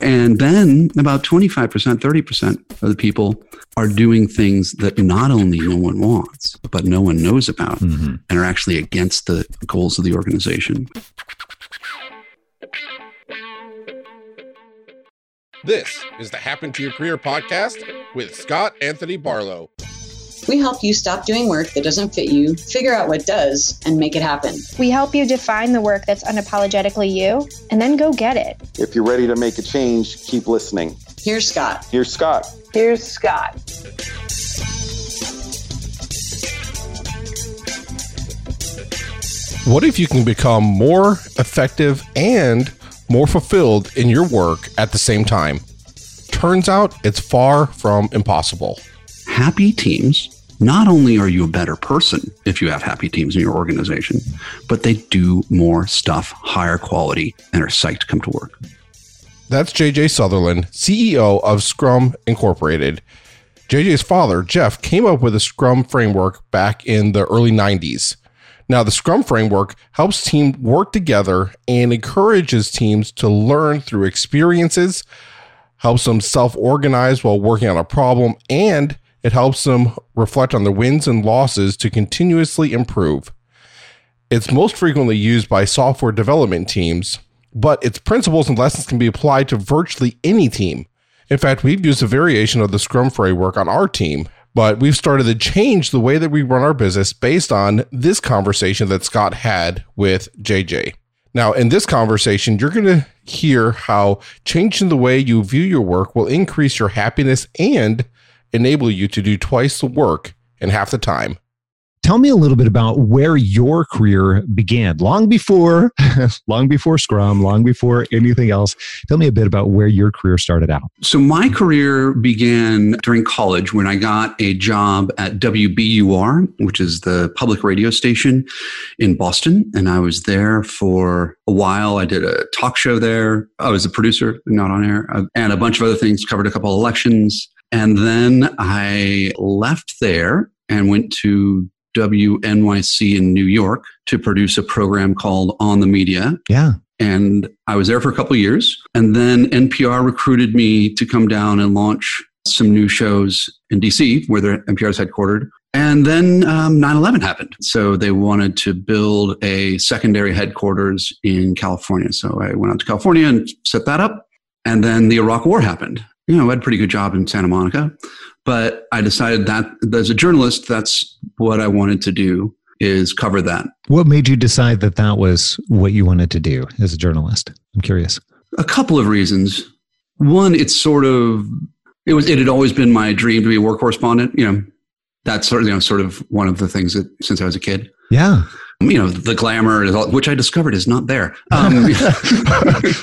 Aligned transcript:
And 0.00 0.38
then 0.38 0.90
about 0.98 1.22
25%, 1.22 1.96
30% 1.96 2.82
of 2.82 2.88
the 2.88 2.96
people 2.96 3.42
are 3.76 3.88
doing 3.88 4.26
things 4.26 4.72
that 4.74 4.98
not 4.98 5.30
only 5.30 5.60
no 5.60 5.76
one 5.76 6.00
wants, 6.00 6.56
but 6.70 6.84
no 6.84 7.00
one 7.00 7.22
knows 7.22 7.48
about 7.48 7.78
mm-hmm. 7.78 8.16
and 8.28 8.38
are 8.38 8.44
actually 8.44 8.78
against 8.78 9.26
the 9.26 9.46
goals 9.66 9.98
of 9.98 10.04
the 10.04 10.14
organization. 10.14 10.88
This 15.62 16.02
is 16.18 16.30
the 16.30 16.38
Happen 16.38 16.72
to 16.72 16.82
Your 16.82 16.92
Career 16.92 17.18
podcast 17.18 17.84
with 18.14 18.34
Scott 18.34 18.72
Anthony 18.80 19.18
Barlow. 19.18 19.70
We 20.50 20.58
help 20.58 20.82
you 20.82 20.92
stop 20.94 21.26
doing 21.26 21.48
work 21.48 21.70
that 21.74 21.84
doesn't 21.84 22.12
fit 22.12 22.32
you, 22.32 22.56
figure 22.56 22.92
out 22.92 23.06
what 23.06 23.24
does, 23.24 23.78
and 23.86 23.96
make 23.98 24.16
it 24.16 24.22
happen. 24.22 24.56
We 24.80 24.90
help 24.90 25.14
you 25.14 25.24
define 25.24 25.72
the 25.72 25.80
work 25.80 26.06
that's 26.06 26.24
unapologetically 26.24 27.08
you, 27.08 27.48
and 27.70 27.80
then 27.80 27.96
go 27.96 28.12
get 28.12 28.36
it. 28.36 28.60
If 28.76 28.96
you're 28.96 29.04
ready 29.04 29.28
to 29.28 29.36
make 29.36 29.58
a 29.58 29.62
change, 29.62 30.24
keep 30.24 30.48
listening. 30.48 30.96
Here's 31.20 31.48
Scott. 31.48 31.84
Here's 31.92 32.12
Scott. 32.12 32.52
Here's 32.74 33.00
Scott. 33.00 33.60
What 39.72 39.84
if 39.84 40.00
you 40.00 40.08
can 40.08 40.24
become 40.24 40.64
more 40.64 41.12
effective 41.38 42.02
and 42.16 42.72
more 43.08 43.28
fulfilled 43.28 43.92
in 43.94 44.08
your 44.08 44.26
work 44.26 44.68
at 44.76 44.90
the 44.90 44.98
same 44.98 45.24
time? 45.24 45.60
Turns 46.32 46.68
out 46.68 46.92
it's 47.06 47.20
far 47.20 47.68
from 47.68 48.08
impossible. 48.10 48.80
Happy 49.28 49.72
teams 49.72 50.38
not 50.60 50.88
only 50.88 51.18
are 51.18 51.28
you 51.28 51.44
a 51.44 51.48
better 51.48 51.74
person 51.74 52.30
if 52.44 52.60
you 52.60 52.70
have 52.70 52.82
happy 52.82 53.08
teams 53.08 53.34
in 53.34 53.40
your 53.40 53.56
organization, 53.56 54.20
but 54.68 54.82
they 54.82 54.94
do 54.94 55.42
more 55.48 55.86
stuff, 55.86 56.32
higher 56.32 56.78
quality, 56.78 57.34
and 57.52 57.62
are 57.62 57.68
psyched 57.68 58.00
to 58.00 58.06
come 58.06 58.20
to 58.20 58.30
work. 58.30 58.58
That's 59.48 59.72
JJ 59.72 60.10
Sutherland, 60.10 60.66
CEO 60.68 61.42
of 61.42 61.62
Scrum 61.62 62.14
Incorporated. 62.26 63.02
JJ's 63.68 64.02
father, 64.02 64.42
Jeff, 64.42 64.80
came 64.82 65.06
up 65.06 65.22
with 65.22 65.34
a 65.34 65.40
Scrum 65.40 65.82
framework 65.82 66.48
back 66.50 66.84
in 66.86 67.12
the 67.12 67.24
early 67.26 67.50
90s. 67.50 68.16
Now, 68.68 68.84
the 68.84 68.92
Scrum 68.92 69.24
framework 69.24 69.74
helps 69.92 70.22
teams 70.22 70.56
work 70.58 70.92
together 70.92 71.52
and 71.66 71.92
encourages 71.92 72.70
teams 72.70 73.10
to 73.12 73.28
learn 73.28 73.80
through 73.80 74.04
experiences, 74.04 75.02
helps 75.78 76.04
them 76.04 76.20
self 76.20 76.56
organize 76.56 77.24
while 77.24 77.40
working 77.40 77.68
on 77.68 77.76
a 77.76 77.84
problem, 77.84 78.34
and 78.48 78.96
it 79.22 79.32
helps 79.32 79.64
them 79.64 79.92
reflect 80.14 80.54
on 80.54 80.64
the 80.64 80.72
wins 80.72 81.06
and 81.06 81.24
losses 81.24 81.76
to 81.78 81.90
continuously 81.90 82.72
improve. 82.72 83.32
It's 84.30 84.52
most 84.52 84.76
frequently 84.76 85.16
used 85.16 85.48
by 85.48 85.64
software 85.64 86.12
development 86.12 86.68
teams, 86.68 87.18
but 87.52 87.84
its 87.84 87.98
principles 87.98 88.48
and 88.48 88.58
lessons 88.58 88.86
can 88.86 88.98
be 88.98 89.06
applied 89.06 89.48
to 89.48 89.56
virtually 89.56 90.16
any 90.22 90.48
team. 90.48 90.86
In 91.28 91.38
fact, 91.38 91.64
we've 91.64 91.84
used 91.84 92.02
a 92.02 92.06
variation 92.06 92.60
of 92.60 92.70
the 92.70 92.78
Scrum 92.78 93.10
framework 93.10 93.56
on 93.56 93.68
our 93.68 93.88
team, 93.88 94.28
but 94.54 94.80
we've 94.80 94.96
started 94.96 95.24
to 95.24 95.34
change 95.34 95.90
the 95.90 96.00
way 96.00 96.18
that 96.18 96.30
we 96.30 96.42
run 96.42 96.62
our 96.62 96.74
business 96.74 97.12
based 97.12 97.52
on 97.52 97.84
this 97.92 98.20
conversation 98.20 98.88
that 98.88 99.04
Scott 99.04 99.34
had 99.34 99.84
with 99.96 100.28
JJ. 100.42 100.94
Now, 101.32 101.52
in 101.52 101.68
this 101.68 101.86
conversation, 101.86 102.58
you're 102.58 102.70
going 102.70 102.86
to 102.86 103.06
hear 103.24 103.72
how 103.72 104.20
changing 104.44 104.88
the 104.88 104.96
way 104.96 105.18
you 105.18 105.44
view 105.44 105.62
your 105.62 105.80
work 105.80 106.16
will 106.16 106.26
increase 106.26 106.78
your 106.78 106.88
happiness 106.88 107.46
and 107.58 108.04
enable 108.52 108.90
you 108.90 109.08
to 109.08 109.22
do 109.22 109.36
twice 109.36 109.80
the 109.80 109.86
work 109.86 110.34
in 110.60 110.70
half 110.70 110.90
the 110.90 110.98
time. 110.98 111.38
Tell 112.02 112.16
me 112.16 112.30
a 112.30 112.34
little 112.34 112.56
bit 112.56 112.66
about 112.66 112.98
where 113.00 113.36
your 113.36 113.84
career 113.84 114.42
began. 114.54 114.96
Long 114.96 115.28
before, 115.28 115.92
long 116.48 116.66
before 116.66 116.96
Scrum, 116.96 117.42
long 117.42 117.62
before 117.62 118.06
anything 118.10 118.50
else. 118.50 118.74
Tell 119.06 119.18
me 119.18 119.26
a 119.26 119.32
bit 119.32 119.46
about 119.46 119.70
where 119.70 119.86
your 119.86 120.10
career 120.10 120.38
started 120.38 120.70
out. 120.70 120.82
So 121.02 121.18
my 121.18 121.50
career 121.50 122.14
began 122.14 122.92
during 123.02 123.22
college 123.22 123.74
when 123.74 123.86
I 123.86 123.96
got 123.96 124.34
a 124.40 124.54
job 124.54 125.12
at 125.18 125.34
WBUR, 125.34 126.48
which 126.58 126.80
is 126.80 127.00
the 127.00 127.32
public 127.36 127.62
radio 127.62 127.90
station 127.90 128.46
in 128.98 129.16
Boston, 129.16 129.70
and 129.74 129.88
I 129.88 129.98
was 129.98 130.22
there 130.22 130.62
for 130.62 131.36
a 131.46 131.52
while. 131.52 131.98
I 131.98 132.06
did 132.06 132.24
a 132.24 132.46
talk 132.58 132.78
show 132.78 132.98
there. 132.98 133.46
I 133.58 133.68
was 133.68 133.84
a 133.84 133.90
producer, 133.90 134.40
not 134.46 134.70
on 134.70 134.84
air, 134.84 135.06
and 135.34 135.52
a 135.52 135.56
bunch 135.56 135.78
of 135.80 135.86
other 135.86 135.96
things. 135.96 136.24
Covered 136.24 136.46
a 136.46 136.50
couple 136.50 136.72
of 136.72 136.78
elections. 136.78 137.46
And 137.72 137.98
then 137.98 138.54
I 138.58 139.32
left 139.38 139.94
there 140.00 140.50
and 140.68 140.88
went 140.88 141.12
to 141.22 141.68
WNYC 141.96 143.16
in 143.16 143.32
New 143.32 143.44
York 143.44 143.84
to 144.06 144.18
produce 144.18 144.56
a 144.58 144.62
program 144.62 145.14
called 145.14 145.56
On 145.60 145.80
the 145.80 145.86
Media. 145.86 146.38
Yeah. 146.48 146.74
And 146.98 147.48
I 147.66 147.76
was 147.76 147.88
there 147.88 148.00
for 148.00 148.10
a 148.10 148.14
couple 148.14 148.34
of 148.34 148.40
years. 148.40 148.80
And 148.94 149.16
then 149.16 149.46
NPR 149.46 150.04
recruited 150.04 150.54
me 150.54 150.94
to 150.94 151.06
come 151.06 151.28
down 151.28 151.58
and 151.60 151.74
launch 151.74 152.22
some 152.46 152.72
new 152.72 152.88
shows 152.88 153.48
in 153.70 153.80
DC, 153.80 154.28
where 154.28 154.40
the 154.40 154.58
NPR 154.68 154.90
is 154.90 154.98
headquartered. 154.98 155.48
And 155.72 156.04
then 156.04 156.44
um, 156.44 156.80
9 156.80 156.96
11 156.96 157.20
happened. 157.20 157.56
So 157.60 157.96
they 157.96 158.10
wanted 158.10 158.56
to 158.58 158.74
build 158.74 159.42
a 159.42 159.78
secondary 159.78 160.34
headquarters 160.34 161.16
in 161.22 161.54
California. 161.54 162.12
So 162.12 162.40
I 162.42 162.54
went 162.54 162.72
out 162.72 162.80
to 162.80 162.86
California 162.86 163.26
and 163.26 163.48
set 163.64 163.86
that 163.86 164.00
up. 164.00 164.26
And 164.64 164.84
then 164.84 165.08
the 165.08 165.16
Iraq 165.16 165.46
War 165.46 165.60
happened 165.60 166.04
you 166.30 166.36
know, 166.36 166.46
I 166.46 166.50
had 166.50 166.58
a 166.58 166.62
pretty 166.62 166.78
good 166.78 166.90
job 166.90 167.14
in 167.14 167.26
Santa 167.26 167.48
Monica. 167.48 167.90
But 168.44 168.86
I 168.92 169.00
decided 169.00 169.46
that 169.46 169.66
as 169.92 170.10
a 170.10 170.14
journalist, 170.14 170.68
that's 170.68 171.18
what 171.38 171.60
I 171.60 171.66
wanted 171.66 172.00
to 172.02 172.12
do 172.12 172.54
is 172.78 173.12
cover 173.12 173.42
that. 173.42 173.66
What 173.88 174.06
made 174.06 174.28
you 174.28 174.36
decide 174.36 174.80
that 174.80 174.94
that 174.94 175.18
was 175.18 175.58
what 175.68 175.92
you 175.92 176.06
wanted 176.06 176.30
to 176.30 176.40
do 176.40 176.66
as 176.80 176.92
a 176.92 176.96
journalist? 176.96 177.50
I'm 177.74 177.80
curious. 177.80 178.18
A 178.58 178.64
couple 178.64 178.98
of 178.98 179.08
reasons. 179.08 179.68
One, 180.18 180.54
it's 180.54 180.78
sort 180.80 181.04
of 181.04 181.46
it 182.06 182.14
was 182.14 182.28
it 182.28 182.38
had 182.38 182.48
always 182.48 182.72
been 182.72 182.92
my 182.92 183.12
dream 183.12 183.42
to 183.42 183.48
be 183.48 183.56
a 183.56 183.60
war 183.60 183.76
correspondent. 183.76 184.38
You 184.38 184.50
know, 184.50 184.64
that's 185.24 185.48
sort 185.48 185.62
of 185.62 185.68
you 185.68 185.74
know 185.74 185.80
sort 185.80 186.00
of 186.00 186.18
one 186.30 186.46
of 186.46 186.58
the 186.58 186.68
things 186.68 186.94
that 186.94 187.10
since 187.20 187.40
I 187.40 187.44
was 187.44 187.56
a 187.56 187.60
kid. 187.60 187.90
Yeah. 188.10 188.44
You 188.80 188.98
know, 188.98 189.08
the 189.08 189.34
glamour, 189.34 189.84
which 190.06 190.28
I 190.28 190.34
discovered 190.34 190.74
is 190.74 190.86
not 190.86 191.06
there. 191.06 191.36
Um, 191.50 191.92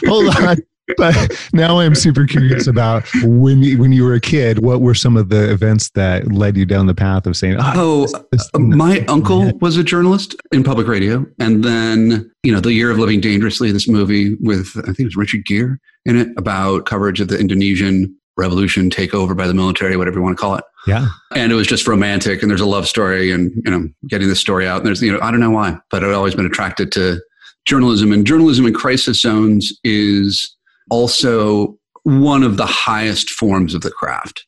Hold 0.08 0.36
on 0.36 0.58
but 0.96 1.16
now 1.54 1.80
I'm 1.80 1.96
super 1.96 2.26
curious 2.26 2.68
about 2.68 3.06
when 3.24 3.62
you, 3.62 3.78
when 3.78 3.92
you 3.92 4.04
were 4.04 4.14
a 4.14 4.22
kid. 4.22 4.60
What 4.60 4.82
were 4.82 4.96
some 4.96 5.18
of 5.18 5.30
the 5.30 5.52
events 5.52 5.90
that 5.92 6.32
led 6.32 6.56
you 6.56 6.66
down 6.66 6.88
the 6.88 6.96
path 6.96 7.28
of 7.28 7.36
saying, 7.36 7.58
"Oh, 7.60 7.74
oh 7.76 8.02
this, 8.02 8.14
this, 8.32 8.50
uh, 8.54 8.60
my 8.60 9.02
uncle 9.08 9.52
was 9.60 9.78
a 9.78 9.84
journalist 9.84 10.36
in 10.52 10.64
public 10.64 10.88
radio," 10.88 11.26
and 11.40 11.64
then 11.64 12.32
you 12.44 12.54
know, 12.54 12.62
the 12.62 12.74
Year 12.74 12.92
of 12.92 13.00
Living 13.00 13.20
Dangerously, 13.20 13.72
this 13.72 13.88
movie 13.88 14.36
with 14.36 14.72
I 14.78 14.86
think 14.86 15.00
it 15.02 15.06
was 15.06 15.18
Richard 15.18 15.46
Gere 15.46 15.78
in 16.06 16.18
it 16.18 16.30
about 16.38 16.86
coverage 16.86 17.20
of 17.20 17.28
the 17.28 17.38
Indonesian 17.38 18.16
revolution 18.38 18.90
takeover 18.90 19.36
by 19.36 19.48
the 19.48 19.54
military, 19.54 19.98
whatever 19.98 20.18
you 20.18 20.24
want 20.24 20.38
to 20.38 20.42
call 20.42 20.56
it. 20.56 20.64
Yeah. 20.86 21.08
And 21.36 21.52
it 21.52 21.56
was 21.56 21.68
just 21.68 21.88
romantic, 21.88 22.42
and 22.42 22.50
there's 22.50 22.62
a 22.62 22.66
love 22.66 22.88
story, 22.88 23.32
and 23.32 23.52
you 23.66 23.72
know, 23.72 23.90
getting 24.08 24.30
the 24.30 24.36
story 24.36 24.68
out. 24.68 24.78
And 24.78 24.86
there's 24.86 25.02
you 25.02 25.12
know, 25.12 25.20
I 25.22 25.32
don't 25.32 25.40
know 25.40 25.52
why, 25.52 25.78
but 25.90 26.04
I've 26.04 26.16
always 26.16 26.36
been 26.36 26.46
attracted 26.46 26.92
to 26.94 27.20
journalism, 27.66 28.14
and 28.14 28.26
journalism 28.26 28.66
in 28.66 28.74
crisis 28.74 29.22
zones 29.22 29.78
is 29.84 30.56
also 30.90 31.78
one 32.04 32.44
of 32.44 32.58
the 32.58 32.66
highest 32.66 33.30
forms 33.30 33.74
of 33.74 33.82
the 33.82 33.92
craft 33.92 34.46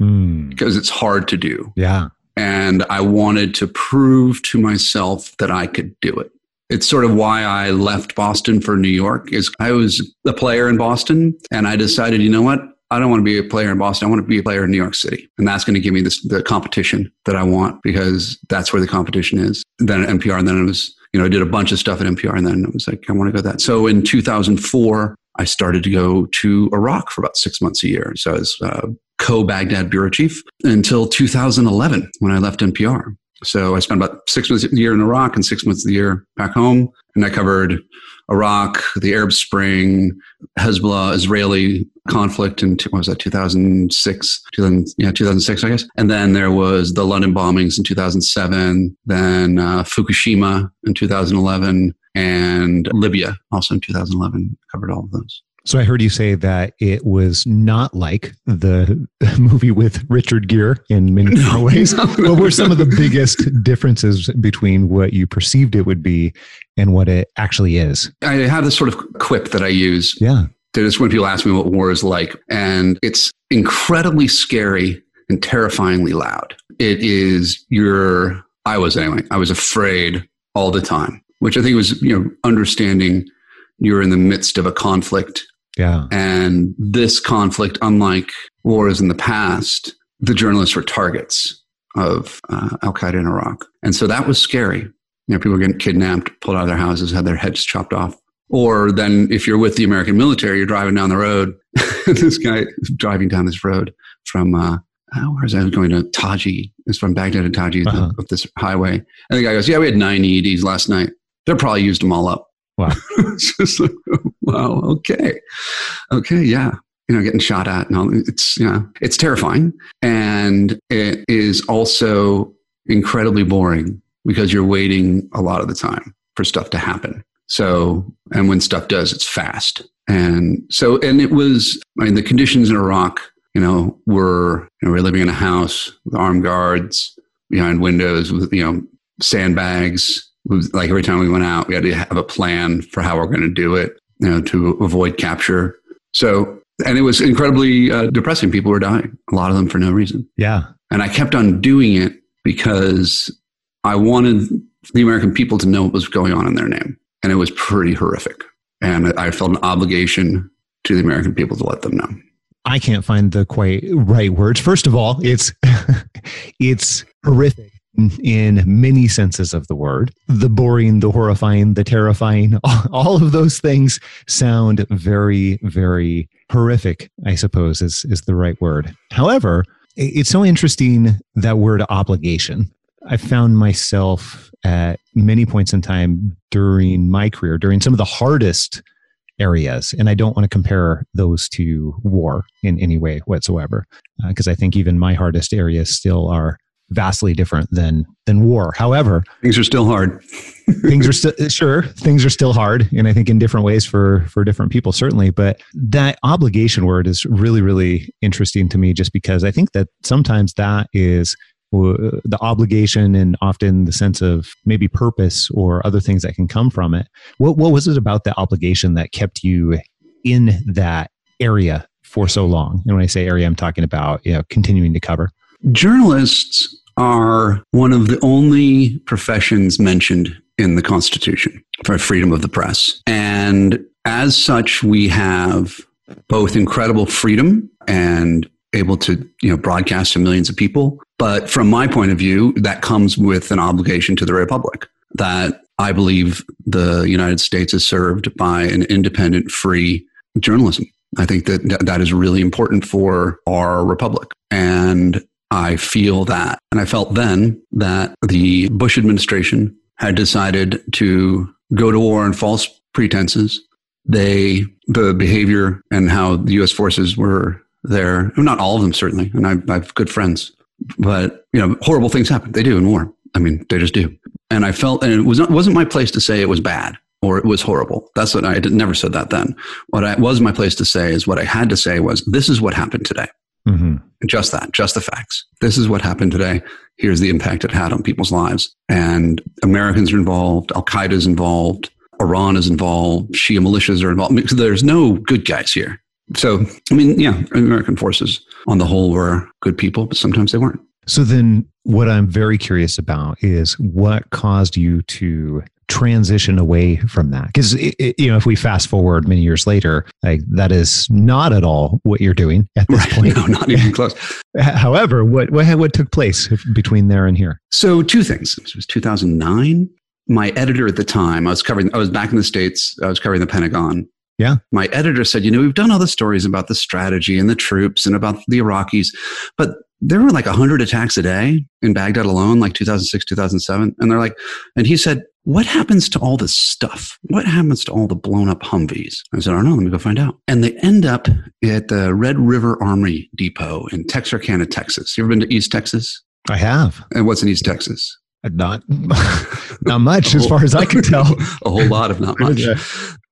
mm. 0.00 0.48
because 0.50 0.76
it's 0.76 0.90
hard 0.90 1.28
to 1.28 1.36
do. 1.36 1.72
Yeah. 1.76 2.08
And 2.36 2.84
I 2.88 3.00
wanted 3.00 3.54
to 3.56 3.66
prove 3.66 4.42
to 4.42 4.60
myself 4.60 5.36
that 5.38 5.50
I 5.50 5.66
could 5.66 5.98
do 6.00 6.12
it. 6.14 6.30
It's 6.70 6.86
sort 6.86 7.04
of 7.04 7.14
why 7.14 7.42
I 7.42 7.70
left 7.70 8.14
Boston 8.14 8.60
for 8.60 8.76
New 8.76 8.88
York 8.88 9.32
is 9.32 9.50
I 9.58 9.72
was 9.72 10.14
a 10.26 10.32
player 10.32 10.68
in 10.68 10.76
Boston 10.76 11.36
and 11.50 11.66
I 11.66 11.76
decided, 11.76 12.20
you 12.20 12.28
know 12.28 12.42
what? 12.42 12.60
I 12.90 12.98
don't 12.98 13.10
want 13.10 13.20
to 13.20 13.24
be 13.24 13.38
a 13.38 13.42
player 13.42 13.70
in 13.70 13.78
Boston. 13.78 14.06
I 14.06 14.10
want 14.10 14.22
to 14.22 14.26
be 14.26 14.38
a 14.38 14.42
player 14.42 14.64
in 14.64 14.70
New 14.70 14.76
York 14.76 14.94
City. 14.94 15.28
And 15.38 15.46
that's 15.46 15.64
going 15.64 15.74
to 15.74 15.80
give 15.80 15.92
me 15.92 16.00
this, 16.00 16.22
the 16.22 16.42
competition 16.42 17.10
that 17.26 17.36
I 17.36 17.42
want 17.42 17.82
because 17.82 18.38
that's 18.48 18.72
where 18.72 18.80
the 18.80 18.88
competition 18.88 19.38
is. 19.38 19.62
Then 19.78 20.02
at 20.02 20.08
NPR, 20.08 20.38
and 20.38 20.48
then 20.48 20.60
it 20.60 20.64
was, 20.64 20.94
you 21.12 21.20
know, 21.20 21.26
I 21.26 21.28
did 21.28 21.42
a 21.42 21.46
bunch 21.46 21.72
of 21.72 21.78
stuff 21.78 22.00
at 22.00 22.06
NPR 22.06 22.36
and 22.36 22.46
then 22.46 22.64
it 22.64 22.72
was 22.72 22.88
like, 22.88 23.04
I 23.08 23.12
want 23.12 23.34
to 23.34 23.42
go 23.42 23.46
that. 23.48 23.60
So 23.60 23.86
in 23.86 24.02
2004, 24.02 25.14
I 25.38 25.44
started 25.44 25.82
to 25.84 25.90
go 25.90 26.26
to 26.26 26.68
Iraq 26.72 27.10
for 27.10 27.20
about 27.20 27.36
six 27.36 27.60
months 27.60 27.82
a 27.84 27.88
year. 27.88 28.12
So 28.16 28.32
I 28.32 28.38
was 28.38 28.58
uh, 28.62 28.88
co 29.18 29.44
Baghdad 29.44 29.90
bureau 29.90 30.10
chief 30.10 30.42
until 30.64 31.06
2011 31.06 32.10
when 32.20 32.32
I 32.32 32.38
left 32.38 32.60
NPR. 32.60 33.16
So 33.44 33.76
I 33.76 33.78
spent 33.78 34.02
about 34.02 34.28
six 34.28 34.50
months 34.50 34.64
a 34.64 34.74
year 34.74 34.92
in 34.92 35.00
Iraq 35.00 35.36
and 35.36 35.44
six 35.44 35.64
months 35.64 35.86
a 35.86 35.92
year 35.92 36.24
back 36.36 36.52
home. 36.52 36.90
And 37.14 37.24
I 37.24 37.30
covered 37.30 37.80
Iraq, 38.30 38.82
the 38.96 39.14
Arab 39.14 39.32
Spring, 39.32 40.12
Hezbollah, 40.58 41.14
Israeli 41.14 41.86
conflict 42.08 42.62
in, 42.62 42.76
what 42.90 42.98
was 42.98 43.06
that, 43.06 43.18
2006? 43.18 44.42
2000, 44.54 44.86
yeah, 44.98 45.12
2006, 45.12 45.64
I 45.64 45.68
guess. 45.68 45.84
And 45.96 46.10
then 46.10 46.32
there 46.32 46.50
was 46.50 46.92
the 46.92 47.04
London 47.04 47.34
bombings 47.34 47.78
in 47.78 47.84
2007, 47.84 48.96
then 49.06 49.58
uh, 49.58 49.82
Fukushima 49.84 50.70
in 50.84 50.94
2011, 50.94 51.94
and 52.18 52.88
Libya 52.92 53.38
also 53.52 53.74
in 53.74 53.80
2011 53.80 54.58
covered 54.72 54.90
all 54.90 55.04
of 55.04 55.12
those. 55.12 55.42
So 55.64 55.78
I 55.78 55.84
heard 55.84 56.02
you 56.02 56.08
say 56.08 56.34
that 56.34 56.74
it 56.80 57.04
was 57.04 57.46
not 57.46 57.94
like 57.94 58.32
the 58.46 59.06
movie 59.38 59.70
with 59.70 60.04
Richard 60.08 60.48
Gere 60.48 60.76
in 60.88 61.14
many 61.14 61.34
no, 61.36 61.62
ways. 61.62 61.94
No, 61.96 62.04
no, 62.16 62.32
what 62.32 62.40
were 62.40 62.50
some 62.50 62.72
of 62.72 62.78
the 62.78 62.86
biggest 62.86 63.62
differences 63.62 64.30
between 64.40 64.88
what 64.88 65.12
you 65.12 65.26
perceived 65.26 65.76
it 65.76 65.82
would 65.82 66.02
be 66.02 66.32
and 66.76 66.92
what 66.92 67.08
it 67.08 67.30
actually 67.36 67.76
is? 67.76 68.10
I 68.22 68.34
have 68.34 68.64
this 68.64 68.76
sort 68.76 68.88
of 68.88 68.96
quip 69.18 69.50
that 69.50 69.62
I 69.62 69.68
use. 69.68 70.16
Yeah. 70.20 70.46
Just 70.74 71.00
when 71.00 71.10
people 71.10 71.26
ask 71.26 71.46
me 71.46 71.52
what 71.52 71.66
war 71.66 71.90
is 71.90 72.02
like, 72.02 72.34
and 72.48 72.98
it's 73.02 73.30
incredibly 73.50 74.26
scary 74.26 75.02
and 75.28 75.42
terrifyingly 75.42 76.14
loud. 76.14 76.56
It 76.78 77.00
is 77.00 77.64
your, 77.68 78.42
I 78.64 78.78
was 78.78 78.96
anyway, 78.96 79.22
I 79.30 79.36
was 79.36 79.50
afraid 79.50 80.28
all 80.54 80.70
the 80.70 80.80
time, 80.80 81.22
which 81.40 81.56
I 81.56 81.62
think 81.62 81.76
was, 81.76 82.00
you 82.02 82.18
know, 82.18 82.30
understanding 82.44 83.26
you're 83.78 84.02
in 84.02 84.10
the 84.10 84.16
midst 84.16 84.58
of 84.58 84.66
a 84.66 84.72
conflict. 84.72 85.44
Yeah. 85.76 86.06
And 86.10 86.74
this 86.78 87.20
conflict, 87.20 87.78
unlike 87.82 88.30
wars 88.64 89.00
in 89.00 89.08
the 89.08 89.14
past, 89.14 89.94
the 90.20 90.34
journalists 90.34 90.74
were 90.74 90.82
targets 90.82 91.62
of 91.96 92.40
uh, 92.48 92.76
Al 92.82 92.92
Qaeda 92.92 93.14
in 93.14 93.26
Iraq. 93.26 93.64
And 93.82 93.94
so 93.94 94.06
that 94.08 94.26
was 94.26 94.40
scary. 94.40 94.80
You 94.80 95.34
know, 95.34 95.38
people 95.38 95.52
were 95.52 95.58
getting 95.58 95.78
kidnapped, 95.78 96.30
pulled 96.40 96.56
out 96.56 96.62
of 96.62 96.68
their 96.68 96.76
houses, 96.76 97.10
had 97.12 97.24
their 97.24 97.36
heads 97.36 97.64
chopped 97.64 97.92
off. 97.92 98.16
Or 98.50 98.90
then 98.90 99.28
if 99.30 99.46
you're 99.46 99.58
with 99.58 99.76
the 99.76 99.84
American 99.84 100.16
military, 100.16 100.56
you're 100.58 100.66
driving 100.66 100.94
down 100.94 101.10
the 101.10 101.16
road. 101.18 101.54
this 102.06 102.38
guy 102.38 102.64
driving 102.96 103.28
down 103.28 103.44
this 103.46 103.62
road 103.62 103.92
from, 104.24 104.54
uh, 104.54 104.78
oh, 105.16 105.34
where 105.34 105.44
is 105.44 105.54
I 105.54 105.68
going 105.68 105.90
to 105.90 106.02
Taji? 106.10 106.72
It's 106.86 106.98
from 106.98 107.14
Baghdad 107.14 107.44
to 107.44 107.50
Taji 107.50 107.86
Uh-huh. 107.86 108.10
up 108.18 108.26
this 108.28 108.46
highway. 108.56 108.94
And 109.30 109.38
the 109.38 109.42
guy 109.42 109.52
goes, 109.52 109.68
Yeah, 109.68 109.78
we 109.78 109.86
had 109.86 109.96
nine 109.96 110.22
IEDs 110.22 110.62
last 110.64 110.88
night. 110.88 111.10
They 111.48 111.54
probably 111.54 111.82
used 111.82 112.02
them 112.02 112.12
all 112.12 112.28
up. 112.28 112.50
Wow. 112.76 112.92
like, 113.80 113.90
wow, 114.42 114.82
okay. 114.84 115.40
Okay, 116.12 116.42
yeah. 116.42 116.72
You 117.08 117.16
know, 117.16 117.22
getting 117.22 117.40
shot 117.40 117.66
at 117.66 117.88
and 117.88 117.96
all 117.96 118.14
it's 118.14 118.58
you 118.58 118.66
know, 118.70 118.86
it's 119.00 119.16
terrifying. 119.16 119.72
And 120.02 120.78
it 120.90 121.24
is 121.26 121.62
also 121.62 122.52
incredibly 122.84 123.44
boring 123.44 124.02
because 124.26 124.52
you're 124.52 124.62
waiting 124.62 125.26
a 125.32 125.40
lot 125.40 125.62
of 125.62 125.68
the 125.68 125.74
time 125.74 126.14
for 126.36 126.44
stuff 126.44 126.68
to 126.70 126.78
happen. 126.78 127.24
So, 127.46 128.04
and 128.32 128.46
when 128.46 128.60
stuff 128.60 128.88
does, 128.88 129.10
it's 129.10 129.26
fast. 129.26 129.88
And 130.06 130.62
so, 130.68 130.98
and 131.00 131.18
it 131.18 131.30
was, 131.30 131.82
I 131.98 132.04
mean, 132.04 132.14
the 132.14 132.22
conditions 132.22 132.68
in 132.68 132.76
Iraq, 132.76 133.20
you 133.54 133.62
know, 133.62 133.98
were, 134.04 134.68
you 134.82 134.88
know, 134.88 134.92
we 134.92 134.98
we're 134.98 135.02
living 135.02 135.22
in 135.22 135.30
a 135.30 135.32
house 135.32 135.90
with 136.04 136.14
armed 136.14 136.42
guards 136.42 137.18
behind 137.48 137.80
windows 137.80 138.32
with, 138.32 138.52
you 138.52 138.62
know, 138.62 138.82
sandbags. 139.22 140.27
Was 140.48 140.72
like 140.72 140.90
every 140.90 141.02
time 141.02 141.18
we 141.18 141.28
went 141.28 141.44
out, 141.44 141.68
we 141.68 141.74
had 141.74 141.84
to 141.84 141.94
have 141.94 142.16
a 142.16 142.22
plan 142.22 142.82
for 142.82 143.02
how 143.02 143.16
we're 143.16 143.26
going 143.26 143.42
to 143.42 143.52
do 143.52 143.74
it, 143.74 143.98
you 144.18 144.28
know, 144.28 144.40
to 144.42 144.70
avoid 144.80 145.18
capture. 145.18 145.78
So, 146.14 146.60
and 146.86 146.96
it 146.96 147.02
was 147.02 147.20
incredibly 147.20 147.90
uh, 147.90 148.06
depressing. 148.10 148.50
People 148.50 148.70
were 148.70 148.78
dying, 148.78 149.16
a 149.30 149.34
lot 149.34 149.50
of 149.50 149.56
them 149.56 149.68
for 149.68 149.78
no 149.78 149.90
reason. 149.90 150.28
Yeah. 150.36 150.64
And 150.90 151.02
I 151.02 151.08
kept 151.08 151.34
on 151.34 151.60
doing 151.60 151.96
it 151.96 152.14
because 152.44 153.30
I 153.84 153.94
wanted 153.94 154.48
the 154.94 155.02
American 155.02 155.34
people 155.34 155.58
to 155.58 155.66
know 155.66 155.84
what 155.84 155.92
was 155.92 156.08
going 156.08 156.32
on 156.32 156.46
in 156.46 156.54
their 156.54 156.68
name. 156.68 156.98
And 157.22 157.32
it 157.32 157.36
was 157.36 157.50
pretty 157.50 157.94
horrific. 157.94 158.42
And 158.80 159.12
I 159.18 159.30
felt 159.30 159.50
an 159.50 159.58
obligation 159.62 160.50
to 160.84 160.94
the 160.94 161.00
American 161.00 161.34
people 161.34 161.56
to 161.56 161.64
let 161.64 161.82
them 161.82 161.96
know. 161.96 162.08
I 162.64 162.78
can't 162.78 163.04
find 163.04 163.32
the 163.32 163.44
quite 163.44 163.84
right 163.92 164.30
words. 164.30 164.60
First 164.60 164.86
of 164.86 164.94
all, 164.94 165.18
it's 165.24 165.52
it's 166.60 167.04
horrific 167.24 167.72
in 168.22 168.62
many 168.66 169.08
senses 169.08 169.52
of 169.52 169.66
the 169.66 169.74
word. 169.74 170.12
The 170.28 170.48
boring, 170.48 171.00
the 171.00 171.10
horrifying, 171.10 171.74
the 171.74 171.84
terrifying, 171.84 172.58
all 172.92 173.16
of 173.16 173.32
those 173.32 173.58
things 173.58 173.98
sound 174.26 174.86
very, 174.90 175.58
very 175.62 176.28
horrific, 176.50 177.10
I 177.26 177.34
suppose 177.34 177.82
is, 177.82 178.04
is 178.06 178.22
the 178.22 178.34
right 178.34 178.60
word. 178.60 178.94
However, 179.10 179.64
it's 179.96 180.30
so 180.30 180.44
interesting 180.44 181.16
that 181.34 181.58
word 181.58 181.82
obligation. 181.90 182.70
I 183.08 183.16
found 183.16 183.58
myself 183.58 184.50
at 184.64 185.00
many 185.14 185.44
points 185.44 185.72
in 185.72 185.82
time 185.82 186.36
during 186.50 187.10
my 187.10 187.30
career, 187.30 187.58
during 187.58 187.80
some 187.80 187.92
of 187.92 187.98
the 187.98 188.04
hardest 188.04 188.82
areas. 189.40 189.94
And 189.98 190.08
I 190.08 190.14
don't 190.14 190.36
want 190.36 190.44
to 190.44 190.48
compare 190.48 191.04
those 191.14 191.48
to 191.50 191.94
war 192.02 192.44
in 192.62 192.78
any 192.80 192.98
way 192.98 193.20
whatsoever, 193.26 193.86
because 194.26 194.48
uh, 194.48 194.52
I 194.52 194.54
think 194.54 194.76
even 194.76 194.98
my 194.98 195.14
hardest 195.14 195.52
areas 195.52 195.94
still 195.94 196.28
are 196.28 196.58
vastly 196.90 197.34
different 197.34 197.68
than 197.70 198.06
than 198.26 198.44
war. 198.44 198.72
However, 198.76 199.24
things 199.42 199.58
are 199.58 199.64
still 199.64 199.84
hard. 199.84 200.22
things 200.82 201.06
are 201.08 201.12
still 201.12 201.32
sure 201.48 201.82
things 201.82 202.24
are 202.24 202.30
still 202.30 202.52
hard, 202.52 202.88
and 202.92 203.08
I 203.08 203.12
think 203.12 203.28
in 203.28 203.38
different 203.38 203.64
ways 203.64 203.84
for 203.84 204.26
for 204.28 204.44
different 204.44 204.72
people 204.72 204.92
certainly. 204.92 205.30
But 205.30 205.60
that 205.74 206.18
obligation 206.22 206.86
word 206.86 207.06
is 207.06 207.24
really 207.24 207.62
really 207.62 208.12
interesting 208.22 208.68
to 208.70 208.78
me, 208.78 208.92
just 208.92 209.12
because 209.12 209.44
I 209.44 209.50
think 209.50 209.72
that 209.72 209.88
sometimes 210.02 210.54
that 210.54 210.88
is 210.92 211.36
the 211.70 212.38
obligation 212.40 213.14
and 213.14 213.36
often 213.42 213.84
the 213.84 213.92
sense 213.92 214.22
of 214.22 214.54
maybe 214.64 214.88
purpose 214.88 215.50
or 215.50 215.86
other 215.86 216.00
things 216.00 216.22
that 216.22 216.34
can 216.34 216.48
come 216.48 216.70
from 216.70 216.94
it. 216.94 217.08
What 217.38 217.56
what 217.56 217.72
was 217.72 217.86
it 217.86 217.96
about 217.96 218.24
the 218.24 218.38
obligation 218.38 218.94
that 218.94 219.12
kept 219.12 219.42
you 219.42 219.78
in 220.24 220.58
that 220.66 221.10
area 221.40 221.86
for 222.02 222.28
so 222.28 222.46
long? 222.46 222.82
And 222.86 222.96
when 222.96 223.04
I 223.04 223.06
say 223.06 223.26
area, 223.26 223.46
I'm 223.46 223.56
talking 223.56 223.84
about 223.84 224.24
you 224.24 224.32
know 224.32 224.42
continuing 224.48 224.94
to 224.94 225.00
cover. 225.00 225.30
Journalists 225.72 226.76
are 226.96 227.62
one 227.72 227.92
of 227.92 228.08
the 228.08 228.18
only 228.22 228.98
professions 229.00 229.78
mentioned 229.78 230.36
in 230.56 230.74
the 230.74 230.82
Constitution 230.82 231.62
for 231.84 231.98
freedom 231.98 232.32
of 232.32 232.42
the 232.42 232.48
press. 232.48 233.00
And 233.06 233.84
as 234.04 234.36
such, 234.36 234.82
we 234.82 235.08
have 235.08 235.80
both 236.28 236.56
incredible 236.56 237.06
freedom 237.06 237.70
and 237.86 238.48
able 238.74 238.96
to 238.98 239.28
you 239.42 239.50
know 239.50 239.56
broadcast 239.56 240.12
to 240.12 240.18
millions 240.18 240.48
of 240.48 240.56
people. 240.56 240.98
But 241.18 241.48
from 241.48 241.70
my 241.70 241.86
point 241.86 242.12
of 242.12 242.18
view 242.18 242.52
that 242.54 242.82
comes 242.82 243.16
with 243.16 243.50
an 243.50 243.58
obligation 243.58 244.14
to 244.16 244.26
the 244.26 244.34
republic 244.34 244.86
that 245.14 245.62
i 245.78 245.90
believe 245.90 246.44
the 246.66 247.00
united 247.08 247.40
states 247.40 247.72
is 247.72 247.84
served 247.84 248.36
by 248.36 248.64
an 248.64 248.82
independent 248.84 249.50
free 249.50 250.06
journalism. 250.38 250.84
I 251.16 251.24
think 251.24 251.46
that 251.46 251.86
that 251.86 252.00
is 252.02 252.12
really 252.12 252.42
important 252.42 252.84
for 252.84 253.40
our 253.46 253.84
republic. 253.84 254.28
And 254.50 255.24
i 255.50 255.76
feel 255.76 256.24
that 256.24 256.58
and 256.72 256.80
i 256.80 256.84
felt 256.84 257.14
then 257.14 257.60
that 257.72 258.14
the 258.28 258.68
bush 258.70 258.98
administration 258.98 259.74
had 259.96 260.14
decided 260.14 260.80
to 260.92 261.52
go 261.74 261.90
to 261.90 261.98
war 261.98 262.22
on 262.24 262.32
false 262.32 262.68
pretenses 262.92 263.60
they 264.08 264.64
the 264.86 265.12
behavior 265.14 265.82
and 265.90 266.10
how 266.10 266.36
the 266.36 266.54
us 266.54 266.72
forces 266.72 267.16
were 267.16 267.62
there. 267.84 268.32
Not 268.36 268.58
all 268.58 268.76
of 268.76 268.82
them, 268.82 268.92
certainly. 268.92 269.30
And 269.34 269.46
I, 269.46 269.56
I, 269.68 269.74
have 269.74 269.94
good 269.94 270.10
friends, 270.10 270.52
but 270.98 271.46
you 271.52 271.60
know, 271.60 271.76
horrible 271.82 272.08
things 272.08 272.28
happen. 272.28 272.52
They 272.52 272.62
do 272.62 272.78
in 272.78 272.88
war. 272.88 273.12
I 273.34 273.38
mean, 273.38 273.64
they 273.68 273.78
just 273.78 273.94
do. 273.94 274.16
And 274.50 274.64
I 274.64 274.72
felt, 274.72 275.02
and 275.04 275.12
it 275.12 275.22
was 275.22 275.38
not, 275.38 275.50
wasn't 275.50 275.74
my 275.74 275.84
place 275.84 276.10
to 276.12 276.20
say 276.20 276.40
it 276.40 276.48
was 276.48 276.60
bad 276.60 276.96
or 277.20 277.36
it 277.36 277.44
was 277.44 277.60
horrible. 277.60 278.10
That's 278.14 278.34
what 278.34 278.44
I 278.44 278.58
never 278.58 278.94
said 278.94 279.12
that 279.12 279.30
then. 279.30 279.54
What 279.88 280.04
I 280.04 280.18
was 280.18 280.40
my 280.40 280.52
place 280.52 280.74
to 280.76 280.84
say 280.84 281.12
is 281.12 281.26
what 281.26 281.38
I 281.38 281.44
had 281.44 281.68
to 281.68 281.76
say 281.76 282.00
was, 282.00 282.24
this 282.24 282.48
is 282.48 282.60
what 282.60 282.74
happened 282.74 283.04
today. 283.04 283.26
Mm-hmm. 283.66 283.96
Just 284.26 284.52
that, 284.52 284.72
just 284.72 284.94
the 284.94 285.00
facts. 285.00 285.44
This 285.60 285.78
is 285.78 285.88
what 285.88 286.02
happened 286.02 286.32
today. 286.32 286.60
Here's 286.96 287.20
the 287.20 287.30
impact 287.30 287.64
it 287.64 287.70
had 287.70 287.92
on 287.92 288.02
people's 288.02 288.32
lives. 288.32 288.74
And 288.88 289.40
Americans 289.62 290.12
are 290.12 290.18
involved. 290.18 290.72
Al 290.74 290.84
Qaeda 290.84 291.12
is 291.12 291.26
involved. 291.26 291.90
Iran 292.20 292.56
is 292.56 292.68
involved. 292.68 293.32
Shia 293.34 293.60
militias 293.60 294.02
are 294.02 294.10
involved. 294.10 294.56
There's 294.56 294.82
no 294.82 295.12
good 295.12 295.44
guys 295.44 295.72
here 295.72 296.00
so, 296.36 296.64
I 296.90 296.94
mean, 296.94 297.18
yeah, 297.18 297.42
American 297.52 297.96
forces 297.96 298.44
on 298.66 298.78
the 298.78 298.84
whole 298.84 299.10
were 299.10 299.48
good 299.60 299.78
people, 299.78 300.06
but 300.06 300.16
sometimes 300.16 300.52
they 300.52 300.58
weren't. 300.58 300.80
So 301.06 301.24
then 301.24 301.66
what 301.84 302.08
I'm 302.08 302.26
very 302.26 302.58
curious 302.58 302.98
about 302.98 303.42
is 303.42 303.78
what 303.78 304.28
caused 304.30 304.76
you 304.76 305.00
to 305.02 305.62
transition 305.88 306.58
away 306.58 306.96
from 306.96 307.30
that. 307.30 307.46
Because 307.46 307.74
you 307.74 308.28
know 308.28 308.36
if 308.36 308.46
we 308.46 308.54
fast 308.54 308.88
forward 308.88 309.26
many 309.26 309.40
years 309.40 309.66
later 309.66 310.06
like 310.22 310.40
that 310.50 310.70
is 310.70 311.08
not 311.10 311.52
at 311.52 311.64
all 311.64 312.00
what 312.04 312.20
you're 312.20 312.34
doing 312.34 312.68
at 312.76 312.86
this 312.88 312.98
right. 312.98 313.12
point. 313.12 313.28
No 313.36 313.46
not 313.46 313.68
even 313.68 313.92
close. 313.98 314.14
However 314.58 315.24
what, 315.24 315.50
what 315.50 315.66
what 315.78 315.92
took 315.92 316.10
place 316.12 316.48
between 316.72 317.08
there 317.08 317.26
and 317.26 317.36
here? 317.36 317.60
So 317.70 318.02
two 318.02 318.22
things. 318.22 318.56
This 318.56 318.74
was 318.74 318.86
2009 318.86 319.88
my 320.30 320.50
editor 320.50 320.86
at 320.86 320.96
the 320.96 321.04
time 321.04 321.46
i 321.46 321.50
was 321.50 321.62
covering 321.62 321.90
i 321.94 321.96
was 321.96 322.10
back 322.10 322.28
in 322.28 322.36
the 322.36 322.44
states 322.44 322.94
i 323.02 323.06
was 323.06 323.18
covering 323.18 323.40
the 323.40 323.46
pentagon. 323.46 324.06
Yeah. 324.38 324.56
My 324.70 324.86
editor 324.92 325.24
said, 325.24 325.44
you 325.44 325.50
know, 325.50 325.60
we've 325.60 325.74
done 325.74 325.90
all 325.90 325.98
the 325.98 326.06
stories 326.06 326.44
about 326.44 326.68
the 326.68 326.74
strategy 326.74 327.38
and 327.38 327.50
the 327.50 327.56
troops 327.56 328.06
and 328.06 328.14
about 328.14 328.38
the 328.46 328.60
Iraqis, 328.60 329.08
but 329.56 329.78
there 330.00 330.20
were 330.20 330.30
like 330.30 330.46
100 330.46 330.80
attacks 330.80 331.16
a 331.16 331.22
day 331.22 331.66
in 331.82 331.92
Baghdad 331.92 332.24
alone, 332.24 332.60
like 332.60 332.74
2006, 332.74 333.24
2007. 333.24 333.96
And 333.98 334.10
they're 334.10 334.18
like, 334.18 334.38
and 334.76 334.86
he 334.86 334.96
said, 334.96 335.24
what 335.48 335.64
happens 335.64 336.10
to 336.10 336.18
all 336.18 336.36
this 336.36 336.54
stuff? 336.54 337.18
What 337.22 337.46
happens 337.46 337.82
to 337.84 337.92
all 337.92 338.06
the 338.06 338.14
blown 338.14 338.50
up 338.50 338.60
Humvees? 338.60 339.20
I 339.34 339.40
said, 339.40 339.54
I 339.54 339.56
don't 339.56 339.64
know. 339.64 339.76
Let 339.76 339.82
me 339.82 339.90
go 339.90 339.96
find 339.96 340.18
out. 340.18 340.36
And 340.46 340.62
they 340.62 340.76
end 340.80 341.06
up 341.06 341.26
at 341.64 341.88
the 341.88 342.14
Red 342.14 342.38
River 342.38 342.76
Army 342.82 343.30
Depot 343.34 343.86
in 343.86 344.06
Texarkana, 344.06 344.66
Texas. 344.66 345.16
You 345.16 345.24
ever 345.24 345.30
been 345.30 345.40
to 345.40 345.54
East 345.54 345.72
Texas? 345.72 346.22
I 346.50 346.58
have. 346.58 347.02
And 347.14 347.26
what's 347.26 347.42
in 347.42 347.48
East 347.48 347.64
Texas? 347.64 348.14
Uh, 348.44 348.50
not, 348.52 348.82
not 349.86 350.02
much, 350.02 350.34
as 350.34 350.46
far 350.46 350.62
as 350.62 350.74
I 350.74 350.84
can 350.84 351.00
tell. 351.00 351.24
a 351.64 351.70
whole 351.70 351.88
lot 351.88 352.10
of 352.10 352.20
not 352.20 352.38
much. 352.38 352.60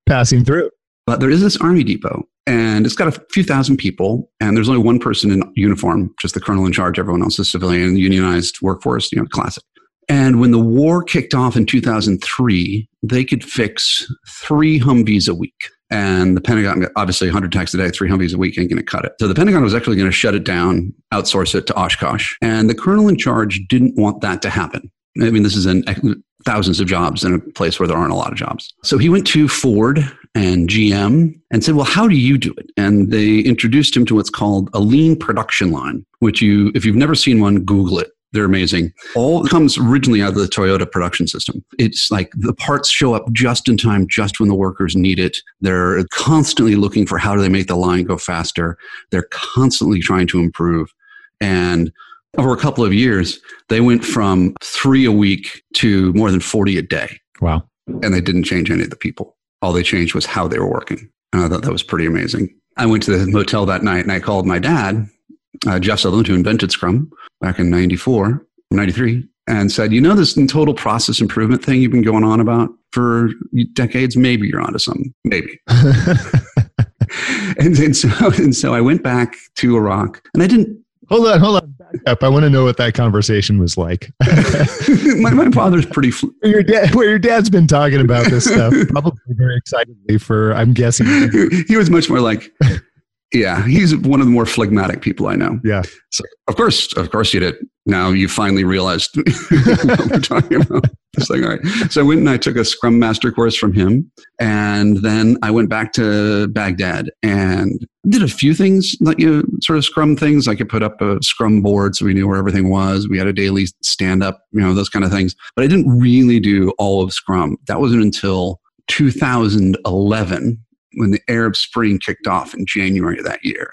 Passing 0.06 0.42
through. 0.42 0.70
But 1.04 1.20
there 1.20 1.30
is 1.30 1.42
this 1.42 1.58
army 1.58 1.84
depot, 1.84 2.26
and 2.46 2.86
it's 2.86 2.96
got 2.96 3.08
a 3.08 3.24
few 3.30 3.44
thousand 3.44 3.76
people, 3.76 4.30
and 4.40 4.56
there's 4.56 4.70
only 4.70 4.82
one 4.82 5.00
person 5.00 5.30
in 5.30 5.42
uniform, 5.54 6.14
just 6.18 6.32
the 6.32 6.40
colonel 6.40 6.64
in 6.64 6.72
charge. 6.72 6.98
Everyone 6.98 7.22
else 7.22 7.38
is 7.38 7.50
civilian, 7.50 7.98
unionized 7.98 8.62
workforce, 8.62 9.12
you 9.12 9.18
know, 9.18 9.26
classic. 9.26 9.62
And 10.08 10.40
when 10.40 10.52
the 10.52 10.58
war 10.58 11.02
kicked 11.02 11.34
off 11.34 11.56
in 11.56 11.66
2003, 11.66 12.88
they 13.02 13.24
could 13.24 13.44
fix 13.44 14.06
three 14.28 14.78
Humvees 14.78 15.28
a 15.28 15.34
week. 15.34 15.70
And 15.90 16.36
the 16.36 16.40
Pentagon, 16.40 16.86
obviously 16.96 17.28
100 17.28 17.52
tanks 17.52 17.72
a 17.74 17.76
day, 17.76 17.90
three 17.90 18.08
Humvees 18.08 18.34
a 18.34 18.38
week 18.38 18.58
ain't 18.58 18.70
going 18.70 18.78
to 18.78 18.84
cut 18.84 19.04
it. 19.04 19.12
So 19.20 19.28
the 19.28 19.34
Pentagon 19.34 19.62
was 19.62 19.74
actually 19.74 19.96
going 19.96 20.08
to 20.08 20.16
shut 20.16 20.34
it 20.34 20.44
down, 20.44 20.92
outsource 21.12 21.54
it 21.54 21.66
to 21.68 21.74
Oshkosh. 21.74 22.34
And 22.42 22.68
the 22.68 22.74
colonel 22.74 23.08
in 23.08 23.16
charge 23.16 23.60
didn't 23.68 23.94
want 23.96 24.20
that 24.22 24.42
to 24.42 24.50
happen. 24.50 24.90
I 25.20 25.30
mean, 25.30 25.44
this 25.44 25.56
is 25.56 25.66
in 25.66 25.84
thousands 26.44 26.80
of 26.80 26.86
jobs 26.86 27.24
in 27.24 27.34
a 27.34 27.38
place 27.38 27.78
where 27.78 27.86
there 27.86 27.96
aren't 27.96 28.12
a 28.12 28.16
lot 28.16 28.30
of 28.30 28.38
jobs. 28.38 28.72
So 28.84 28.98
he 28.98 29.08
went 29.08 29.26
to 29.28 29.48
Ford 29.48 29.98
and 30.34 30.68
GM 30.68 31.38
and 31.50 31.64
said, 31.64 31.74
Well, 31.74 31.84
how 31.84 32.06
do 32.06 32.16
you 32.16 32.36
do 32.36 32.54
it? 32.58 32.70
And 32.76 33.10
they 33.10 33.38
introduced 33.40 33.96
him 33.96 34.04
to 34.06 34.14
what's 34.14 34.30
called 34.30 34.68
a 34.74 34.80
lean 34.80 35.16
production 35.16 35.72
line, 35.72 36.04
which 36.20 36.42
you, 36.42 36.70
if 36.74 36.84
you've 36.84 36.96
never 36.96 37.14
seen 37.14 37.40
one, 37.40 37.60
Google 37.64 37.98
it. 37.98 38.10
They're 38.32 38.44
amazing. 38.44 38.92
All 39.14 39.44
comes 39.44 39.78
originally 39.78 40.20
out 40.20 40.30
of 40.30 40.34
the 40.34 40.46
Toyota 40.46 40.90
production 40.90 41.26
system. 41.26 41.64
It's 41.78 42.10
like 42.10 42.32
the 42.36 42.52
parts 42.52 42.90
show 42.90 43.14
up 43.14 43.30
just 43.32 43.68
in 43.68 43.76
time, 43.76 44.06
just 44.08 44.40
when 44.40 44.48
the 44.48 44.54
workers 44.54 44.96
need 44.96 45.18
it. 45.18 45.38
They're 45.60 46.04
constantly 46.12 46.76
looking 46.76 47.06
for 47.06 47.18
how 47.18 47.34
do 47.34 47.40
they 47.40 47.48
make 47.48 47.68
the 47.68 47.76
line 47.76 48.04
go 48.04 48.18
faster. 48.18 48.76
They're 49.10 49.28
constantly 49.30 50.00
trying 50.00 50.26
to 50.28 50.40
improve. 50.40 50.92
And 51.40 51.92
over 52.36 52.52
a 52.52 52.58
couple 52.58 52.84
of 52.84 52.92
years, 52.92 53.40
they 53.68 53.80
went 53.80 54.04
from 54.04 54.54
three 54.62 55.04
a 55.04 55.12
week 55.12 55.62
to 55.74 56.12
more 56.12 56.30
than 56.30 56.40
40 56.40 56.78
a 56.78 56.82
day. 56.82 57.18
Wow. 57.40 57.62
And 57.86 58.12
they 58.12 58.20
didn't 58.20 58.44
change 58.44 58.70
any 58.70 58.82
of 58.82 58.90
the 58.90 58.96
people. 58.96 59.36
All 59.62 59.72
they 59.72 59.82
changed 59.82 60.14
was 60.14 60.26
how 60.26 60.48
they 60.48 60.58
were 60.58 60.70
working. 60.70 61.10
And 61.32 61.42
I 61.42 61.48
thought 61.48 61.62
that 61.62 61.72
was 61.72 61.82
pretty 61.82 62.06
amazing. 62.06 62.54
I 62.76 62.86
went 62.86 63.02
to 63.04 63.16
the 63.16 63.30
motel 63.30 63.64
that 63.66 63.82
night 63.82 64.00
and 64.00 64.12
I 64.12 64.20
called 64.20 64.46
my 64.46 64.58
dad, 64.58 65.08
uh, 65.66 65.78
Jeff 65.78 66.00
Sutherland, 66.00 66.26
who 66.26 66.34
invented 66.34 66.70
Scrum 66.70 67.10
back 67.40 67.58
in 67.58 67.70
94, 67.70 68.44
93, 68.70 69.26
and 69.46 69.70
said, 69.70 69.92
You 69.92 70.00
know, 70.00 70.14
this 70.14 70.34
total 70.48 70.74
process 70.74 71.20
improvement 71.20 71.64
thing 71.64 71.80
you've 71.80 71.92
been 71.92 72.02
going 72.02 72.24
on 72.24 72.40
about 72.40 72.70
for 72.92 73.30
decades? 73.72 74.16
Maybe 74.16 74.48
you're 74.48 74.60
onto 74.60 74.78
something. 74.78 75.12
Maybe. 75.24 75.60
and, 77.58 77.78
and, 77.78 77.96
so, 77.96 78.08
and 78.36 78.54
so 78.54 78.74
I 78.74 78.80
went 78.80 79.02
back 79.02 79.36
to 79.56 79.76
Iraq 79.76 80.22
and 80.34 80.42
I 80.42 80.46
didn't. 80.46 80.82
Hold 81.08 81.28
on, 81.28 81.38
hold 81.38 81.62
on. 81.62 81.70
Back 81.78 81.94
up. 82.06 82.22
I 82.24 82.28
want 82.28 82.42
to 82.42 82.50
know 82.50 82.64
what 82.64 82.78
that 82.78 82.94
conversation 82.94 83.60
was 83.60 83.76
like. 83.76 84.12
my, 85.20 85.30
my 85.30 85.48
father's 85.52 85.86
pretty. 85.86 86.10
Fl- 86.10 86.26
your 86.42 86.64
dad, 86.64 86.96
where 86.96 87.08
your 87.08 87.20
dad's 87.20 87.48
been 87.48 87.68
talking 87.68 88.00
about 88.00 88.26
this 88.26 88.44
stuff, 88.44 88.74
probably 88.88 89.20
very 89.28 89.56
excitedly 89.56 90.18
for, 90.18 90.52
I'm 90.54 90.72
guessing. 90.72 91.06
he 91.68 91.76
was 91.76 91.90
much 91.90 92.10
more 92.10 92.18
like, 92.18 92.52
yeah, 93.32 93.66
he's 93.66 93.96
one 93.96 94.20
of 94.20 94.26
the 94.26 94.32
more 94.32 94.46
phlegmatic 94.46 95.02
people 95.02 95.26
I 95.26 95.34
know. 95.34 95.58
Yeah. 95.64 95.82
So 96.10 96.24
of 96.48 96.56
course, 96.56 96.92
of 96.96 97.10
course 97.10 97.34
you 97.34 97.40
did. 97.40 97.56
Now 97.84 98.10
you 98.10 98.28
finally 98.28 98.64
realized 98.64 99.10
what 99.16 100.10
we're 100.10 100.20
talking 100.20 100.62
about. 100.62 100.84
It's 101.16 101.30
like, 101.30 101.42
all 101.42 101.48
right. 101.48 101.64
So 101.90 102.00
I 102.00 102.04
went 102.04 102.20
and 102.20 102.30
I 102.30 102.36
took 102.36 102.56
a 102.56 102.64
Scrum 102.64 102.98
Master 102.98 103.32
course 103.32 103.56
from 103.56 103.72
him. 103.72 104.10
And 104.38 104.98
then 104.98 105.38
I 105.42 105.50
went 105.50 105.70
back 105.70 105.92
to 105.94 106.48
Baghdad 106.48 107.10
and 107.22 107.86
did 108.08 108.22
a 108.22 108.28
few 108.28 108.54
things, 108.54 108.96
like 109.00 109.18
you 109.18 109.30
know, 109.30 109.42
sort 109.62 109.78
of 109.78 109.84
Scrum 109.84 110.16
things. 110.16 110.46
I 110.46 110.54
put 110.56 110.82
up 110.82 111.00
a 111.00 111.22
Scrum 111.22 111.62
board 111.62 111.96
so 111.96 112.04
we 112.04 112.14
knew 112.14 112.28
where 112.28 112.38
everything 112.38 112.70
was. 112.70 113.08
We 113.08 113.18
had 113.18 113.26
a 113.26 113.32
daily 113.32 113.66
stand 113.82 114.22
up, 114.22 114.40
you 114.52 114.60
know, 114.60 114.74
those 114.74 114.88
kind 114.88 115.04
of 115.04 115.10
things. 115.10 115.34
But 115.54 115.64
I 115.64 115.68
didn't 115.68 115.98
really 115.98 116.38
do 116.38 116.72
all 116.78 117.02
of 117.02 117.12
Scrum. 117.12 117.56
That 117.66 117.80
wasn't 117.80 118.02
until 118.02 118.60
2011 118.88 120.65
when 120.96 121.10
the 121.10 121.20
Arab 121.28 121.56
Spring 121.56 121.98
kicked 121.98 122.26
off 122.26 122.54
in 122.54 122.66
January 122.66 123.18
of 123.18 123.24
that 123.24 123.44
year. 123.44 123.70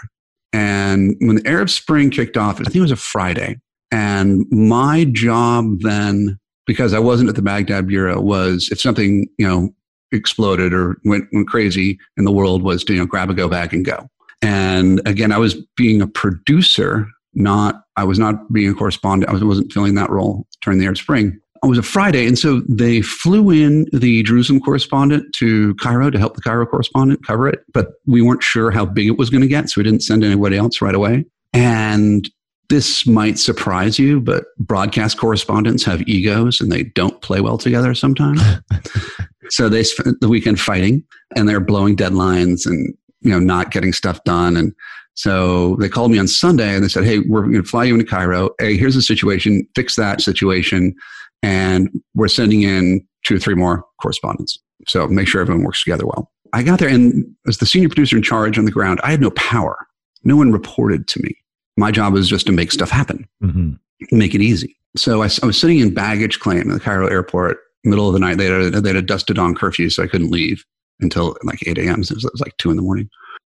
And 0.52 1.16
when 1.20 1.38
the 1.38 1.48
Arab 1.48 1.70
Spring 1.70 2.10
kicked 2.10 2.38
off, 2.38 2.62
I 2.62 2.64
think 2.66 2.76
it 2.76 2.82
was 2.82 2.92
a 2.92 2.96
Friday. 2.96 3.60
And 3.92 4.46
my 4.52 5.06
job 5.06 5.80
then, 5.82 6.40
because 6.68 6.94
I 6.94 7.00
wasn't 7.00 7.30
at 7.30 7.36
the 7.36 7.42
Baghdad 7.42 7.88
Bureau, 7.88 8.22
was 8.22 8.70
if 8.72 8.80
something, 8.80 9.28
you 9.38 9.48
know, 9.48 9.74
exploded 10.12 10.74
or 10.74 10.98
went, 11.06 11.26
went 11.34 11.48
crazy 11.48 11.98
in 12.18 12.26
the 12.26 12.32
world 12.32 12.62
was 12.62 12.84
to, 12.84 12.94
you 12.94 13.00
know, 13.00 13.06
grab 13.06 13.30
a 13.30 13.34
go 13.34 13.48
bag 13.48 13.74
and 13.74 13.84
go. 13.84 14.08
And 14.42 15.02
again, 15.08 15.32
I 15.32 15.38
was 15.38 15.56
being 15.76 16.02
a 16.02 16.08
producer, 16.08 17.08
not, 17.34 17.84
I 17.96 18.04
was 18.04 18.20
not 18.20 18.52
being 18.52 18.70
a 18.70 18.76
correspondent. 18.76 19.32
I 19.32 19.44
wasn't 19.44 19.72
filling 19.72 19.96
that 19.96 20.10
role 20.10 20.46
during 20.62 20.80
the 20.80 20.86
Arab 20.86 20.98
Spring 20.98 21.40
it 21.64 21.68
was 21.68 21.78
a 21.78 21.84
Friday, 21.84 22.28
and 22.28 22.38
so 22.38 22.62
they 22.68 23.02
flew 23.02 23.50
in 23.50 23.86
the 23.94 24.22
Jerusalem 24.24 24.60
correspondent 24.60 25.34
to 25.36 25.74
Cairo 25.76 26.10
to 26.10 26.20
help 26.20 26.36
the 26.36 26.42
Cairo 26.42 26.66
correspondent 26.66 27.26
cover 27.26 27.48
it, 27.48 27.62
but 27.74 27.94
we 28.06 28.22
weren't 28.22 28.44
sure 28.44 28.70
how 28.70 28.86
big 28.86 29.08
it 29.08 29.18
was 29.18 29.30
going 29.30 29.42
to 29.42 29.48
get, 29.48 29.70
so 29.70 29.80
we 29.80 29.84
didn't 29.84 30.04
send 30.04 30.24
anybody 30.24 30.58
else 30.58 30.82
right 30.82 30.96
away. 30.96 31.26
And 31.54 32.30
this 32.70 33.08
might 33.08 33.40
surprise 33.40 33.98
you, 33.98 34.20
but 34.20 34.46
broadcast 34.58 35.18
correspondents 35.18 35.86
have 35.86 36.02
egos 36.02 36.60
and 36.60 36.72
they 36.72 36.84
don't 36.84 37.22
play 37.22 37.40
well 37.40 37.58
together 37.58 37.94
sometimes. 37.94 38.42
so 39.50 39.70
they 39.70 39.84
spent 39.84 40.20
the 40.20 40.30
weekend 40.30 40.60
fighting, 40.60 41.04
and 41.36 41.48
they're 41.48 41.62
blowing 41.62 41.96
deadlines 41.96 42.66
and 42.66 42.94
you 43.22 43.32
know 43.32 43.40
not 43.40 43.72
getting 43.72 43.94
stuff 43.94 44.22
done 44.26 44.58
and 44.58 44.74
so 45.16 45.76
they 45.76 45.90
called 45.90 46.12
me 46.12 46.18
on 46.18 46.28
Sunday 46.28 46.74
and 46.74 46.84
they 46.84 46.88
said, 46.88 47.04
Hey, 47.04 47.20
we're 47.20 47.44
going 47.44 47.54
to 47.54 47.64
fly 47.64 47.84
you 47.84 47.94
into 47.94 48.06
Cairo. 48.06 48.50
Hey, 48.60 48.78
here's 48.78 48.96
the 48.96 49.02
situation. 49.02 49.68
Fix 49.76 49.96
that 49.96 50.22
situation 50.22 50.96
and 51.44 51.90
we're 52.16 52.30
sending 52.30 52.64
in 52.64 53.06
two 53.24 53.36
or 53.36 53.40
three 53.40 53.54
more 53.54 53.86
correspondents. 54.02 54.58
So 54.88 55.08
make 55.08 55.28
sure 55.28 55.42
everyone 55.42 55.64
works 55.64 55.84
together 55.84 56.06
well. 56.06 56.32
I 56.54 56.64
got 56.64 56.80
there, 56.80 56.90
and 56.90 57.26
as 57.48 57.58
the 57.58 57.66
senior 57.66 57.90
producer 57.90 58.16
in 58.16 58.24
charge 58.24 58.58
on 58.58 58.66
the 58.66 58.72
ground, 58.72 59.00
I 59.04 59.12
had 59.12 59.22
no 59.22 59.32
power. 59.32 59.88
No 60.24 60.36
one 60.36 60.52
reported 60.52 61.08
to 61.10 61.22
me. 61.22 61.36
My 61.78 61.92
job 61.92 62.14
was 62.14 62.28
just 62.28 62.46
to 62.46 62.52
make 62.52 62.72
stuff 62.72 62.90
happen, 62.90 63.28
mm-hmm. 63.44 63.74
make 64.12 64.36
it 64.36 64.42
easy. 64.42 64.78
So 64.96 65.24
I, 65.24 65.30
I, 65.42 65.46
was 65.48 65.58
sitting 65.58 65.80
in 65.80 65.94
baggage 65.94 66.40
claim 66.40 66.70
at 66.70 66.74
the 66.74 66.80
Cairo 66.80 67.08
airport, 67.08 67.58
middle 67.84 68.08
of 68.08 68.14
the 68.14 68.20
night. 68.20 68.38
They 68.38 68.46
had, 68.46 68.76
a, 68.76 68.82
they 68.82 68.90
had 68.90 68.96
a 68.96 69.02
dusk 69.02 69.26
to 69.28 69.34
dawn 69.34 69.56
curfew, 69.56 69.90
so 69.90 70.04
I 70.04 70.08
couldn't 70.08 70.30
leave 70.30 70.64
until 71.00 71.36
like 71.44 71.66
8 71.66 71.80
a.m. 71.80 72.04
So 72.04 72.14
it 72.14 72.18
was, 72.18 72.26
it 72.26 72.34
was 72.34 72.42
like 72.42 72.56
2 72.58 72.70
in 72.70 72.76
the 72.76 72.84
morning. 72.84 73.10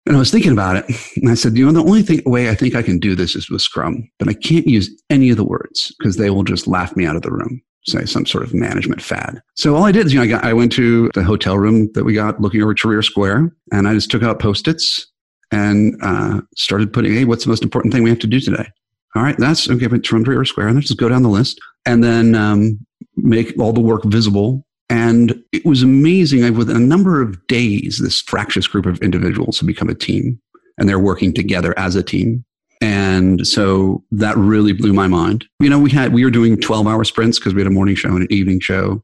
And 0.06 0.16
I 0.16 0.18
was 0.18 0.32
thinking 0.32 0.52
about 0.52 0.76
it, 0.76 0.84
and 1.16 1.30
I 1.30 1.34
said, 1.34 1.56
you 1.56 1.64
know, 1.64 1.72
the 1.72 1.88
only 1.88 2.02
thing, 2.02 2.22
way 2.26 2.50
I 2.50 2.56
think 2.56 2.74
I 2.74 2.82
can 2.82 2.98
do 2.98 3.14
this 3.14 3.36
is 3.36 3.48
with 3.48 3.62
Scrum, 3.62 4.10
but 4.18 4.28
I 4.28 4.32
can't 4.32 4.66
use 4.66 4.90
any 5.08 5.30
of 5.30 5.36
the 5.36 5.44
words 5.44 5.94
because 5.98 6.16
they 6.16 6.30
will 6.30 6.42
just 6.42 6.66
laugh 6.66 6.96
me 6.96 7.06
out 7.06 7.14
of 7.14 7.22
the 7.22 7.30
room 7.30 7.62
say 7.88 8.04
some 8.04 8.26
sort 8.26 8.44
of 8.44 8.54
management 8.54 9.02
fad. 9.02 9.40
So 9.54 9.74
all 9.74 9.84
I 9.84 9.92
did 9.92 10.06
is, 10.06 10.12
you 10.12 10.18
know, 10.18 10.24
I, 10.24 10.28
got, 10.28 10.44
I 10.44 10.52
went 10.52 10.72
to 10.72 11.10
the 11.14 11.22
hotel 11.22 11.58
room 11.58 11.90
that 11.94 12.04
we 12.04 12.14
got 12.14 12.40
looking 12.40 12.62
over 12.62 12.74
Tahrir 12.74 13.04
Square, 13.04 13.52
and 13.72 13.88
I 13.88 13.94
just 13.94 14.10
took 14.10 14.22
out 14.22 14.38
post-its 14.38 15.06
and 15.50 15.96
uh, 16.02 16.40
started 16.56 16.92
putting, 16.92 17.12
hey, 17.14 17.24
what's 17.24 17.44
the 17.44 17.50
most 17.50 17.62
important 17.62 17.92
thing 17.92 18.02
we 18.02 18.10
have 18.10 18.18
to 18.20 18.26
do 18.26 18.40
today? 18.40 18.68
All 19.16 19.22
right, 19.22 19.36
that's 19.38 19.68
okay. 19.70 19.86
But 19.86 20.06
from 20.06 20.24
Tahrir 20.24 20.46
Square, 20.46 20.68
and 20.68 20.76
let's 20.76 20.88
just 20.88 21.00
go 21.00 21.08
down 21.08 21.22
the 21.22 21.28
list, 21.28 21.58
and 21.86 22.04
then 22.04 22.34
um, 22.34 22.78
make 23.16 23.58
all 23.58 23.72
the 23.72 23.80
work 23.80 24.04
visible. 24.04 24.64
And 24.90 25.42
it 25.52 25.64
was 25.64 25.82
amazing. 25.82 26.44
I, 26.44 26.50
with 26.50 26.70
a 26.70 26.78
number 26.78 27.20
of 27.20 27.46
days, 27.46 28.00
this 28.02 28.20
fractious 28.22 28.66
group 28.66 28.86
of 28.86 29.02
individuals 29.02 29.58
have 29.58 29.66
become 29.66 29.88
a 29.88 29.94
team, 29.94 30.40
and 30.76 30.88
they're 30.88 30.98
working 30.98 31.32
together 31.32 31.78
as 31.78 31.96
a 31.96 32.02
team. 32.02 32.44
And 32.80 33.46
so 33.46 34.04
that 34.12 34.36
really 34.36 34.72
blew 34.72 34.92
my 34.92 35.08
mind. 35.08 35.44
You 35.60 35.68
know, 35.68 35.78
we 35.78 35.90
had, 35.90 36.12
we 36.12 36.24
were 36.24 36.30
doing 36.30 36.60
12 36.60 36.86
hour 36.86 37.04
sprints 37.04 37.38
because 37.38 37.54
we 37.54 37.60
had 37.60 37.66
a 37.66 37.74
morning 37.74 37.96
show 37.96 38.10
and 38.10 38.22
an 38.22 38.32
evening 38.32 38.60
show. 38.60 39.02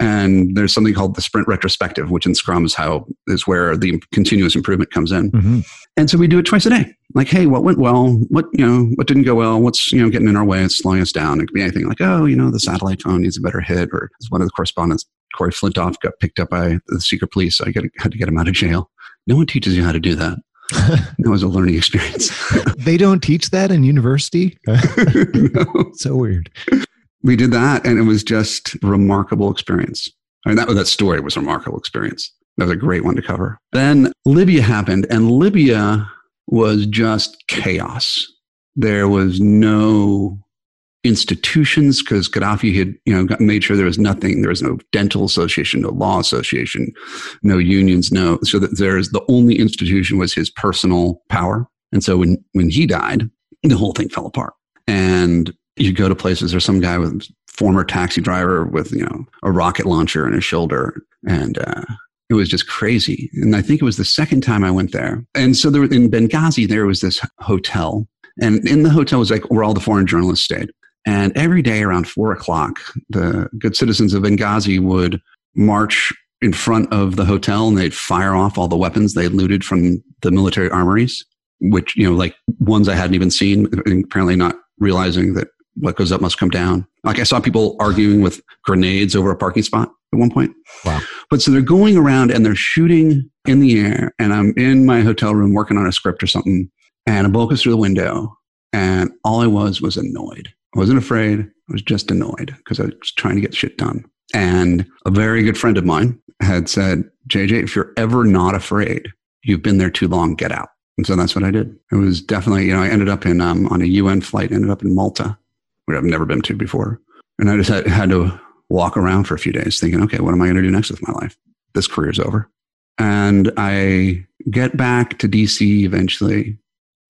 And 0.00 0.56
there's 0.56 0.72
something 0.72 0.94
called 0.94 1.16
the 1.16 1.22
sprint 1.22 1.48
retrospective, 1.48 2.10
which 2.10 2.26
in 2.26 2.34
Scrum 2.34 2.64
is 2.64 2.74
how 2.74 3.06
is 3.26 3.46
where 3.46 3.76
the 3.76 4.00
continuous 4.12 4.54
improvement 4.54 4.92
comes 4.92 5.10
in. 5.10 5.32
Mm-hmm. 5.32 5.60
And 5.96 6.08
so 6.08 6.18
we 6.18 6.28
do 6.28 6.38
it 6.38 6.44
twice 6.44 6.66
a 6.66 6.70
day. 6.70 6.94
Like, 7.14 7.28
hey, 7.28 7.46
what 7.46 7.64
went 7.64 7.78
well? 7.78 8.12
What 8.28 8.46
you 8.52 8.64
know, 8.64 8.90
what 8.94 9.08
didn't 9.08 9.24
go 9.24 9.34
well? 9.34 9.60
What's 9.60 9.90
you 9.90 10.00
know 10.00 10.08
getting 10.08 10.28
in 10.28 10.36
our 10.36 10.44
way? 10.44 10.62
It's 10.62 10.78
slowing 10.78 11.00
us 11.00 11.10
down. 11.10 11.40
It 11.40 11.46
could 11.46 11.54
be 11.54 11.62
anything 11.62 11.88
like, 11.88 12.00
oh, 12.00 12.26
you 12.26 12.36
know, 12.36 12.50
the 12.50 12.60
satellite 12.60 13.02
phone 13.02 13.22
needs 13.22 13.36
a 13.36 13.40
better 13.40 13.60
hit, 13.60 13.88
or 13.92 14.10
one 14.28 14.40
of 14.40 14.46
the 14.46 14.52
correspondents, 14.52 15.04
Corey 15.34 15.50
Flintoff, 15.50 15.98
got 16.00 16.18
picked 16.20 16.38
up 16.38 16.50
by 16.50 16.78
the 16.86 17.00
secret 17.00 17.32
police. 17.32 17.56
So 17.56 17.64
I 17.66 17.72
got, 17.72 17.84
had 17.98 18.12
to 18.12 18.18
get 18.18 18.28
him 18.28 18.38
out 18.38 18.46
of 18.46 18.54
jail. 18.54 18.90
No 19.26 19.36
one 19.36 19.46
teaches 19.46 19.76
you 19.76 19.82
how 19.82 19.92
to 19.92 20.00
do 20.00 20.14
that. 20.14 20.38
it 21.18 21.28
was 21.28 21.42
a 21.42 21.48
learning 21.48 21.76
experience. 21.76 22.30
they 22.76 22.96
don't 22.96 23.22
teach 23.22 23.50
that 23.50 23.70
in 23.70 23.84
university. 23.84 24.58
no. 24.66 25.92
So 25.94 26.16
weird. 26.16 26.50
We 27.22 27.36
did 27.36 27.52
that, 27.52 27.86
and 27.86 27.98
it 27.98 28.02
was 28.02 28.22
just 28.22 28.74
remarkable 28.82 29.50
experience. 29.50 30.08
I 30.44 30.50
mean, 30.50 30.56
that 30.56 30.68
that 30.68 30.86
story 30.86 31.20
was 31.20 31.36
a 31.36 31.40
remarkable 31.40 31.78
experience. 31.78 32.32
That 32.56 32.64
was 32.64 32.72
a 32.72 32.76
great 32.76 33.04
one 33.04 33.16
to 33.16 33.22
cover. 33.22 33.58
Then 33.72 34.12
Libya 34.24 34.62
happened, 34.62 35.06
and 35.10 35.30
Libya 35.30 36.08
was 36.46 36.86
just 36.86 37.44
chaos. 37.48 38.26
There 38.76 39.08
was 39.08 39.40
no 39.40 40.38
institutions 41.08 42.02
because 42.02 42.28
Gaddafi 42.28 42.76
had, 42.76 42.94
you 43.04 43.14
know, 43.14 43.36
made 43.40 43.64
sure 43.64 43.76
there 43.76 43.86
was 43.86 43.98
nothing. 43.98 44.42
There 44.42 44.50
was 44.50 44.62
no 44.62 44.78
dental 44.92 45.24
association, 45.24 45.80
no 45.80 45.88
law 45.88 46.20
association, 46.20 46.92
no 47.42 47.58
unions, 47.58 48.12
no. 48.12 48.38
So 48.42 48.58
that 48.58 48.78
there's 48.78 49.08
the 49.10 49.24
only 49.28 49.58
institution 49.58 50.18
was 50.18 50.34
his 50.34 50.50
personal 50.50 51.22
power. 51.28 51.66
And 51.92 52.04
so 52.04 52.18
when 52.18 52.44
when 52.52 52.70
he 52.70 52.86
died, 52.86 53.28
the 53.62 53.76
whole 53.76 53.92
thing 53.92 54.08
fell 54.08 54.26
apart. 54.26 54.52
And 54.86 55.52
you 55.76 55.92
go 55.92 56.08
to 56.08 56.14
places. 56.14 56.50
There's 56.50 56.64
some 56.64 56.80
guy 56.80 56.98
with 56.98 57.26
former 57.48 57.84
taxi 57.84 58.20
driver 58.20 58.64
with 58.64 58.92
you 58.92 59.04
know 59.04 59.24
a 59.42 59.50
rocket 59.50 59.86
launcher 59.86 60.26
on 60.26 60.32
his 60.32 60.44
shoulder, 60.44 61.02
and 61.26 61.58
uh, 61.58 61.84
it 62.30 62.34
was 62.34 62.48
just 62.48 62.68
crazy. 62.68 63.30
And 63.34 63.56
I 63.56 63.62
think 63.62 63.80
it 63.80 63.84
was 63.84 63.96
the 63.96 64.04
second 64.04 64.42
time 64.42 64.64
I 64.64 64.70
went 64.70 64.92
there. 64.92 65.24
And 65.34 65.56
so 65.56 65.70
there 65.70 65.82
in 65.84 66.10
Benghazi 66.10 66.68
there 66.68 66.86
was 66.86 67.00
this 67.00 67.20
hotel, 67.38 68.06
and 68.40 68.66
in 68.68 68.82
the 68.82 68.90
hotel 68.90 69.18
was 69.18 69.30
like 69.30 69.50
where 69.50 69.64
all 69.64 69.74
the 69.74 69.80
foreign 69.80 70.06
journalists 70.06 70.44
stayed. 70.44 70.70
And 71.06 71.36
every 71.36 71.62
day 71.62 71.82
around 71.82 72.08
four 72.08 72.32
o'clock, 72.32 72.80
the 73.08 73.48
good 73.58 73.76
citizens 73.76 74.14
of 74.14 74.22
Benghazi 74.22 74.80
would 74.80 75.20
march 75.54 76.12
in 76.42 76.52
front 76.52 76.92
of 76.92 77.16
the 77.16 77.24
hotel 77.24 77.68
and 77.68 77.76
they'd 77.76 77.94
fire 77.94 78.34
off 78.34 78.58
all 78.58 78.68
the 78.68 78.76
weapons 78.76 79.14
they 79.14 79.28
looted 79.28 79.64
from 79.64 80.02
the 80.22 80.30
military 80.30 80.70
armories, 80.70 81.24
which, 81.60 81.96
you 81.96 82.08
know, 82.08 82.16
like 82.16 82.34
ones 82.60 82.88
I 82.88 82.94
hadn't 82.94 83.14
even 83.14 83.30
seen, 83.30 83.66
apparently 83.86 84.36
not 84.36 84.56
realizing 84.78 85.34
that 85.34 85.48
what 85.74 85.96
goes 85.96 86.12
up 86.12 86.20
must 86.20 86.38
come 86.38 86.50
down. 86.50 86.86
Like 87.04 87.18
I 87.18 87.24
saw 87.24 87.40
people 87.40 87.76
arguing 87.80 88.20
with 88.20 88.40
grenades 88.64 89.16
over 89.16 89.30
a 89.30 89.36
parking 89.36 89.62
spot 89.62 89.90
at 90.12 90.18
one 90.18 90.30
point. 90.30 90.52
Wow. 90.84 91.00
But 91.30 91.42
so 91.42 91.50
they're 91.50 91.60
going 91.60 91.96
around 91.96 92.30
and 92.30 92.44
they're 92.44 92.54
shooting 92.54 93.30
in 93.46 93.60
the 93.60 93.80
air, 93.80 94.12
and 94.18 94.32
I'm 94.34 94.52
in 94.56 94.84
my 94.84 95.00
hotel 95.00 95.34
room 95.34 95.54
working 95.54 95.78
on 95.78 95.86
a 95.86 95.92
script 95.92 96.22
or 96.22 96.26
something, 96.26 96.70
and 97.06 97.26
a 97.26 97.30
bullet 97.30 97.50
goes 97.50 97.62
through 97.62 97.72
the 97.72 97.78
window, 97.78 98.36
and 98.72 99.10
all 99.24 99.40
I 99.40 99.46
was 99.46 99.80
was 99.80 99.96
annoyed. 99.96 100.52
I 100.74 100.78
wasn't 100.78 100.98
afraid. 100.98 101.40
I 101.40 101.72
was 101.72 101.82
just 101.82 102.10
annoyed 102.10 102.54
because 102.58 102.80
I 102.80 102.84
was 102.84 103.12
trying 103.16 103.36
to 103.36 103.40
get 103.40 103.54
shit 103.54 103.78
done. 103.78 104.04
And 104.34 104.86
a 105.06 105.10
very 105.10 105.42
good 105.42 105.58
friend 105.58 105.78
of 105.78 105.84
mine 105.84 106.20
had 106.40 106.68
said, 106.68 107.04
JJ, 107.28 107.64
if 107.64 107.74
you're 107.74 107.92
ever 107.96 108.24
not 108.24 108.54
afraid, 108.54 109.08
you've 109.42 109.62
been 109.62 109.78
there 109.78 109.90
too 109.90 110.08
long, 110.08 110.34
get 110.34 110.52
out. 110.52 110.68
And 110.96 111.06
so 111.06 111.16
that's 111.16 111.34
what 111.34 111.44
I 111.44 111.50
did. 111.50 111.74
It 111.92 111.96
was 111.96 112.20
definitely, 112.20 112.66
you 112.66 112.74
know, 112.74 112.82
I 112.82 112.88
ended 112.88 113.08
up 113.08 113.24
in, 113.24 113.40
um, 113.40 113.66
on 113.68 113.82
a 113.82 113.86
UN 113.86 114.20
flight, 114.20 114.52
ended 114.52 114.70
up 114.70 114.82
in 114.82 114.94
Malta, 114.94 115.38
where 115.84 115.96
I've 115.96 116.04
never 116.04 116.26
been 116.26 116.42
to 116.42 116.54
before. 116.54 117.00
And 117.38 117.48
I 117.48 117.56
just 117.56 117.70
had, 117.70 117.86
had 117.86 118.10
to 118.10 118.38
walk 118.68 118.96
around 118.96 119.24
for 119.24 119.34
a 119.34 119.38
few 119.38 119.52
days 119.52 119.80
thinking, 119.80 120.02
okay, 120.02 120.18
what 120.18 120.32
am 120.32 120.42
I 120.42 120.46
going 120.46 120.56
to 120.56 120.62
do 120.62 120.70
next 120.70 120.90
with 120.90 121.06
my 121.06 121.14
life? 121.14 121.36
This 121.74 121.86
career's 121.86 122.18
over. 122.18 122.50
And 122.98 123.52
I 123.56 124.26
get 124.50 124.76
back 124.76 125.18
to 125.20 125.28
DC 125.28 125.84
eventually. 125.84 126.58